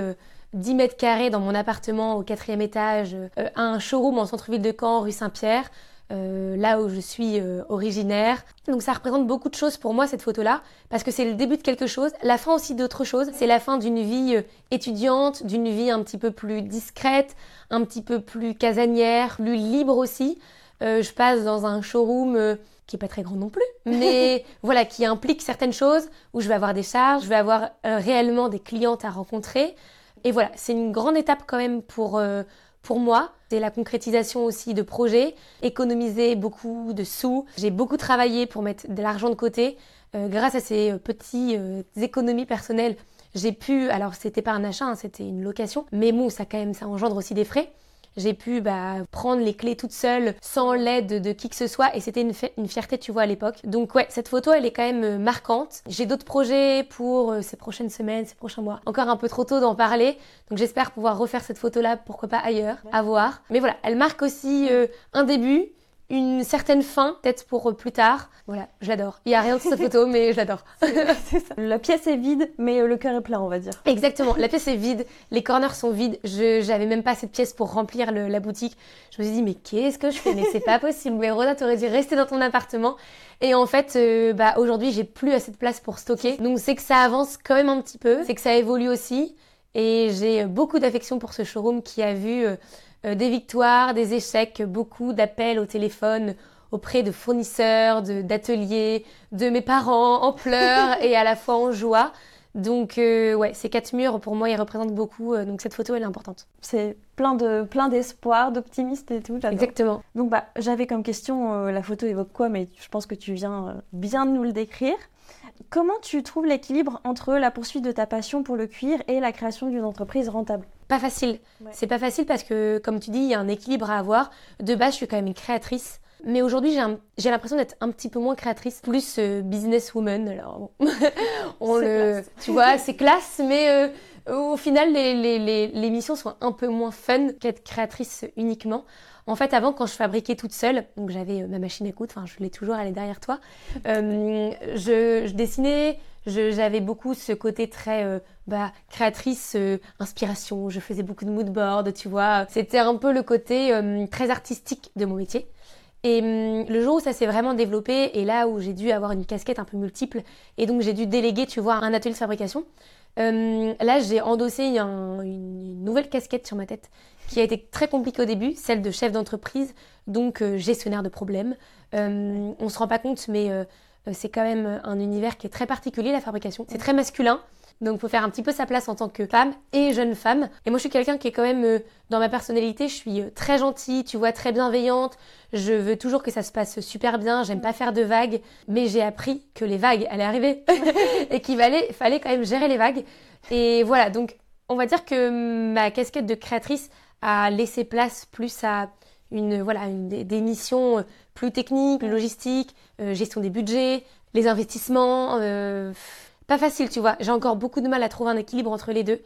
10 0.53 0.75
mètres 0.75 0.97
carrés 0.99 1.31
dans 1.31 1.41
mon 1.41 1.55
appartement 1.55 2.17
au 2.17 2.23
quatrième 2.23 2.61
étage 2.61 3.17
à 3.37 3.63
un 3.63 3.79
showroom 3.79 4.19
en 4.19 4.27
centre-ville 4.27 4.61
de 4.61 4.75
Caen, 4.79 5.01
rue 5.01 5.13
Saint-Pierre. 5.13 5.71
Euh, 6.13 6.55
là 6.59 6.83
où 6.83 6.91
je 6.91 7.01
suis 7.01 7.41
euh, 7.41 7.63
originaire. 7.71 8.45
Donc 8.69 8.83
ça 8.83 8.93
représente 8.93 9.27
beaucoup 9.27 9.49
de 9.49 9.55
choses 9.55 9.79
pour 9.79 9.95
moi 9.95 10.07
cette 10.07 10.21
photo-là, 10.21 10.61
parce 10.91 11.03
que 11.03 11.11
c'est 11.11 11.25
le 11.25 11.33
début 11.33 11.57
de 11.57 11.63
quelque 11.63 11.87
chose, 11.87 12.13
la 12.23 12.37
fin 12.37 12.55
aussi 12.55 12.75
d'autre 12.75 13.05
chose. 13.05 13.31
C'est 13.33 13.47
la 13.47 13.59
fin 13.59 13.79
d'une 13.79 14.01
vie 14.01 14.37
euh, 14.37 14.43
étudiante, 14.71 15.47
d'une 15.47 15.67
vie 15.67 15.91
un 15.91 16.03
petit 16.03 16.19
peu 16.19 16.31
plus 16.31 16.61
discrète, 16.61 17.35
un 17.71 17.83
petit 17.85 18.03
peu 18.03 18.21
plus 18.21 18.55
casanière, 18.55 19.37
plus 19.37 19.57
libre 19.57 19.97
aussi. 19.97 20.39
je 20.83 21.11
passe 21.13 21.43
dans 21.45 21.65
un 21.65 21.81
showroom 21.81 22.59
qui 22.87 22.97
est 22.97 22.99
pas 22.99 23.09
très 23.09 23.23
grand 23.23 23.37
non 23.37 23.49
plus, 23.49 23.63
mais 23.87 24.45
voilà, 24.63 24.85
qui 24.85 25.05
implique 25.05 25.43
certaines 25.43 25.73
choses 25.73 26.09
où 26.33 26.41
je 26.41 26.49
vais 26.49 26.55
avoir 26.55 26.75
des 26.75 26.83
charges, 26.83 27.25
je 27.25 27.29
vais 27.29 27.35
avoir 27.35 27.71
réellement 27.85 28.49
des 28.49 28.61
clientes 28.61 29.05
à 29.05 29.11
rencontrer. 29.11 29.75
Et 30.25 30.33
voilà, 30.33 30.51
c'est 30.55 30.73
une 30.73 30.93
grande 30.93 31.17
étape 31.17 31.45
quand 31.47 31.59
même 31.59 31.83
pour 31.83 32.21
pour 32.85 33.01
moi, 33.01 33.33
c'est 33.49 33.61
la 33.61 33.71
concrétisation 33.71 34.45
aussi 34.45 34.75
de 34.75 34.83
projets, 34.83 35.35
économiser 35.63 36.37
beaucoup 36.37 36.93
de 36.93 37.03
sous. 37.03 37.47
J'ai 37.57 37.71
beaucoup 37.71 37.97
travaillé 37.97 38.47
pour 38.47 38.63
mettre 38.63 38.93
de 38.93 39.03
l'argent 39.03 39.31
de 39.31 39.35
côté. 39.35 39.79
Euh, 40.15 40.29
grâce 40.29 40.55
à 40.55 40.61
ces 40.61 40.93
euh, 40.93 40.99
petites 40.99 41.57
euh, 41.57 41.83
économies 41.97 42.47
personnelles, 42.47 42.97
j'ai 43.35 43.53
pu, 43.53 43.89
alors 43.89 44.15
c'était 44.15 44.43
pas 44.43 44.53
un 44.53 44.63
achat, 44.65 44.85
hein, 44.85 44.95
c'était 44.95 45.27
une 45.27 45.43
location, 45.43 45.87
mais 45.93 46.13
bon, 46.13 46.29
ça 46.29 46.45
quand 46.45 46.59
même, 46.59 46.75
ça 46.75 46.87
engendre 46.87 47.17
aussi 47.17 47.35
des 47.35 47.45
frais 47.45 47.73
j'ai 48.17 48.35
pu 48.35 48.61
bah, 48.61 48.97
prendre 49.11 49.43
les 49.43 49.55
clés 49.55 49.77
toute 49.77 49.93
seule 49.93 50.35
sans 50.41 50.73
l'aide 50.73 51.23
de 51.23 51.33
qui 51.33 51.49
que 51.49 51.57
ce 51.57 51.67
soit 51.67 51.95
et 51.97 52.01
c'était 52.01 52.23
une, 52.23 52.33
une, 52.59 52.69
fierté 52.69 52.99
tu 52.99 53.13
vois 53.13 53.23
à 53.23 53.27
l'époque. 53.27 53.57
Donc 53.65 53.95
ouais, 53.95 54.07
cette 54.09 54.29
photo 54.29 54.53
elle 54.53 54.67
est 54.67 54.73
quand 54.73 54.83
même 54.83 55.05
euh, 55.05 55.19
marquante. 55.19 55.83
J'ai 55.89 56.07
d'autres 56.07 56.25
projets 56.25 56.85
pour 56.85 57.33
euh, 57.33 57.43
ces 57.43 57.57
prochaines 57.57 57.91
semaines, 57.91 58.27
ces 58.27 58.35
prochains 58.35 58.63
mois. 58.63 58.81
Encore 58.87 59.09
un 59.09 59.17
peu 59.17 59.29
trop 59.29 59.45
tôt 59.45 59.61
d'en 59.61 59.75
parler, 59.75 60.19
donc 60.51 60.59
j'espère 60.59 60.91
pouvoir 60.93 61.19
refaire 61.19 61.43
cette 61.43 61.59
photo 61.59 61.81
là, 61.81 61.97
pourquoi 61.97 62.29
pas 62.29 62.39
ailleurs, 62.39 62.77
à 62.93 63.03
voir. 63.03 63.43
Mais 63.51 63.59
voilà, 63.59 63.77
elle 63.83 63.97
marque 63.97 64.23
aussi 64.23 64.69
euh, 64.71 64.87
un 65.13 65.25
début 65.25 65.69
une 66.15 66.45
certaine 66.45 66.83
fin, 66.83 67.17
peut-être 67.23 67.47
pour 67.47 67.75
plus 67.77 67.93
tard. 67.93 68.31
Voilà, 68.47 68.69
je 68.81 68.89
l'adore. 68.89 69.21
Il 69.25 69.33
y 69.33 69.35
a 69.35 69.41
rien 69.41 69.59
sur 69.59 69.71
cette 69.71 69.81
photo, 69.81 70.07
mais 70.09 70.33
je 70.33 70.37
l'adore. 70.37 70.65
La 71.57 71.79
pièce 71.79 72.07
est 72.07 72.17
vide, 72.17 72.51
mais 72.59 72.81
euh, 72.81 72.87
le 72.87 72.97
cœur 72.97 73.15
est 73.17 73.21
plein, 73.21 73.41
on 73.41 73.49
va 73.49 73.59
dire. 73.59 73.73
Exactement. 73.85 74.35
La 74.37 74.49
pièce 74.51 74.69
est 74.69 74.77
vide, 74.77 75.07
les 75.31 75.43
corners 75.43 75.75
sont 75.75 75.91
vides. 75.91 76.19
Je 76.25 76.61
j'avais 76.63 76.87
même 76.87 77.03
pas 77.03 77.15
cette 77.15 77.33
pièce 77.33 77.53
pour 77.53 77.73
remplir 77.73 78.13
la 78.13 78.41
boutique. 78.41 78.77
Je 79.11 79.23
me 79.23 79.27
suis 79.27 79.37
dit 79.37 79.43
mais 79.43 79.55
qu'est-ce 79.55 79.99
que 79.99 80.11
je 80.11 80.19
fais? 80.19 80.35
Mais 80.35 80.45
c'est 80.53 80.65
pas 80.65 80.79
possible. 80.79 81.17
Mais 81.17 81.31
Rosa, 81.31 81.55
t'aurais 81.55 81.77
dû 81.77 81.87
rester 81.87 82.17
dans 82.17 82.27
ton 82.27 82.41
appartement. 82.41 82.97
Et 83.41 83.55
en 83.55 83.67
fait, 83.67 83.95
euh, 83.97 84.33
bah 84.33 84.55
aujourd'hui, 84.59 84.93
j'ai 84.93 85.05
plus 85.05 85.33
assez 85.33 85.51
de 85.51 85.57
place 85.57 85.81
pour 85.81 85.99
stocker. 85.99 86.37
Donc 86.39 86.59
c'est 86.59 86.75
que 86.75 86.83
ça 86.83 86.99
avance 86.99 87.37
quand 87.37 87.55
même 87.55 87.69
un 87.69 87.81
petit 87.81 87.99
peu. 87.99 88.25
C'est 88.25 88.35
que 88.35 88.41
ça 88.41 88.55
évolue 88.55 88.89
aussi. 88.89 89.35
Et 89.75 90.11
j'ai 90.13 90.45
beaucoup 90.47 90.79
d'affection 90.79 91.19
pour 91.19 91.33
ce 91.33 91.45
showroom 91.45 91.83
qui 91.83 92.03
a 92.03 92.15
vu 92.15 92.45
euh, 92.45 92.57
euh, 93.05 93.15
des 93.15 93.29
victoires, 93.29 93.95
des 93.95 94.15
échecs, 94.15 94.63
beaucoup 94.67 95.13
d'appels 95.13 95.59
au 95.59 95.67
téléphone 95.67 96.35
auprès 96.73 97.03
de 97.03 97.13
fournisseurs, 97.13 98.03
d'ateliers, 98.03 99.05
de, 99.33 99.49
mes 99.49 99.61
parents 99.61 100.23
en 100.23 100.33
pleurs 100.33 100.97
et 101.03 101.15
à 101.15 101.23
la 101.23 101.37
fois 101.37 101.57
en 101.57 101.73
joie. 101.73 102.13
Donc 102.55 102.99
euh, 102.99 103.35
ouais, 103.35 103.53
ces 103.53 103.69
quatre 103.69 103.93
murs 103.95 104.21
pour 104.21 104.37
moi 104.37 104.49
ils 104.49 104.57
représentent 104.57 104.95
beaucoup. 104.95 105.35
Euh, 105.35 105.45
donc 105.45 105.61
cette 105.61 105.75
photo 105.75 105.95
elle 105.95 106.03
est 106.03 106.07
importante. 106.07 106.47
C'est 106.61 106.97
plein 107.17 107.35
de 107.35 107.63
plein 107.63 107.89
d'espoir, 107.89 108.53
d'optimisme 108.53 109.13
et 109.13 109.21
tout. 109.21 109.39
Exactement. 109.45 110.03
Donc 110.15 110.31
bah 110.31 110.45
j'avais 110.57 110.87
comme 110.87 111.03
question 111.03 111.65
la 111.65 111.83
photo 111.83 112.07
évoque 112.07 112.33
quoi, 112.33 112.49
mais 112.49 112.69
je 112.81 112.89
pense 112.89 113.07
que 113.07 113.15
tu 113.15 113.35
viens 113.35 113.83
bien 113.93 114.25
de 114.25 114.31
nous 114.31 114.45
le 114.45 114.53
décrire. 114.53 114.97
Comment 115.71 115.99
tu 116.03 116.23
trouves 116.23 116.47
l'équilibre 116.47 117.01
entre 117.05 117.35
la 117.35 117.51
poursuite 117.51 117.85
de 117.85 117.93
ta 117.93 118.07
passion 118.07 118.43
pour 118.43 118.57
le 118.57 118.67
cuir 118.67 119.03
et 119.09 119.21
la 119.21 119.33
création 119.33 119.69
d'une 119.69 119.85
entreprise 119.85 120.29
rentable? 120.29 120.67
Pas 120.89 120.99
facile. 120.99 121.39
C'est 121.73 121.87
pas 121.87 121.99
facile 121.99 122.27
parce 122.27 122.43
que, 122.43 122.79
comme 122.79 123.01
tu 123.01 123.11
dis, 123.11 123.19
il 123.19 123.29
y 123.29 123.35
a 123.35 123.41
un 123.41 123.49
équilibre 123.49 123.91
à 123.91 123.99
avoir. 123.99 124.31
De 124.61 124.75
base, 124.75 124.93
je 124.93 124.97
suis 124.99 125.07
quand 125.09 125.17
même 125.17 125.27
une 125.27 125.35
créatrice. 125.35 126.01
Mais 126.27 126.41
aujourd'hui, 126.41 126.77
j'ai 127.19 127.31
l'impression 127.31 127.57
d'être 127.57 127.77
un 127.81 127.91
petit 127.91 128.09
peu 128.09 128.19
moins 128.19 128.35
créatrice, 128.35 128.81
plus 128.83 129.17
euh, 129.19 129.43
businesswoman. 129.43 130.29
Alors, 130.29 130.71
on 131.61 131.77
le, 131.77 132.23
tu 132.41 132.51
vois, 132.51 132.79
c'est 132.79 132.95
classe, 132.95 133.41
mais 133.47 133.91
euh, 134.29 134.53
au 134.53 134.57
final, 134.57 134.93
les, 134.93 135.15
les, 135.39 135.69
les 135.69 135.91
missions 135.91 136.17
sont 136.17 136.35
un 136.41 136.53
peu 136.53 136.69
moins 136.69 136.91
fun 136.91 137.29
qu'être 137.41 137.63
créatrice 137.63 138.25
uniquement. 138.37 138.85
En 139.27 139.37
fait, 139.37 139.55
avant, 139.55 139.73
quand 139.73 139.87
je 139.87 139.95
fabriquais 139.95 140.37
toute 140.37 140.53
seule, 140.53 140.85
donc 140.97 141.09
j'avais 141.09 141.43
euh, 141.43 141.47
ma 141.47 141.59
machine 141.59 141.87
à 141.87 141.93
coudre, 141.93 142.13
enfin, 142.15 142.27
je 142.27 142.43
l'ai 142.43 142.51
toujours, 142.51 142.75
elle 142.77 142.89
est 142.89 142.93
derrière 142.93 143.21
toi, 143.21 143.41
euh, 143.87 144.51
je, 144.75 145.31
dessinais, 145.33 145.99
j'avais 146.27 146.81
beaucoup 146.81 147.15
ce 147.15 147.33
côté 147.33 147.69
très 147.71 148.05
euh, 148.05 148.19
bah, 148.47 148.71
créatrice, 148.91 149.57
inspiration, 149.99 150.69
je 150.69 150.79
faisais 150.79 151.03
beaucoup 151.03 151.25
de 151.25 151.31
mood 151.31 151.51
board, 151.51 151.95
tu 151.95 152.09
vois. 152.09 152.45
C'était 152.51 152.79
un 152.79 152.97
peu 152.97 153.13
le 153.13 153.23
côté 153.23 153.73
très 154.11 154.31
artistique 154.31 154.91
de 154.97 155.07
mon 155.07 155.17
métier. 155.17 155.47
Et 156.03 156.21
hum, 156.21 156.67
le 156.69 156.83
jour 156.83 156.97
où 156.97 157.01
ça 157.01 157.15
s'est 157.15 157.27
vraiment 157.27 157.55
développé, 157.55 158.11
et 158.19 158.27
là 158.27 158.47
où 158.47 158.61
j'ai 158.61 158.75
dû 158.75 158.91
avoir 158.91 159.13
une 159.13 159.25
casquette 159.25 159.59
un 159.59 159.65
peu 159.65 159.79
multiple, 159.79 160.23
et 160.59 160.67
donc 160.67 160.83
j'ai 160.83 160.93
dû 160.93 161.07
déléguer, 161.07 161.47
tu 161.47 161.61
vois, 161.61 161.77
un 161.77 161.95
atelier 161.95 162.13
de 162.13 162.19
fabrication, 162.19 162.67
là 163.17 164.01
j'ai 164.01 164.21
endossé 164.21 164.65
une 164.65 165.83
nouvelle 165.83 166.11
casquette 166.11 166.47
sur 166.47 166.59
ma 166.59 166.67
tête 166.67 166.91
qui 167.29 167.41
a 167.41 167.43
été 167.43 167.67
très 167.71 167.89
compliquée 167.89 168.23
au 168.23 168.27
début, 168.27 168.55
celle 168.55 168.83
de 168.83 168.91
chef 168.91 169.13
d'entreprise, 169.13 169.75
donc 170.07 170.43
euh, 170.43 170.57
gestionnaire 170.59 171.03
de 171.03 171.09
problèmes. 171.09 171.57
Euh, 171.95 172.53
on 172.59 172.69
se 172.69 172.79
rend 172.79 172.89
pas 172.89 172.99
compte, 172.99 173.27
mais 173.29 173.51
euh, 173.51 173.65
c'est 174.13 174.29
quand 174.29 174.45
même 174.45 174.81
un 174.85 174.99
univers 174.99 175.37
qui 175.37 175.47
est 175.47 175.51
très 175.51 175.67
particulier, 175.67 176.13
la 176.13 176.21
fabrication. 176.21 176.67
C'est 176.69 176.79
très 176.79 176.93
masculin. 176.93 177.41
Donc, 177.81 177.97
il 177.97 178.01
faut 178.01 178.09
faire 178.09 178.23
un 178.23 178.31
petit 178.31 178.43
peu 178.43 178.53
sa 178.53 178.67
place 178.67 178.89
en 178.89 178.95
tant 178.95 179.09
que 179.09 179.27
femme 179.27 179.53
et 179.73 179.93
jeune 179.93 180.15
femme. 180.15 180.49
Et 180.65 180.71
moi, 180.71 180.79
je 180.79 180.83
suis 180.83 180.91
quelqu'un 180.91 181.19
qui 181.19 181.29
est 181.29 181.33
quand 181.33 181.43
même, 181.43 181.81
dans 182.09 182.21
ma 182.21 182.29
personnalité, 182.29 182.87
je 182.87 182.95
suis 182.95 183.23
très 183.35 183.59
gentille, 183.59 184.05
tu 184.05 184.17
vois, 184.17 184.31
très 184.31 184.53
bienveillante. 184.53 185.17
Je 185.53 185.73
veux 185.73 185.97
toujours 185.97 186.23
que 186.23 186.31
ça 186.31 186.45
se 186.45 186.53
passe 186.53 186.79
super 186.81 187.19
bien. 187.19 187.43
J'aime 187.43 187.61
pas 187.61 187.73
faire 187.73 187.93
de 187.93 188.03
vagues. 188.03 188.41
Mais 188.69 188.87
j'ai 188.87 189.03
appris 189.03 189.43
que 189.55 189.65
les 189.65 189.77
vagues 189.77 190.07
allaient 190.09 190.25
arriver 190.25 190.65
et 191.31 191.41
qu'il 191.41 191.59
fallait 191.59 192.21
quand 192.21 192.31
même 192.31 192.45
gérer 192.45 192.69
les 192.69 192.77
vagues. 192.77 193.05
Et 193.51 193.83
voilà. 193.83 194.09
Donc, 194.09 194.37
on 194.69 194.77
va 194.77 194.87
dire 194.87 195.05
que 195.05 195.73
ma 195.73 195.91
casquette 195.91 196.27
de 196.27 196.35
créatrice 196.35 196.91
à 197.25 197.51
laisser 197.51 197.85
place 197.85 198.27
plus 198.27 198.63
à 198.63 198.91
une 199.33 199.63
voilà 199.63 199.89
des, 199.89 200.41
missions 200.41 201.05
plus 201.33 201.51
techniques, 201.51 201.99
plus 202.01 202.11
logistiques, 202.11 202.77
gestion 202.99 203.41
des 203.41 203.51
budgets, 203.51 204.05
les 204.35 204.47
investissements. 204.47 205.39
pas 206.47 206.59
facile, 206.59 206.89
tu 206.91 207.01
vois. 207.01 207.17
J'ai 207.19 207.33
encore 207.33 207.57
beaucoup 207.57 207.81
de 207.81 207.89
mal 207.89 208.03
à 208.03 208.09
trouver 208.09 208.31
un 208.31 208.37
équilibre 208.37 208.71
entre 208.71 208.93
les 208.93 209.03
deux. 209.03 209.21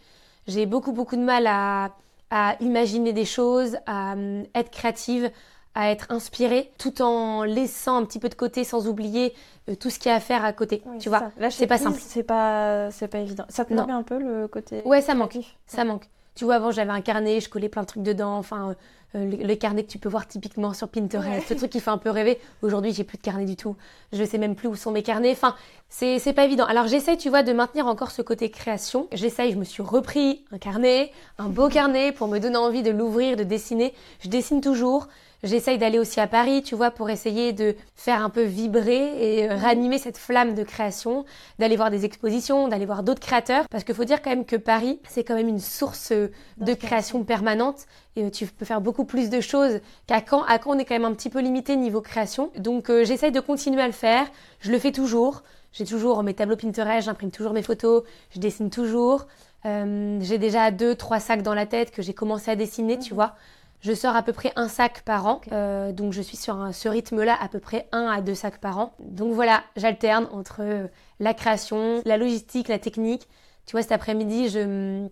J'ai 0.46 0.64
beaucoup 0.64 0.92
beaucoup 0.92 1.16
de 1.16 1.22
mal 1.22 1.46
à, 1.46 1.90
à 2.30 2.56
imaginer 2.60 3.12
des 3.12 3.26
choses, 3.26 3.76
à 3.86 4.14
être 4.54 4.70
créative, 4.70 5.30
à 5.78 5.90
être 5.92 6.06
inspirée, 6.10 6.72
tout 6.76 7.02
en 7.02 7.44
laissant 7.44 7.98
un 7.98 8.04
petit 8.04 8.18
peu 8.18 8.28
de 8.28 8.34
côté, 8.34 8.64
sans 8.64 8.88
oublier 8.88 9.32
euh, 9.68 9.76
tout 9.76 9.90
ce 9.90 10.00
qu'il 10.00 10.10
y 10.10 10.12
a 10.12 10.16
à 10.16 10.20
faire 10.20 10.44
à 10.44 10.52
côté. 10.52 10.82
tu 10.98 11.08
vois, 11.08 11.30
c'est 11.50 11.68
pas 11.68 11.78
simple. 11.78 12.00
C'est 12.00 12.24
pas, 12.24 12.90
c'est 12.90 13.06
pas 13.06 13.18
évident. 13.18 13.44
Ça 13.48 13.64
te 13.64 13.72
manque 13.72 13.90
un 13.90 14.02
peu 14.02 14.18
le 14.18 14.48
côté. 14.48 14.82
Ouais, 14.84 15.00
ça 15.00 15.14
manque. 15.14 15.38
Ça 15.66 15.84
manque. 15.84 16.08
Tu 16.38 16.44
vois, 16.44 16.54
avant 16.54 16.70
j'avais 16.70 16.92
un 16.92 17.00
carnet, 17.00 17.40
je 17.40 17.48
collais 17.48 17.68
plein 17.68 17.82
de 17.82 17.88
trucs 17.88 18.04
dedans. 18.04 18.36
Enfin, 18.36 18.76
euh, 19.16 19.24
le, 19.42 19.54
carnet 19.56 19.82
que 19.82 19.90
tu 19.90 19.98
peux 19.98 20.08
voir 20.08 20.28
typiquement 20.28 20.72
sur 20.72 20.88
Pinterest, 20.88 21.48
ce 21.48 21.54
truc 21.54 21.68
qui 21.68 21.80
fait 21.80 21.90
un 21.90 21.98
peu 21.98 22.10
rêver. 22.10 22.38
Aujourd'hui, 22.62 22.92
j'ai 22.92 23.02
plus 23.02 23.18
de 23.18 23.22
carnet 23.22 23.44
du 23.44 23.56
tout. 23.56 23.74
Je 24.12 24.22
sais 24.22 24.38
même 24.38 24.54
plus 24.54 24.68
où 24.68 24.76
sont 24.76 24.92
mes 24.92 25.02
carnets. 25.02 25.32
Enfin, 25.32 25.56
c'est, 25.88 26.20
c'est 26.20 26.32
pas 26.32 26.44
évident. 26.44 26.64
Alors 26.66 26.86
j'essaye, 26.86 27.16
tu 27.16 27.28
vois, 27.28 27.42
de 27.42 27.52
maintenir 27.52 27.88
encore 27.88 28.12
ce 28.12 28.22
côté 28.22 28.52
création. 28.52 29.08
J'essaye, 29.10 29.50
je 29.50 29.56
me 29.56 29.64
suis 29.64 29.82
repris 29.82 30.44
un 30.52 30.58
carnet, 30.58 31.10
un 31.38 31.48
beau 31.48 31.68
carnet 31.68 32.12
pour 32.12 32.28
me 32.28 32.38
donner 32.38 32.56
envie 32.56 32.84
de 32.84 32.92
l'ouvrir, 32.92 33.34
de 33.34 33.42
dessiner. 33.42 33.92
Je 34.20 34.28
dessine 34.28 34.60
toujours. 34.60 35.08
J'essaye 35.44 35.78
d'aller 35.78 36.00
aussi 36.00 36.18
à 36.18 36.26
Paris, 36.26 36.62
tu 36.62 36.74
vois, 36.74 36.90
pour 36.90 37.10
essayer 37.10 37.52
de 37.52 37.76
faire 37.94 38.24
un 38.24 38.30
peu 38.30 38.42
vibrer 38.42 39.12
et 39.20 39.48
euh, 39.48 39.54
ranimer 39.54 39.98
cette 39.98 40.18
flamme 40.18 40.54
de 40.54 40.64
création, 40.64 41.24
d'aller 41.60 41.76
voir 41.76 41.90
des 41.90 42.04
expositions, 42.04 42.66
d'aller 42.66 42.86
voir 42.86 43.04
d'autres 43.04 43.20
créateurs. 43.20 43.68
Parce 43.70 43.84
qu'il 43.84 43.94
faut 43.94 44.04
dire 44.04 44.20
quand 44.20 44.30
même 44.30 44.44
que 44.44 44.56
Paris, 44.56 44.98
c'est 45.08 45.22
quand 45.22 45.36
même 45.36 45.48
une 45.48 45.60
source 45.60 46.10
euh, 46.10 46.32
de 46.56 46.74
création 46.74 47.22
permanente. 47.22 47.86
Et 48.16 48.24
euh, 48.24 48.30
tu 48.30 48.46
peux 48.46 48.64
faire 48.64 48.80
beaucoup 48.80 49.04
plus 49.04 49.30
de 49.30 49.40
choses 49.40 49.78
qu'à 50.08 50.20
Caen. 50.28 50.42
À 50.42 50.58
Caen, 50.58 50.74
on 50.74 50.78
est 50.78 50.84
quand 50.84 50.96
même 50.96 51.04
un 51.04 51.14
petit 51.14 51.30
peu 51.30 51.38
limité 51.38 51.76
niveau 51.76 52.00
création. 52.00 52.50
Donc 52.58 52.90
j'essaye 53.04 53.30
de 53.30 53.40
continuer 53.40 53.82
à 53.82 53.86
le 53.86 53.92
faire. 53.92 54.26
Je 54.58 54.72
le 54.72 54.78
fais 54.80 54.90
toujours. 54.90 55.44
J'ai 55.72 55.84
toujours 55.84 56.24
mes 56.24 56.34
tableaux 56.34 56.56
Pinterest, 56.56 57.04
j'imprime 57.04 57.30
toujours 57.30 57.52
mes 57.52 57.62
photos, 57.62 58.02
je 58.30 58.40
dessine 58.40 58.70
toujours. 58.70 59.26
j'ai 59.64 60.38
déjà 60.38 60.70
deux, 60.70 60.94
trois 60.94 61.20
sacs 61.20 61.42
dans 61.42 61.54
la 61.54 61.66
tête 61.66 61.90
que 61.90 62.00
j'ai 62.00 62.14
commencé 62.14 62.50
à 62.50 62.56
dessiner, 62.56 62.98
tu 62.98 63.12
mhm. 63.12 63.16
vois. 63.16 63.34
Je 63.80 63.92
sors 63.92 64.16
à 64.16 64.22
peu 64.22 64.32
près 64.32 64.52
un 64.56 64.68
sac 64.68 65.02
par 65.02 65.26
an, 65.26 65.40
euh, 65.52 65.92
donc 65.92 66.12
je 66.12 66.20
suis 66.20 66.36
sur 66.36 66.70
ce 66.72 66.88
rythme-là 66.88 67.36
à 67.40 67.48
peu 67.48 67.60
près 67.60 67.86
un 67.92 68.06
à 68.06 68.20
deux 68.20 68.34
sacs 68.34 68.58
par 68.58 68.78
an. 68.78 68.92
Donc 68.98 69.34
voilà, 69.34 69.62
j'alterne 69.76 70.28
entre 70.32 70.62
euh, 70.62 70.88
la 71.20 71.32
création, 71.32 72.02
la 72.04 72.16
logistique, 72.16 72.66
la 72.66 72.80
technique. 72.80 73.28
Tu 73.66 73.72
vois, 73.72 73.82
cet 73.82 73.92
après-midi, 73.92 74.48
je, 74.48 75.06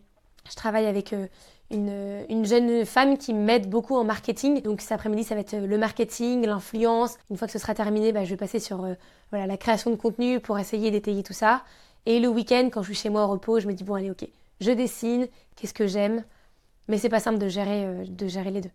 je, 0.50 0.56
travaille 0.56 0.86
avec 0.86 1.12
euh, 1.12 1.28
une, 1.70 2.24
une, 2.28 2.44
jeune 2.44 2.84
femme 2.84 3.18
qui 3.18 3.34
m'aide 3.34 3.70
beaucoup 3.70 3.94
en 3.94 4.02
marketing. 4.02 4.62
Donc 4.62 4.80
cet 4.80 4.92
après-midi, 4.92 5.22
ça 5.22 5.36
va 5.36 5.42
être 5.42 5.54
le 5.54 5.78
marketing, 5.78 6.44
l'influence. 6.44 7.18
Une 7.30 7.36
fois 7.36 7.46
que 7.46 7.52
ce 7.52 7.60
sera 7.60 7.74
terminé, 7.74 8.12
bah, 8.12 8.24
je 8.24 8.30
vais 8.30 8.36
passer 8.36 8.58
sur 8.58 8.84
voilà, 9.30 9.46
la 9.46 9.56
création 9.56 9.92
de 9.92 9.96
contenu 9.96 10.40
pour 10.40 10.58
essayer 10.58 10.90
d'étayer 10.90 11.22
tout 11.22 11.34
ça. 11.34 11.62
Et 12.04 12.18
le 12.18 12.28
week-end, 12.28 12.68
quand 12.72 12.82
je 12.82 12.92
suis 12.92 13.02
chez 13.02 13.10
moi 13.10 13.24
au 13.24 13.28
repos, 13.28 13.60
je 13.60 13.68
me 13.68 13.74
dis, 13.74 13.84
bon 13.84 13.94
allez, 13.94 14.10
ok, 14.10 14.26
je 14.60 14.70
dessine, 14.72 15.28
qu'est-ce 15.54 15.74
que 15.74 15.86
j'aime? 15.86 16.24
Mais 16.88 16.98
c'est 16.98 17.08
pas 17.08 17.20
simple 17.20 17.38
de 17.38 17.48
gérer, 17.48 17.84
euh, 17.84 18.04
de 18.08 18.26
gérer 18.26 18.50
les 18.50 18.60
deux. 18.60 18.70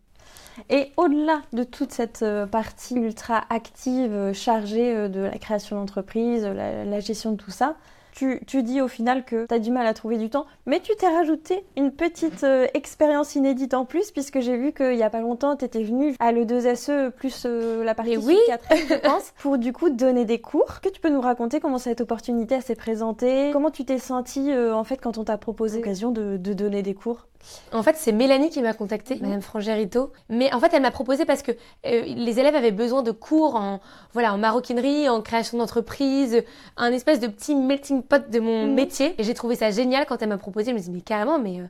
Et 0.70 0.92
au-delà 0.98 1.42
de 1.54 1.64
toute 1.64 1.94
cette 1.94 2.24
euh, 2.24 2.46
partie 2.46 2.96
ultra 2.96 3.44
active, 3.50 4.12
euh, 4.12 4.34
chargée 4.34 5.10
de 5.10 5.22
la 5.22 5.38
création 5.38 5.78
d'entreprise, 5.78 6.46
la, 6.46 7.00
gestion 7.00 7.32
de 7.32 7.38
tout 7.38 7.52
ça, 7.52 7.76
tu, 8.14 8.42
tu, 8.46 8.62
dis 8.62 8.82
au 8.82 8.90
final 8.90 9.24
que 9.24 9.46
tu 9.48 9.54
as 9.54 9.60
du 9.60 9.72
mal 9.72 9.88
à 9.88 9.94
trouver 9.94 10.18
du 10.18 10.30
temps, 10.30 10.46
mais 10.66 10.82
tu 10.82 10.94
t'es 10.98 11.08
rajouté 11.08 11.64
une 11.78 11.94
petite 11.94 12.46
expérience 12.74 13.36
inédite 13.36 13.74
en 13.74 13.86
plus, 13.86 14.12
puisque 14.12 14.42
j'ai 14.42 14.58
vu 14.58 14.74
qu'il 14.74 14.98
y 14.98 15.04
a 15.04 15.10
pas 15.10 15.22
longtemps, 15.22 15.56
tu 15.56 15.64
étais 15.64 15.82
venue 15.82 16.14
à 16.20 16.34
l'E2SE 16.34 17.12
plus 17.12 17.46
la 17.46 17.96
partie 17.96 18.18
oui. 18.18 18.38
je 18.70 18.96
pense, 18.96 19.32
pour 19.40 19.58
du 19.58 19.72
coup 19.72 19.90
donner 19.90 20.26
des 20.26 20.42
cours. 20.42 20.82
Que 20.82 20.90
tu 20.90 21.00
peux 21.00 21.10
nous 21.10 21.22
raconter 21.22 21.62
comment 21.62 21.78
cette 21.78 22.02
opportunité 22.02 22.60
s'est 22.60 22.76
présentée? 22.76 23.52
Comment 23.54 23.72
tu 23.72 23.86
t'es 23.86 23.98
sentie 23.98 24.54
en 24.54 24.84
fait 24.84 24.98
quand 24.98 25.18
on 25.18 25.24
t'a 25.24 25.38
proposé 25.38 25.78
l'occasion 25.78 26.12
de, 26.12 26.36
de 26.36 26.52
donner 26.52 26.84
des 26.84 26.94
cours? 26.94 27.28
En 27.74 27.84
fait, 27.84 27.96
c'est 27.98 28.12
Mélanie 28.12 28.50
qui 28.50 28.62
m'a 28.62 28.74
contactée, 28.74 29.16
mhm. 29.16 29.22
Madame 29.22 29.42
Frangerito. 29.42 30.12
Mais 30.30 30.54
en 30.54 30.60
fait, 30.60 30.74
elle 30.74 30.82
m'a 30.82 30.92
proposé 30.92 31.26
parce 31.26 31.42
que 31.42 31.52
euh, 31.52 32.04
les 32.06 32.40
élèves 32.40 32.56
avaient 32.56 32.72
besoin 32.72 33.02
de 33.04 33.12
cours 33.12 33.56
en, 33.56 33.80
voilà, 34.14 34.34
en 34.34 34.38
maroquinerie, 34.38 35.10
en 35.10 35.22
création 35.22 35.58
d'entreprise, 35.58 36.44
un 36.78 36.92
espèce 36.92 37.20
de 37.20 37.28
petit 37.28 37.56
melting 37.56 38.04
pot 38.04 38.30
de 38.30 38.40
mon 38.40 38.68
mhm. 38.68 38.74
métier. 38.74 39.16
Et 39.18 39.24
j'ai 39.24 39.34
trouvé 39.34 39.56
ça 39.56 39.72
génial 39.72 40.06
quand 40.06 40.22
elle 40.22 40.30
m'a 40.30 40.38
proposé. 40.38 40.72
Je 40.72 40.76
me 40.76 40.80
suis 40.80 40.90
dit, 40.90 40.96
mais 40.96 41.02
carrément, 41.02 41.40
mais, 41.40 41.60
euh, 41.60 41.66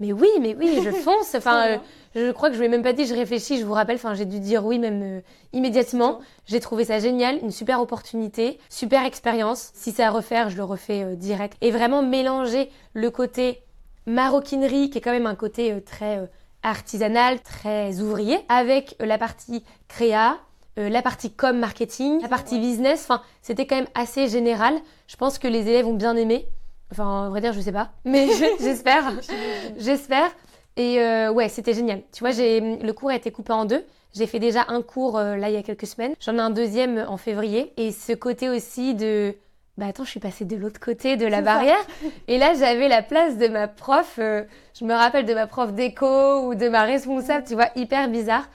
mais 0.00 0.12
oui, 0.12 0.28
mais 0.40 0.54
oui, 0.58 0.80
je 0.82 0.90
fonce. 1.02 1.34
Enfin, 1.34 1.66
euh, 1.68 1.78
je 2.14 2.30
crois 2.32 2.48
que 2.48 2.54
je 2.54 2.60
lui 2.60 2.66
ai 2.66 2.70
même 2.70 2.82
pas 2.82 2.92
dit, 2.92 3.06
je 3.06 3.14
réfléchis, 3.14 3.58
je 3.58 3.64
vous 3.64 3.74
rappelle. 3.74 3.96
Enfin, 3.96 4.14
j'ai 4.14 4.26
dû 4.26 4.40
dire 4.40 4.64
oui 4.64 4.78
même 4.78 5.22
immédiatement. 5.52 6.20
J'ai 6.46 6.60
trouvé 6.60 6.84
ça 6.84 6.98
génial, 6.98 7.38
une 7.42 7.50
super 7.50 7.80
opportunité, 7.80 8.58
super 8.68 9.04
expérience. 9.04 9.70
Si 9.74 9.92
c'est 9.92 10.02
à 10.02 10.10
refaire, 10.10 10.50
je 10.50 10.56
le 10.56 10.64
refais 10.64 11.16
direct. 11.16 11.56
Et 11.60 11.70
vraiment 11.70 12.02
mélanger 12.02 12.70
le 12.94 13.10
côté 13.10 13.62
maroquinerie, 14.06 14.90
qui 14.90 14.98
est 14.98 15.00
quand 15.00 15.12
même 15.12 15.26
un 15.26 15.34
côté 15.34 15.72
euh, 15.72 15.80
très 15.80 16.18
euh, 16.18 16.26
artisanal, 16.62 17.40
très 17.40 18.00
ouvrier, 18.00 18.38
avec 18.48 18.96
euh, 19.00 19.06
la 19.06 19.18
partie 19.18 19.64
créa, 19.88 20.38
la 20.78 21.00
partie 21.00 21.32
com 21.32 21.58
marketing, 21.58 22.20
la 22.20 22.28
partie 22.28 22.58
business. 22.58 23.06
Enfin, 23.08 23.22
c'était 23.40 23.66
quand 23.66 23.76
même 23.76 23.88
assez 23.94 24.28
général. 24.28 24.74
Je 25.06 25.16
pense 25.16 25.38
que 25.38 25.48
les 25.48 25.66
élèves 25.68 25.86
ont 25.86 25.94
bien 25.94 26.14
aimé. 26.16 26.46
Enfin, 26.92 27.06
en 27.06 27.30
vrai 27.30 27.40
dire, 27.40 27.54
je 27.54 27.62
sais 27.62 27.72
pas, 27.72 27.92
mais 28.04 28.28
j'espère, 28.60 29.10
j'espère. 29.78 30.30
Et 30.76 30.98
ouais, 31.30 31.48
c'était 31.48 31.72
génial. 31.72 32.02
Tu 32.12 32.20
vois, 32.20 32.30
j'ai 32.30 32.60
le 32.60 32.92
cours 32.92 33.08
a 33.08 33.16
été 33.16 33.30
coupé 33.30 33.54
en 33.54 33.64
deux. 33.64 33.86
J'ai 34.12 34.26
fait 34.26 34.38
déjà 34.38 34.66
un 34.68 34.82
cours 34.82 35.18
là 35.18 35.48
il 35.48 35.54
y 35.54 35.56
a 35.56 35.62
quelques 35.62 35.86
semaines. 35.86 36.12
J'en 36.20 36.34
ai 36.34 36.40
un 36.40 36.50
deuxième 36.50 37.06
en 37.08 37.16
février. 37.16 37.72
Et 37.78 37.90
ce 37.90 38.12
côté 38.12 38.50
aussi 38.50 38.94
de 38.94 39.34
bah 39.78 39.86
attends, 39.88 40.04
je 40.04 40.10
suis 40.10 40.20
passée 40.20 40.46
de 40.46 40.56
l'autre 40.56 40.80
côté 40.80 41.16
de 41.16 41.26
la 41.26 41.42
barrière. 41.42 41.76
Et 42.28 42.38
là, 42.38 42.54
j'avais 42.54 42.88
la 42.88 43.02
place 43.02 43.36
de 43.36 43.46
ma 43.48 43.68
prof, 43.68 44.14
euh, 44.18 44.42
je 44.78 44.86
me 44.86 44.94
rappelle 44.94 45.26
de 45.26 45.34
ma 45.34 45.46
prof 45.46 45.72
d'éco 45.72 46.46
ou 46.46 46.54
de 46.54 46.68
ma 46.70 46.84
responsable, 46.84 47.44
tu 47.46 47.54
vois, 47.54 47.68
hyper 47.76 48.08
bizarre. 48.08 48.48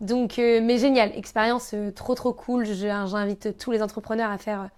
Donc, 0.00 0.38
euh, 0.38 0.60
mais 0.62 0.78
génial, 0.78 1.10
expérience 1.16 1.72
euh, 1.74 1.90
trop 1.90 2.14
trop 2.14 2.32
cool. 2.32 2.64
J'invite 2.64 3.58
tous 3.58 3.72
les 3.72 3.82
entrepreneurs 3.82 4.30
à 4.30 4.38
faire, 4.38 4.68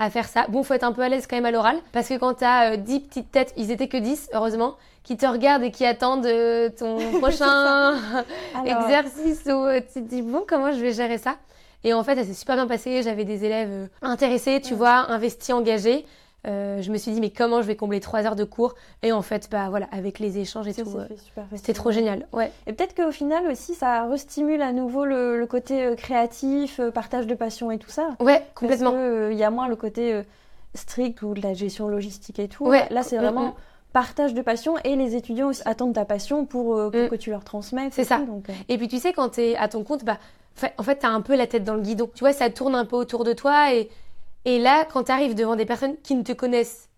à 0.00 0.10
faire 0.10 0.26
ça. 0.26 0.46
Bon, 0.48 0.64
faut 0.64 0.74
être 0.74 0.82
un 0.82 0.92
peu 0.92 1.02
à 1.02 1.08
l'aise 1.08 1.28
quand 1.28 1.36
même 1.36 1.46
à 1.46 1.52
l'oral, 1.52 1.76
parce 1.92 2.08
que 2.08 2.18
quand 2.18 2.34
t'as 2.34 2.76
10 2.76 3.00
petites 3.00 3.30
têtes, 3.30 3.54
ils 3.56 3.70
étaient 3.70 3.86
que 3.86 3.96
10, 3.96 4.30
heureusement, 4.34 4.74
qui 5.04 5.16
te 5.16 5.26
regardent 5.26 5.62
et 5.62 5.70
qui 5.70 5.86
attendent 5.86 6.28
ton 6.76 6.98
prochain 7.20 7.94
exercice, 8.64 9.44
ou 9.46 9.66
tu 9.92 10.02
te 10.02 10.08
dis, 10.08 10.22
bon, 10.22 10.42
comment 10.44 10.72
je 10.72 10.80
vais 10.80 10.92
gérer 10.92 11.18
ça? 11.18 11.36
Et 11.84 11.92
en 11.92 12.02
fait, 12.02 12.16
ça 12.16 12.24
s'est 12.24 12.34
super 12.34 12.56
bien 12.56 12.66
passé. 12.66 13.02
J'avais 13.02 13.24
des 13.24 13.44
élèves 13.44 13.70
euh, 13.70 13.86
intéressés, 14.02 14.60
tu 14.60 14.74
vois, 14.74 15.10
investis, 15.10 15.54
engagés. 15.54 16.06
Euh, 16.46 16.82
je 16.82 16.90
me 16.90 16.98
suis 16.98 17.12
dit, 17.12 17.20
mais 17.20 17.30
comment 17.30 17.62
je 17.62 17.66
vais 17.66 17.76
combler 17.76 18.00
trois 18.00 18.24
heures 18.26 18.36
de 18.36 18.44
cours? 18.44 18.74
Et 19.02 19.12
en 19.12 19.22
fait, 19.22 19.48
bah 19.50 19.68
voilà, 19.70 19.86
avec 19.92 20.18
les 20.18 20.38
échanges 20.38 20.66
et 20.66 20.74
tout, 20.74 20.96
euh, 20.96 21.06
c'était 21.54 21.72
trop 21.72 21.90
génial. 21.90 22.26
Ouais. 22.32 22.50
Et 22.66 22.72
peut-être 22.72 22.94
qu'au 22.94 23.12
final 23.12 23.46
aussi, 23.46 23.74
ça 23.74 24.06
restimule 24.06 24.60
à 24.60 24.72
nouveau 24.72 25.04
le, 25.04 25.46
côté 25.46 25.94
créatif, 25.96 26.80
partage 26.92 27.26
de 27.26 27.34
passion 27.34 27.70
et 27.70 27.78
tout 27.78 27.90
ça. 27.90 28.08
Ouais, 28.20 28.44
complètement. 28.54 28.92
Parce 28.92 29.32
il 29.32 29.38
y 29.38 29.44
a 29.44 29.50
moins 29.50 29.68
le 29.68 29.76
côté 29.76 30.22
strict 30.74 31.22
ou 31.22 31.34
de 31.34 31.40
la 31.40 31.54
gestion 31.54 31.88
logistique 31.88 32.38
et 32.38 32.48
tout. 32.48 32.66
Ouais. 32.66 32.88
Là, 32.90 33.02
c'est 33.02 33.16
mm, 33.16 33.22
vraiment. 33.22 33.48
Mm. 33.48 33.54
partage 33.94 34.34
de 34.34 34.42
passion 34.42 34.74
et 34.84 34.96
les 34.96 35.16
étudiants 35.16 35.48
aussi 35.48 35.62
attendent 35.64 35.94
ta 35.94 36.04
passion 36.04 36.44
pour, 36.44 36.76
mm. 36.76 37.08
que 37.08 37.16
tu 37.16 37.30
leur 37.30 37.44
transmettes. 37.44 37.94
C'est 37.94 38.04
ça. 38.04 38.20
Et 38.68 38.76
puis 38.76 38.88
tu 38.88 38.98
sais, 38.98 39.14
quand 39.14 39.30
tu 39.30 39.40
es 39.40 39.56
à 39.56 39.68
ton 39.68 39.82
compte, 39.82 40.04
bah, 40.04 40.18
en 40.78 40.82
fait, 40.82 40.98
tu 40.98 41.06
as 41.06 41.10
un 41.10 41.20
peu 41.20 41.36
la 41.36 41.46
tête 41.46 41.64
dans 41.64 41.74
le 41.74 41.80
guidon. 41.80 42.10
Tu 42.14 42.20
vois, 42.20 42.32
ça 42.32 42.50
tourne 42.50 42.74
un 42.74 42.84
peu 42.84 42.96
autour 42.96 43.24
de 43.24 43.32
toi. 43.32 43.74
Et, 43.74 43.90
et 44.44 44.58
là, 44.58 44.84
quand 44.84 45.04
tu 45.04 45.12
arrives 45.12 45.34
devant 45.34 45.56
des 45.56 45.66
personnes 45.66 45.96
qui 46.02 46.14
ne 46.14 46.22
te 46.22 46.32
connaissent 46.32 46.88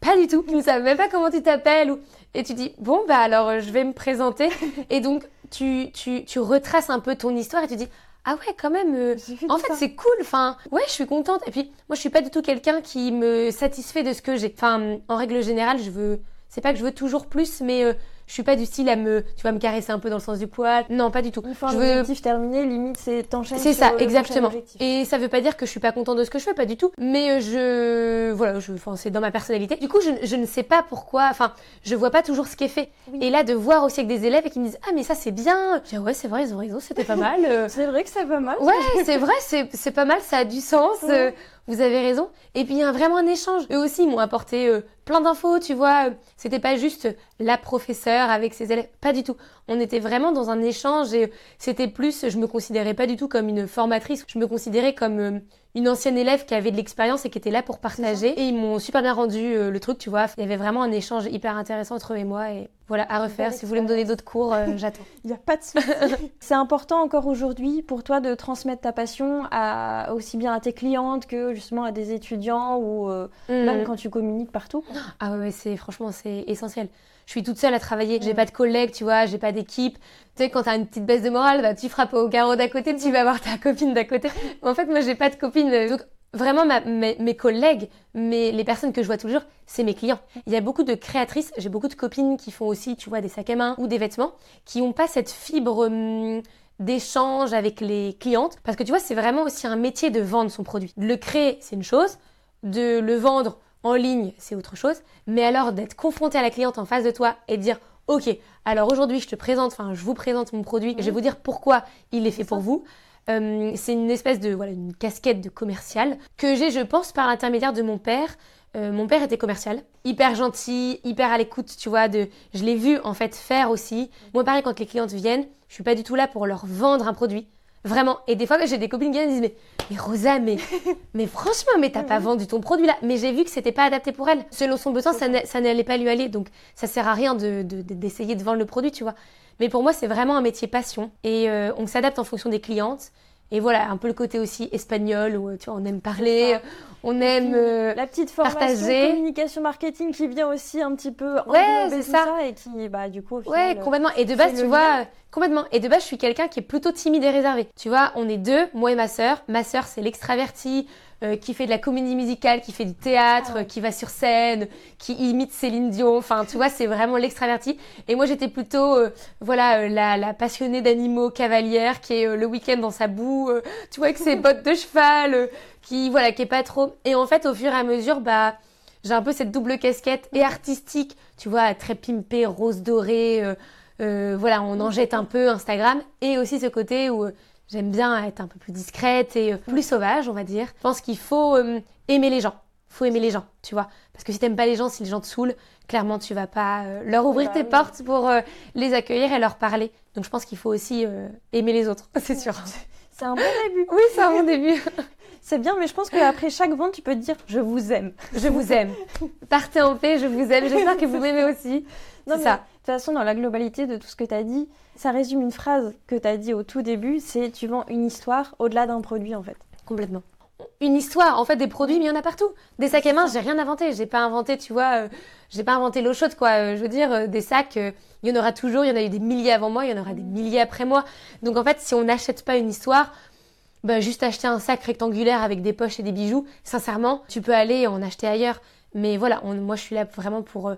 pas 0.00 0.16
du 0.16 0.26
tout, 0.26 0.42
qui 0.42 0.54
ne 0.54 0.62
savent 0.62 0.82
même 0.82 0.96
pas 0.96 1.08
comment 1.08 1.30
tu 1.30 1.42
t'appelles, 1.42 1.90
ou... 1.90 1.98
et 2.34 2.42
tu 2.42 2.54
dis, 2.54 2.74
bon, 2.78 3.00
bah 3.08 3.18
alors 3.18 3.60
je 3.60 3.70
vais 3.70 3.84
me 3.84 3.92
présenter. 3.92 4.50
et 4.90 5.00
donc, 5.00 5.24
tu, 5.50 5.90
tu, 5.92 6.24
tu 6.24 6.38
retraces 6.40 6.90
un 6.90 7.00
peu 7.00 7.14
ton 7.16 7.34
histoire 7.34 7.62
et 7.62 7.68
tu 7.68 7.76
dis, 7.76 7.88
ah 8.24 8.34
ouais, 8.34 8.54
quand 8.60 8.70
même. 8.70 8.94
Euh, 8.94 9.16
en 9.48 9.58
fait, 9.58 9.72
c'est 9.74 9.94
cool. 9.94 10.14
Enfin, 10.20 10.56
ouais, 10.70 10.82
je 10.86 10.92
suis 10.92 11.06
contente. 11.06 11.42
Et 11.46 11.50
puis, 11.50 11.70
moi, 11.88 11.94
je 11.94 12.00
suis 12.00 12.10
pas 12.10 12.22
du 12.22 12.30
tout 12.30 12.42
quelqu'un 12.42 12.80
qui 12.80 13.12
me 13.12 13.50
satisfait 13.50 14.02
de 14.02 14.12
ce 14.12 14.22
que 14.22 14.36
j'ai. 14.36 14.52
Enfin, 14.56 14.98
en 15.08 15.16
règle 15.16 15.42
générale, 15.42 15.78
je 15.82 15.90
veux. 15.90 16.20
C'est 16.48 16.60
pas 16.60 16.72
que 16.72 16.78
je 16.78 16.84
veux 16.84 16.94
toujours 16.94 17.26
plus, 17.26 17.60
mais 17.60 17.84
euh, 17.84 17.92
je 18.26 18.32
suis 18.32 18.42
pas 18.42 18.56
du 18.56 18.66
style 18.66 18.88
à 18.88 18.96
me, 18.96 19.22
tu 19.36 19.42
vas 19.42 19.52
me 19.52 19.58
caresser 19.58 19.92
un 19.92 19.98
peu 19.98 20.08
dans 20.10 20.16
le 20.16 20.22
sens 20.22 20.38
du 20.38 20.46
poil. 20.46 20.84
Non, 20.90 21.10
pas 21.10 21.22
du 21.22 21.30
tout. 21.30 21.42
Une 21.46 21.54
fois 21.54 21.70
je 21.70 21.76
un 21.76 22.00
objectif 22.00 22.22
terminé, 22.22 22.64
limite 22.64 22.96
c'est 22.98 23.22
t'enchaînes. 23.28 23.58
C'est 23.58 23.72
ça, 23.72 23.92
exactement. 23.98 24.50
Et 24.80 25.04
ça 25.04 25.18
veut 25.18 25.28
pas 25.28 25.40
dire 25.40 25.56
que 25.56 25.66
je 25.66 25.70
suis 25.70 25.80
pas 25.80 25.92
contente 25.92 26.18
de 26.18 26.24
ce 26.24 26.30
que 26.30 26.38
je 26.38 26.44
fais, 26.44 26.54
pas 26.54 26.66
du 26.66 26.76
tout. 26.76 26.92
Mais 26.98 27.30
euh, 27.30 27.40
je, 27.40 28.32
voilà, 28.32 28.60
je, 28.60 28.72
enfin, 28.72 28.96
c'est 28.96 29.10
dans 29.10 29.20
ma 29.20 29.30
personnalité. 29.30 29.76
Du 29.76 29.88
coup, 29.88 30.00
je, 30.00 30.26
je, 30.26 30.36
ne 30.36 30.46
sais 30.46 30.62
pas 30.62 30.84
pourquoi, 30.88 31.28
enfin, 31.30 31.52
je 31.82 31.94
vois 31.94 32.10
pas 32.10 32.22
toujours 32.22 32.46
ce 32.46 32.56
qui 32.56 32.64
est 32.64 32.68
fait. 32.68 32.90
Et 33.20 33.30
là, 33.30 33.44
de 33.44 33.52
voir 33.52 33.84
aussi 33.84 34.00
avec 34.00 34.08
des 34.08 34.26
élèves 34.26 34.44
qui 34.50 34.58
me 34.58 34.66
disent, 34.66 34.78
ah, 34.88 34.92
mais 34.94 35.02
ça 35.02 35.14
c'est 35.14 35.32
bien. 35.32 35.82
Je 35.84 35.90
dis, 35.90 35.98
ouais, 35.98 36.14
c'est 36.14 36.28
vrai, 36.28 36.44
ils 36.44 36.54
ont 36.54 36.58
raison, 36.58 36.80
c'était 36.80 37.04
pas 37.04 37.16
mal. 37.16 37.68
c'est 37.68 37.86
vrai 37.86 38.04
que 38.04 38.10
c'est 38.10 38.26
pas 38.26 38.40
mal. 38.40 38.56
Ouais, 38.60 38.72
c'est 39.04 39.18
vrai, 39.18 39.34
c'est, 39.40 39.68
c'est 39.74 39.92
pas 39.92 40.04
mal, 40.04 40.20
ça 40.22 40.38
a 40.38 40.44
du 40.44 40.60
sens. 40.60 40.98
Euh, 41.08 41.30
vous 41.66 41.80
avez 41.80 42.00
raison. 42.00 42.28
Et 42.54 42.64
puis 42.64 42.74
il 42.74 42.80
y 42.80 42.82
a 42.82 42.92
vraiment 42.92 43.16
un 43.16 43.26
échange. 43.26 43.64
Eux 43.70 43.78
aussi 43.78 44.06
m'ont 44.06 44.18
apporté 44.18 44.68
euh, 44.68 44.80
plein 45.04 45.20
d'infos, 45.20 45.58
tu 45.58 45.74
vois. 45.74 46.10
C'était 46.36 46.58
pas 46.58 46.76
juste 46.76 47.08
la 47.38 47.56
professeure 47.56 48.30
avec 48.30 48.54
ses 48.54 48.72
élèves, 48.72 48.88
pas 49.00 49.12
du 49.12 49.22
tout. 49.22 49.36
On 49.68 49.80
était 49.80 50.00
vraiment 50.00 50.32
dans 50.32 50.50
un 50.50 50.62
échange 50.62 51.14
et 51.14 51.32
c'était 51.58 51.88
plus, 51.88 52.28
je 52.28 52.38
me 52.38 52.46
considérais 52.46 52.94
pas 52.94 53.06
du 53.06 53.16
tout 53.16 53.28
comme 53.28 53.48
une 53.48 53.66
formatrice, 53.66 54.24
je 54.28 54.38
me 54.38 54.46
considérais 54.46 54.94
comme 54.94 55.18
euh, 55.18 55.38
une 55.74 55.88
ancienne 55.88 56.16
élève 56.16 56.44
qui 56.44 56.54
avait 56.54 56.70
de 56.70 56.76
l'expérience 56.76 57.24
et 57.24 57.30
qui 57.30 57.38
était 57.38 57.50
là 57.50 57.62
pour 57.62 57.78
partager. 57.78 58.28
Et 58.28 58.44
ils 58.44 58.54
m'ont 58.54 58.78
super 58.78 59.02
bien 59.02 59.12
rendu 59.12 59.38
euh, 59.38 59.70
le 59.70 59.80
truc, 59.80 59.98
tu 59.98 60.08
vois. 60.08 60.26
Il 60.36 60.42
y 60.42 60.44
avait 60.44 60.56
vraiment 60.56 60.82
un 60.82 60.92
échange 60.92 61.26
hyper 61.26 61.56
intéressant 61.56 61.96
entre 61.96 62.12
eux 62.14 62.16
et 62.16 62.24
moi. 62.24 62.52
Et 62.52 62.68
voilà, 62.86 63.06
à 63.10 63.22
refaire. 63.22 63.52
Si 63.52 63.62
vous 63.62 63.68
voulez 63.68 63.80
me 63.80 63.88
donner 63.88 64.04
d'autres 64.04 64.24
cours, 64.24 64.54
euh, 64.54 64.66
j'attends. 64.76 65.02
Il 65.24 65.28
n'y 65.28 65.34
a 65.34 65.38
pas 65.38 65.56
de 65.56 65.62
souci. 65.62 65.86
C'est 66.40 66.54
important 66.54 67.00
encore 67.02 67.26
aujourd'hui 67.26 67.82
pour 67.82 68.04
toi 68.04 68.20
de 68.20 68.34
transmettre 68.34 68.82
ta 68.82 68.92
passion 68.92 69.42
à, 69.50 70.12
aussi 70.14 70.36
bien 70.36 70.52
à 70.52 70.60
tes 70.60 70.72
clientes 70.72 71.26
que 71.26 71.54
justement 71.54 71.84
à 71.84 71.90
des 71.92 72.12
étudiants 72.12 72.76
ou 72.76 73.08
euh, 73.10 73.28
Mm. 73.48 73.52
même 73.64 73.84
quand 73.84 73.96
tu 73.96 74.10
communiques 74.10 74.52
partout. 74.52 74.84
Ah 75.20 75.32
ouais, 75.32 75.38
ouais, 75.38 75.50
c'est 75.50 75.76
franchement 75.76 76.12
c'est 76.12 76.44
essentiel. 76.46 76.88
Je 77.26 77.32
suis 77.32 77.42
toute 77.42 77.58
seule 77.58 77.74
à 77.74 77.80
travailler, 77.80 78.18
j'ai 78.22 78.34
pas 78.34 78.44
de 78.44 78.50
collègues, 78.50 78.92
tu 78.92 79.04
vois, 79.04 79.26
j'ai 79.26 79.38
pas 79.38 79.52
d'équipe. 79.52 79.98
Tu 80.36 80.42
sais, 80.44 80.50
quand 80.50 80.62
t'as 80.64 80.76
une 80.76 80.86
petite 80.86 81.06
baisse 81.06 81.22
de 81.22 81.30
morale, 81.30 81.62
bah, 81.62 81.74
tu 81.74 81.88
frappes 81.88 82.12
au 82.14 82.28
carreau 82.28 82.56
d'à 82.56 82.68
côté, 82.68 82.94
tu 82.96 83.10
vas 83.12 83.22
voir 83.22 83.40
ta 83.40 83.56
copine 83.58 83.94
d'à 83.94 84.04
côté. 84.04 84.28
En 84.62 84.74
fait, 84.74 84.86
moi, 84.86 85.00
j'ai 85.00 85.14
pas 85.14 85.30
de 85.30 85.36
copine. 85.36 85.70
Donc, 85.88 86.00
vraiment, 86.32 86.66
ma- 86.66 86.80
mes, 86.80 87.16
mes 87.18 87.36
collègues, 87.36 87.88
mes, 88.14 88.52
les 88.52 88.64
personnes 88.64 88.92
que 88.92 89.02
je 89.02 89.06
vois 89.06 89.16
tous 89.16 89.28
les 89.28 89.34
jours, 89.34 89.42
c'est 89.66 89.84
mes 89.84 89.94
clients. 89.94 90.18
Il 90.46 90.52
y 90.52 90.56
a 90.56 90.60
beaucoup 90.60 90.82
de 90.82 90.94
créatrices, 90.94 91.52
j'ai 91.56 91.68
beaucoup 91.68 91.88
de 91.88 91.94
copines 91.94 92.36
qui 92.36 92.50
font 92.50 92.66
aussi, 92.66 92.96
tu 92.96 93.08
vois, 93.08 93.20
des 93.20 93.28
sacs 93.28 93.50
à 93.50 93.56
main 93.56 93.74
ou 93.78 93.86
des 93.86 93.98
vêtements, 93.98 94.32
qui 94.64 94.80
ont 94.82 94.92
pas 94.92 95.06
cette 95.06 95.30
fibre 95.30 95.86
hum, 95.86 96.42
d'échange 96.78 97.52
avec 97.52 97.80
les 97.80 98.16
clientes. 98.18 98.58
Parce 98.64 98.76
que 98.76 98.82
tu 98.82 98.90
vois, 98.90 98.98
c'est 99.00 99.14
vraiment 99.14 99.42
aussi 99.42 99.66
un 99.66 99.76
métier 99.76 100.10
de 100.10 100.20
vendre 100.20 100.50
son 100.50 100.64
produit. 100.64 100.92
Le 100.96 101.16
créer, 101.16 101.58
c'est 101.60 101.76
une 101.76 101.82
chose. 101.82 102.18
De 102.62 102.98
le 102.98 103.16
vendre 103.16 103.58
en 103.84 103.94
ligne, 103.94 104.32
c'est 104.38 104.56
autre 104.56 104.76
chose. 104.76 104.96
Mais 105.26 105.44
alors 105.44 105.72
d'être 105.72 105.94
confronté 105.94 106.36
à 106.36 106.42
la 106.42 106.50
cliente 106.50 106.78
en 106.78 106.84
face 106.84 107.04
de 107.04 107.10
toi 107.10 107.36
et 107.46 107.56
de 107.56 107.62
dire 107.62 107.78
Ok, 108.06 108.28
alors 108.66 108.90
aujourd'hui 108.92 109.20
je 109.20 109.28
te 109.28 109.36
présente, 109.36 109.72
enfin 109.72 109.94
je 109.94 110.02
vous 110.02 110.12
présente 110.12 110.52
mon 110.52 110.62
produit, 110.62 110.94
et 110.98 111.00
je 111.00 111.06
vais 111.06 111.10
vous 111.10 111.22
dire 111.22 111.36
pourquoi 111.36 111.84
il 112.12 112.26
est 112.26 112.30
fait 112.30 112.44
pour 112.44 112.58
vous. 112.58 112.84
Euh, 113.30 113.72
c'est 113.76 113.94
une 113.94 114.10
espèce 114.10 114.40
de 114.40 114.50
voilà 114.50 114.72
une 114.72 114.94
casquette 114.94 115.40
de 115.40 115.48
commercial 115.48 116.18
que 116.36 116.54
j'ai, 116.54 116.70
je 116.70 116.80
pense, 116.80 117.12
par 117.12 117.26
l'intermédiaire 117.26 117.72
de 117.72 117.82
mon 117.82 117.96
père. 117.96 118.28
Euh, 118.76 118.92
mon 118.92 119.06
père 119.06 119.22
était 119.22 119.38
commercial, 119.38 119.82
hyper 120.04 120.34
gentil, 120.34 121.00
hyper 121.04 121.30
à 121.30 121.38
l'écoute, 121.38 121.74
tu 121.78 121.88
vois. 121.88 122.08
De, 122.08 122.28
je 122.52 122.64
l'ai 122.64 122.74
vu 122.74 122.98
en 123.04 123.14
fait 123.14 123.34
faire 123.34 123.70
aussi. 123.70 124.10
Moi, 124.34 124.44
pareil, 124.44 124.62
quand 124.62 124.78
les 124.78 124.86
clientes 124.86 125.12
viennent, 125.12 125.46
je 125.68 125.74
suis 125.74 125.84
pas 125.84 125.94
du 125.94 126.02
tout 126.02 126.16
là 126.16 126.28
pour 126.28 126.46
leur 126.46 126.66
vendre 126.66 127.08
un 127.08 127.14
produit. 127.14 127.48
Vraiment. 127.84 128.18
Et 128.26 128.34
des 128.36 128.46
fois, 128.46 128.64
j'ai 128.64 128.78
des 128.78 128.88
copines 128.88 129.12
qui 129.12 129.18
et 129.18 129.26
disent 129.26 129.40
mais, 129.42 129.54
mais 129.90 129.96
Rosa, 129.98 130.38
mais, 130.38 130.56
mais 131.14 131.26
franchement, 131.26 131.72
mais 131.78 131.90
t'as 131.90 132.02
pas 132.02 132.18
vendu 132.18 132.46
ton 132.46 132.60
produit 132.60 132.86
là. 132.86 132.94
Mais 133.02 133.16
j'ai 133.18 133.32
vu 133.32 133.44
que 133.44 133.50
c'était 133.50 133.72
pas 133.72 133.84
adapté 133.84 134.12
pour 134.12 134.28
elle. 134.28 134.44
Selon 134.50 134.76
son 134.76 134.90
besoin, 134.90 135.12
ça 135.12 135.28
n'a- 135.28 135.44
ça 135.44 135.60
n'allait 135.60 135.84
pas 135.84 135.96
lui 135.98 136.08
aller. 136.08 136.28
Donc, 136.28 136.48
ça 136.74 136.86
sert 136.86 137.06
à 137.08 137.12
rien 137.14 137.34
de- 137.34 137.62
de- 137.62 137.82
de- 137.82 137.94
d'essayer 137.94 138.34
de, 138.36 138.42
vendre 138.42 138.58
le 138.58 138.64
produit, 138.66 138.90
tu 138.90 139.02
vois. 139.04 139.14
Mais 139.60 139.68
pour 139.68 139.82
moi, 139.82 139.92
c'est 139.92 140.06
vraiment 140.06 140.36
un 140.36 140.40
métier 140.40 140.66
passion. 140.66 141.10
Et 141.24 141.48
euh, 141.50 141.72
on 141.76 141.86
s'adapte 141.86 142.18
en 142.18 142.24
fonction 142.24 142.48
des 142.50 142.60
clientes. 142.60 143.12
Et 143.50 143.60
voilà, 143.60 143.88
un 143.90 143.98
peu 143.98 144.08
le 144.08 144.14
côté 144.14 144.40
aussi 144.40 144.68
espagnol 144.72 145.36
où 145.36 145.54
tu 145.58 145.66
vois, 145.70 145.78
on 145.78 145.84
aime 145.84 146.00
parler, 146.00 146.56
on 147.04 147.20
aime. 147.20 147.52
euh, 147.54 147.94
La 147.94 148.06
petite 148.06 148.30
formation 148.30 148.58
partager. 148.58 149.08
communication 149.10 149.60
marketing 149.62 150.12
qui 150.12 150.26
vient 150.26 150.48
aussi 150.48 150.80
un 150.80 150.92
petit 150.96 151.12
peu 151.12 151.34
Ouais, 151.46 151.86
c'est 151.90 152.02
ça. 152.02 152.24
ça. 152.24 152.46
et 152.46 152.54
qui, 152.54 152.88
bah, 152.88 153.08
du 153.10 153.22
coup, 153.22 153.36
au 153.36 153.50
Ouais, 153.50 153.68
final, 153.68 153.84
complètement. 153.84 154.08
Et 154.16 154.24
de 154.24 154.34
base, 154.34 154.58
tu 154.58 154.64
vois, 154.66 155.02
euh, 155.02 155.04
complètement. 155.34 155.64
Et 155.72 155.80
de 155.80 155.88
base, 155.88 156.02
je 156.02 156.06
suis 156.06 156.18
quelqu'un 156.18 156.46
qui 156.46 156.60
est 156.60 156.62
plutôt 156.62 156.92
timide 156.92 157.24
et 157.24 157.30
réservé. 157.30 157.66
Tu 157.76 157.88
vois, 157.88 158.12
on 158.14 158.28
est 158.28 158.38
deux, 158.38 158.66
moi 158.72 158.92
et 158.92 158.94
ma 158.94 159.08
sœur. 159.08 159.42
Ma 159.48 159.64
sœur, 159.64 159.84
c'est 159.84 160.00
l'extravertie 160.00 160.86
euh, 161.24 161.36
qui 161.36 161.54
fait 161.54 161.64
de 161.64 161.70
la 161.70 161.78
comédie 161.78 162.14
musicale, 162.14 162.60
qui 162.60 162.70
fait 162.70 162.84
du 162.84 162.94
théâtre, 162.94 163.50
Ah 163.52 163.54
ouais. 163.56 163.60
euh, 163.62 163.64
qui 163.64 163.80
va 163.80 163.90
sur 163.90 164.10
scène, 164.10 164.68
qui 164.98 165.14
imite 165.14 165.50
Céline 165.52 165.90
Dion. 165.90 166.16
Enfin, 166.16 166.44
tu 166.44 166.56
vois, 166.56 166.68
c'est 166.68 166.86
vraiment 166.86 167.16
l'extravertie. 167.16 167.78
Et 168.06 168.14
moi, 168.14 168.26
j'étais 168.26 168.46
plutôt, 168.48 168.96
euh, 168.96 169.10
voilà, 169.40 169.80
euh, 169.80 169.88
la, 169.88 170.16
la 170.16 170.34
passionnée 170.34 170.82
d'animaux 170.82 171.30
cavalière 171.30 172.00
qui 172.00 172.14
est 172.14 172.26
euh, 172.28 172.36
le 172.36 172.46
week-end 172.46 172.76
dans 172.76 172.92
sa 172.92 173.08
boue, 173.08 173.50
euh, 173.50 173.60
tu 173.90 173.98
vois, 173.98 174.06
avec 174.06 174.18
ses 174.18 174.36
bottes 174.44 174.62
de 174.64 174.74
cheval, 174.74 175.34
euh, 175.34 175.46
qui, 175.82 176.10
voilà, 176.10 176.30
qui 176.30 176.42
est 176.42 176.46
pas 176.46 176.62
trop. 176.62 176.94
Et 177.04 177.16
en 177.16 177.26
fait, 177.26 177.44
au 177.46 177.54
fur 177.54 177.72
et 177.72 177.76
à 177.76 177.82
mesure, 177.82 178.20
bah, 178.20 178.54
j'ai 179.02 179.12
un 179.14 179.22
peu 179.22 179.32
cette 179.32 179.50
double 179.50 179.78
casquette 179.78 180.28
et 180.32 180.42
artistique, 180.42 181.16
tu 181.38 181.48
vois, 181.48 181.74
très 181.74 181.96
pimpée, 181.96 182.46
rose 182.46 182.82
dorée, 182.82 183.42
euh, 184.00 184.36
voilà, 184.38 184.62
on 184.62 184.80
en 184.80 184.90
jette 184.90 185.14
un 185.14 185.24
peu 185.24 185.48
Instagram, 185.48 186.00
et 186.20 186.38
aussi 186.38 186.58
ce 186.60 186.66
côté 186.66 187.10
où 187.10 187.24
euh, 187.24 187.32
j'aime 187.68 187.90
bien 187.90 188.24
être 188.24 188.40
un 188.40 188.46
peu 188.46 188.58
plus 188.58 188.72
discrète 188.72 189.36
et 189.36 189.52
euh, 189.54 189.56
plus 189.56 189.86
sauvage, 189.86 190.28
on 190.28 190.32
va 190.32 190.44
dire. 190.44 190.66
Je 190.76 190.82
pense 190.82 191.00
qu'il 191.00 191.18
faut 191.18 191.56
euh, 191.56 191.80
aimer 192.08 192.30
les 192.30 192.40
gens, 192.40 192.54
faut 192.88 193.04
aimer 193.04 193.20
les 193.20 193.30
gens, 193.30 193.44
tu 193.62 193.74
vois, 193.74 193.88
parce 194.12 194.24
que 194.24 194.32
si 194.32 194.38
t'aimes 194.38 194.56
pas 194.56 194.66
les 194.66 194.76
gens, 194.76 194.88
si 194.88 195.02
les 195.04 195.08
gens 195.08 195.20
te 195.20 195.26
saoulent, 195.26 195.54
clairement 195.88 196.18
tu 196.18 196.34
vas 196.34 196.46
pas 196.46 196.84
euh, 196.84 197.02
leur 197.04 197.26
ouvrir 197.26 197.48
Bah 197.48 197.54
tes 197.54 197.62
oui. 197.62 197.68
portes 197.68 198.02
pour 198.04 198.28
euh, 198.28 198.40
les 198.74 198.94
accueillir 198.94 199.32
et 199.32 199.38
leur 199.38 199.56
parler. 199.56 199.92
Donc 200.14 200.24
je 200.24 200.30
pense 200.30 200.44
qu'il 200.44 200.58
faut 200.58 200.70
aussi 200.72 201.06
aimer 201.52 201.72
les 201.72 201.88
autres, 201.88 202.08
c'est 202.20 202.38
sûr. 202.38 202.54
C'est 203.16 203.24
un 203.26 203.34
bon 203.34 203.42
début. 203.68 203.86
Oui, 203.92 204.02
c'est 204.14 204.22
un 204.22 204.30
bon 204.32 204.44
début. 204.44 204.82
C'est 205.46 205.58
bien, 205.58 205.76
mais 205.78 205.86
je 205.86 205.92
pense 205.92 206.08
qu'après 206.08 206.48
chaque 206.48 206.72
vente, 206.72 206.92
tu 206.92 207.02
peux 207.02 207.14
te 207.14 207.20
dire 207.20 207.36
je 207.46 207.60
vous 207.60 207.92
aime. 207.92 208.14
Je 208.34 208.48
vous 208.48 208.72
aime. 208.72 208.94
Partez 209.50 209.82
en 209.82 209.94
paix, 209.94 210.18
je 210.18 210.24
vous 210.24 210.50
aime. 210.50 210.70
J'espère 210.70 210.96
que 210.96 211.04
vous 211.04 211.18
m'aimez 211.18 211.44
aussi. 211.44 211.84
Non, 212.26 212.38
mais 212.38 212.42
ça. 212.42 212.54
De 212.54 212.60
toute 212.78 212.86
façon, 212.86 213.12
dans 213.12 213.22
la 213.22 213.34
globalité 213.34 213.86
de 213.86 213.98
tout 213.98 214.06
ce 214.06 214.16
que 214.16 214.24
tu 214.24 214.32
as 214.32 214.42
dit, 214.42 214.70
ça 214.96 215.10
résume 215.10 215.42
une 215.42 215.52
phrase 215.52 215.92
que 216.06 216.16
tu 216.16 216.26
as 216.26 216.38
dit 216.38 216.54
au 216.54 216.62
tout 216.62 216.80
début, 216.80 217.20
c'est 217.20 217.50
tu 217.50 217.66
vends 217.66 217.84
une 217.90 218.06
histoire 218.06 218.54
au-delà 218.58 218.86
d'un 218.86 219.02
produit 219.02 219.34
en 219.34 219.42
fait. 219.42 219.58
Complètement. 219.84 220.22
Une 220.80 220.96
histoire, 220.96 221.38
en 221.38 221.44
fait, 221.44 221.56
des 221.56 221.66
produits, 221.66 221.98
mais 221.98 222.06
il 222.06 222.08
y 222.08 222.10
en 222.10 222.16
a 222.16 222.22
partout. 222.22 222.48
Des 222.78 222.88
sacs 222.88 223.04
à 223.04 223.12
main, 223.12 223.26
j'ai 223.26 223.40
rien 223.40 223.58
inventé. 223.58 223.92
J'ai 223.92 224.06
pas 224.06 224.20
inventé, 224.20 224.56
tu 224.56 224.72
vois, 224.72 225.02
euh, 225.02 225.08
j'ai 225.50 225.62
pas 225.62 225.74
inventé 225.74 226.00
l'eau 226.00 226.14
chaude, 226.14 226.36
quoi. 226.36 226.52
Euh, 226.52 226.76
je 226.76 226.80
veux 226.80 226.88
dire, 226.88 227.12
euh, 227.12 227.26
des 227.26 227.42
sacs, 227.42 227.76
il 227.76 228.28
y 228.28 228.32
en 228.32 228.36
aura 228.40 228.52
toujours. 228.52 228.86
Il 228.86 228.88
y 228.88 228.92
en 228.92 228.96
a 228.96 229.02
eu 229.02 229.10
des 229.10 229.18
milliers 229.18 229.52
avant 229.52 229.68
moi, 229.68 229.84
il 229.84 229.90
y 229.90 229.98
en 229.98 230.00
aura 230.00 230.14
des 230.14 230.22
milliers 230.22 230.60
après 230.60 230.86
moi. 230.86 231.04
Donc, 231.42 231.58
en 231.58 231.64
fait, 231.64 231.80
si 231.80 231.92
on 231.94 232.04
n'achète 232.04 232.46
pas 232.46 232.56
une 232.56 232.70
histoire, 232.70 233.12
bah, 233.84 234.00
juste 234.00 234.22
acheter 234.22 234.46
un 234.48 234.58
sac 234.58 234.82
rectangulaire 234.82 235.42
avec 235.42 235.62
des 235.62 235.72
poches 235.72 236.00
et 236.00 236.02
des 236.02 236.12
bijoux, 236.12 236.46
sincèrement, 236.64 237.22
tu 237.28 237.40
peux 237.40 237.54
aller 237.54 237.86
en 237.86 238.02
acheter 238.02 238.26
ailleurs. 238.26 238.60
Mais 238.94 239.16
voilà, 239.16 239.40
on- 239.44 239.54
moi, 239.54 239.76
je 239.76 239.82
suis 239.82 239.94
là 239.94 240.04
vraiment 240.04 240.42
pour 240.42 240.68
euh, 240.68 240.74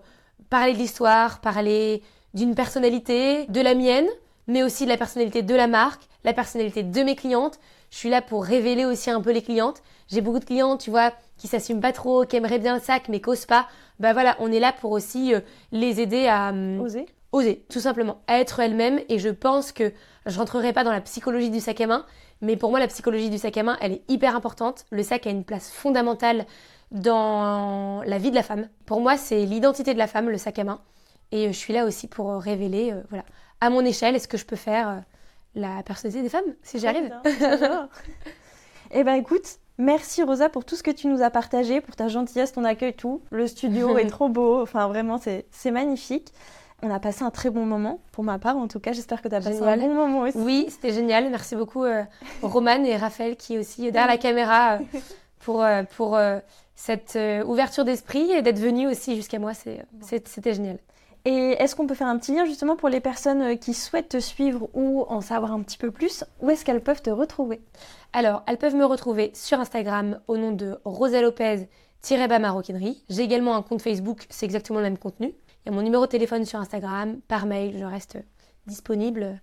parler 0.51 0.73
de 0.75 0.79
l'histoire, 0.79 1.41
parler 1.41 2.03
d'une 2.35 2.55
personnalité, 2.55 3.47
de 3.47 3.61
la 3.61 3.75
mienne, 3.75 4.07
mais 4.47 4.63
aussi 4.63 4.85
de 4.85 4.91
la 4.91 4.97
personnalité 4.97 5.43
de 5.43 5.55
la 5.55 5.67
marque, 5.67 6.03
la 6.25 6.33
personnalité 6.33 6.83
de 6.83 7.03
mes 7.03 7.17
clientes. 7.17 7.59
Je 7.91 7.97
suis 7.99 8.11
là 8.11 8.21
pour 8.23 8.45
révéler 8.45 8.85
aussi 8.85 9.11
un 9.11 9.21
peu 9.21 9.31
les 9.33 9.43
clientes. 9.43 9.83
J'ai 10.09 10.21
beaucoup 10.21 10.39
de 10.39 10.45
clientes, 10.45 10.81
tu 10.81 10.91
vois, 10.91 11.13
qui 11.39 11.49
s'assument 11.49 11.81
pas 11.81 11.93
trop, 11.93 12.25
qui 12.25 12.37
aimeraient 12.37 12.59
bien 12.59 12.75
le 12.77 12.81
sac, 12.81 13.09
mais 13.09 13.21
qui 13.21 13.29
osent 13.31 13.47
pas. 13.47 13.67
Bah 14.01 14.13
voilà, 14.13 14.37
on 14.41 14.53
est 14.53 14.61
là 14.61 14.73
pour 14.73 14.93
aussi 14.93 15.35
euh, 15.35 15.41
les 15.73 16.01
aider 16.01 16.27
à 16.27 16.51
hum, 16.51 16.81
Oser. 16.81 17.07
oser, 17.33 17.65
tout 17.71 17.81
simplement, 17.81 18.19
à 18.27 18.39
être 18.41 18.61
elles-mêmes. 18.61 19.01
Et 19.09 19.19
je 19.19 19.29
pense 19.31 19.73
que 19.73 19.93
je 20.27 20.39
rentrerai 20.39 20.73
pas 20.73 20.85
dans 20.85 20.93
la 20.93 21.01
psychologie 21.01 21.51
du 21.51 21.61
sac 21.61 21.81
à 21.81 21.87
main, 21.87 22.05
mais 22.43 22.57
pour 22.57 22.71
moi, 22.71 22.79
la 22.79 22.89
psychologie 22.89 23.31
du 23.31 23.39
sac 23.39 23.57
à 23.57 23.63
main, 23.63 23.77
elle 23.81 23.93
est 23.93 24.03
hyper 24.09 24.37
importante. 24.37 24.85
Le 24.91 25.03
sac 25.03 25.27
a 25.27 25.31
une 25.31 25.45
place 25.45 25.71
fondamentale 25.71 26.47
dans 26.91 28.03
la 28.05 28.19
vie 28.19 28.31
de 28.31 28.35
la 28.37 28.43
femme. 28.43 28.69
Pour 28.85 29.01
moi, 29.01 29.17
c'est 29.17 29.45
l'identité 29.45 29.95
de 29.95 29.99
la 29.99 30.07
femme, 30.07 30.29
le 30.29 30.39
sac 30.39 30.59
à 30.59 30.65
main. 30.65 30.81
Et 31.33 31.47
euh, 31.47 31.53
je 31.53 31.57
suis 31.57 31.73
là 31.73 31.85
aussi 31.85 32.07
pour 32.07 32.31
euh, 32.31 32.39
révéler, 32.39 32.93
euh, 32.93 33.03
voilà, 33.09 33.25
à 33.61 33.71
mon 33.71 33.85
échelle, 33.85 34.15
est-ce 34.15 34.29
que 34.29 34.37
je 34.37 34.45
peux 34.47 34.57
faire 34.57 34.89
euh, 34.89 34.99
la 35.55 35.83
personnalité 35.83 36.23
des 36.23 36.29
femmes, 36.29 36.55
si 36.63 36.79
j'y 36.79 36.87
arrive? 36.87 37.11
Eh 38.93 39.03
ben 39.03 39.15
écoute, 39.15 39.59
merci 39.79 40.23
Rosa 40.23 40.49
pour 40.49 40.65
tout 40.65 40.77
ce 40.77 40.85
que 40.85 40.93
tu 40.93 41.09
nous 41.09 41.21
as 41.21 41.31
partagé, 41.31 41.81
pour 41.81 41.97
ta 41.97 42.07
gentillesse, 42.07 42.53
ton 42.53 42.63
accueil, 42.63 42.95
tout. 42.95 43.21
Le 43.31 43.49
studio 43.49 43.99
est 43.99 44.07
trop 44.07 44.29
beau, 44.29 44.63
enfin 44.63 44.87
vraiment 44.87 45.19
c'est 45.19 45.71
magnifique. 45.73 46.33
On 46.83 46.91
a 46.91 47.01
passé 47.01 47.25
un 47.25 47.31
très 47.31 47.51
bon 47.51 47.65
moment, 47.65 48.01
pour 48.13 48.23
ma 48.23 48.39
part 48.39 48.57
en 48.57 48.69
tout 48.69 48.81
cas. 48.81 48.93
J'espère 48.93 49.23
que 49.23 49.29
tu 49.29 49.35
as 49.35 49.41
passé 49.41 49.59
Génial. 49.59 49.81
un 49.81 49.87
bon 49.87 49.95
moment 49.95 50.21
aussi. 50.21 50.37
Oui, 50.37 50.67
c'était 50.69 50.93
génial. 50.93 51.31
Merci 51.31 51.57
beaucoup 51.57 51.85
euh, 51.85 52.03
Romane 52.43 52.85
et 52.85 52.97
Raphaël 52.97 53.37
qui 53.37 53.55
est 53.55 53.59
aussi 53.59 53.91
derrière 53.91 54.07
la 54.07 54.19
caméra 54.19 54.75
euh, 54.75 54.79
pour, 55.41 55.63
euh, 55.63 55.85
pour 55.97 56.17
euh, 56.17 56.39
cette 56.75 57.19
ouverture 57.47 57.85
d'esprit 57.85 58.31
et 58.31 58.43
d'être 58.43 58.59
venu 58.59 58.87
aussi 58.87 59.17
jusqu'à 59.17 59.39
moi. 59.39 59.53
C'était 60.03 60.55
génial. 60.55 60.79
Et 61.25 61.57
est-ce 61.59 61.75
qu'on 61.75 61.89
peut 61.89 61.95
faire 61.95 62.07
un 62.07 62.19
petit 62.19 62.33
lien 62.33 62.45
justement 62.45 62.77
pour 62.77 62.89
les 62.89 63.01
personnes 63.01 63.59
qui 63.59 63.75
souhaitent 63.75 64.11
te 64.11 64.21
suivre 64.21 64.69
ou 64.75 65.05
en 65.09 65.21
savoir 65.21 65.53
un 65.53 65.63
petit 65.63 65.79
peu 65.79 65.91
plus? 65.91 66.23
Où 66.41 66.51
est-ce 66.51 66.65
qu'elles 66.65 66.83
peuvent 66.83 67.03
te 67.03 67.11
retrouver? 67.11 67.61
Alors, 68.13 68.45
elles 68.47 68.59
peuvent 68.59 68.77
me 68.77 68.85
retrouver 68.85 69.33
sur 69.35 69.59
Instagram 69.59 70.21
au 70.29 70.37
nom 70.37 70.53
de 70.53 70.79
Rosa 70.85 71.21
Lopez-bas 71.23 72.39
maroquinerie. 72.39 73.03
J'ai 73.09 73.23
également 73.23 73.57
un 73.57 73.63
compte 73.63 73.83
Facebook, 73.83 74.27
c'est 74.31 74.47
exactement 74.47 74.79
le 74.79 74.85
même 74.85 74.99
contenu. 74.99 75.35
Il 75.67 75.71
y 75.71 75.73
a 75.73 75.75
mon 75.75 75.83
numéro 75.83 76.07
de 76.07 76.11
téléphone 76.11 76.45
sur 76.45 76.61
Instagram, 76.61 77.19
par 77.27 77.45
mail, 77.45 77.77
je 77.77 77.85
reste 77.85 78.19
disponible 78.69 79.41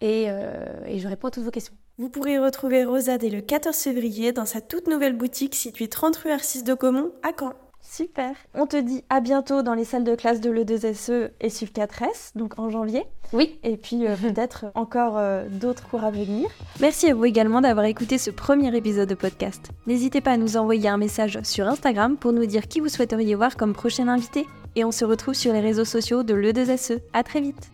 et, 0.00 0.24
euh, 0.26 0.66
et 0.84 0.98
je 0.98 1.06
réponds 1.06 1.28
à 1.28 1.30
toutes 1.30 1.44
vos 1.44 1.52
questions. 1.52 1.74
Vous 1.96 2.08
pourrez 2.08 2.40
retrouver 2.40 2.84
Rosa 2.84 3.18
dès 3.18 3.30
le 3.30 3.40
14 3.40 3.76
février 3.76 4.32
dans 4.32 4.46
sa 4.46 4.60
toute 4.60 4.88
nouvelle 4.88 5.16
boutique 5.16 5.54
située 5.54 5.86
30 5.86 6.16
rue 6.16 6.32
Arcis 6.32 6.64
de 6.64 6.74
Caumont 6.74 7.12
à 7.22 7.30
Caen. 7.38 7.52
Super. 7.82 8.34
On 8.54 8.66
te 8.66 8.76
dit 8.76 9.04
à 9.10 9.20
bientôt 9.20 9.62
dans 9.62 9.74
les 9.74 9.84
salles 9.84 10.02
de 10.02 10.16
classe 10.16 10.40
de 10.40 10.50
l'E2SE 10.50 11.30
et 11.40 11.50
SUV 11.50 11.70
4S, 11.70 12.32
donc 12.34 12.58
en 12.58 12.68
janvier. 12.68 13.04
Oui. 13.32 13.60
Et 13.62 13.76
puis 13.76 14.08
euh, 14.08 14.16
peut-être 14.20 14.66
encore 14.74 15.18
euh, 15.18 15.46
d'autres 15.48 15.88
cours 15.88 16.02
à 16.02 16.10
venir. 16.10 16.50
Merci 16.80 17.10
à 17.10 17.14
vous 17.14 17.26
également 17.26 17.60
d'avoir 17.60 17.86
écouté 17.86 18.18
ce 18.18 18.32
premier 18.32 18.76
épisode 18.76 19.08
de 19.08 19.14
podcast. 19.14 19.70
N'hésitez 19.86 20.20
pas 20.20 20.32
à 20.32 20.36
nous 20.36 20.56
envoyer 20.56 20.88
un 20.88 20.98
message 20.98 21.38
sur 21.44 21.68
Instagram 21.68 22.16
pour 22.16 22.32
nous 22.32 22.46
dire 22.46 22.66
qui 22.66 22.80
vous 22.80 22.88
souhaiteriez 22.88 23.36
voir 23.36 23.56
comme 23.56 23.72
prochain 23.72 24.08
invité. 24.08 24.46
Et 24.76 24.84
on 24.84 24.92
se 24.92 25.04
retrouve 25.04 25.34
sur 25.34 25.52
les 25.52 25.60
réseaux 25.60 25.84
sociaux 25.84 26.22
de 26.22 26.34
l'E2SE. 26.34 27.00
À 27.12 27.22
très 27.22 27.40
vite. 27.40 27.70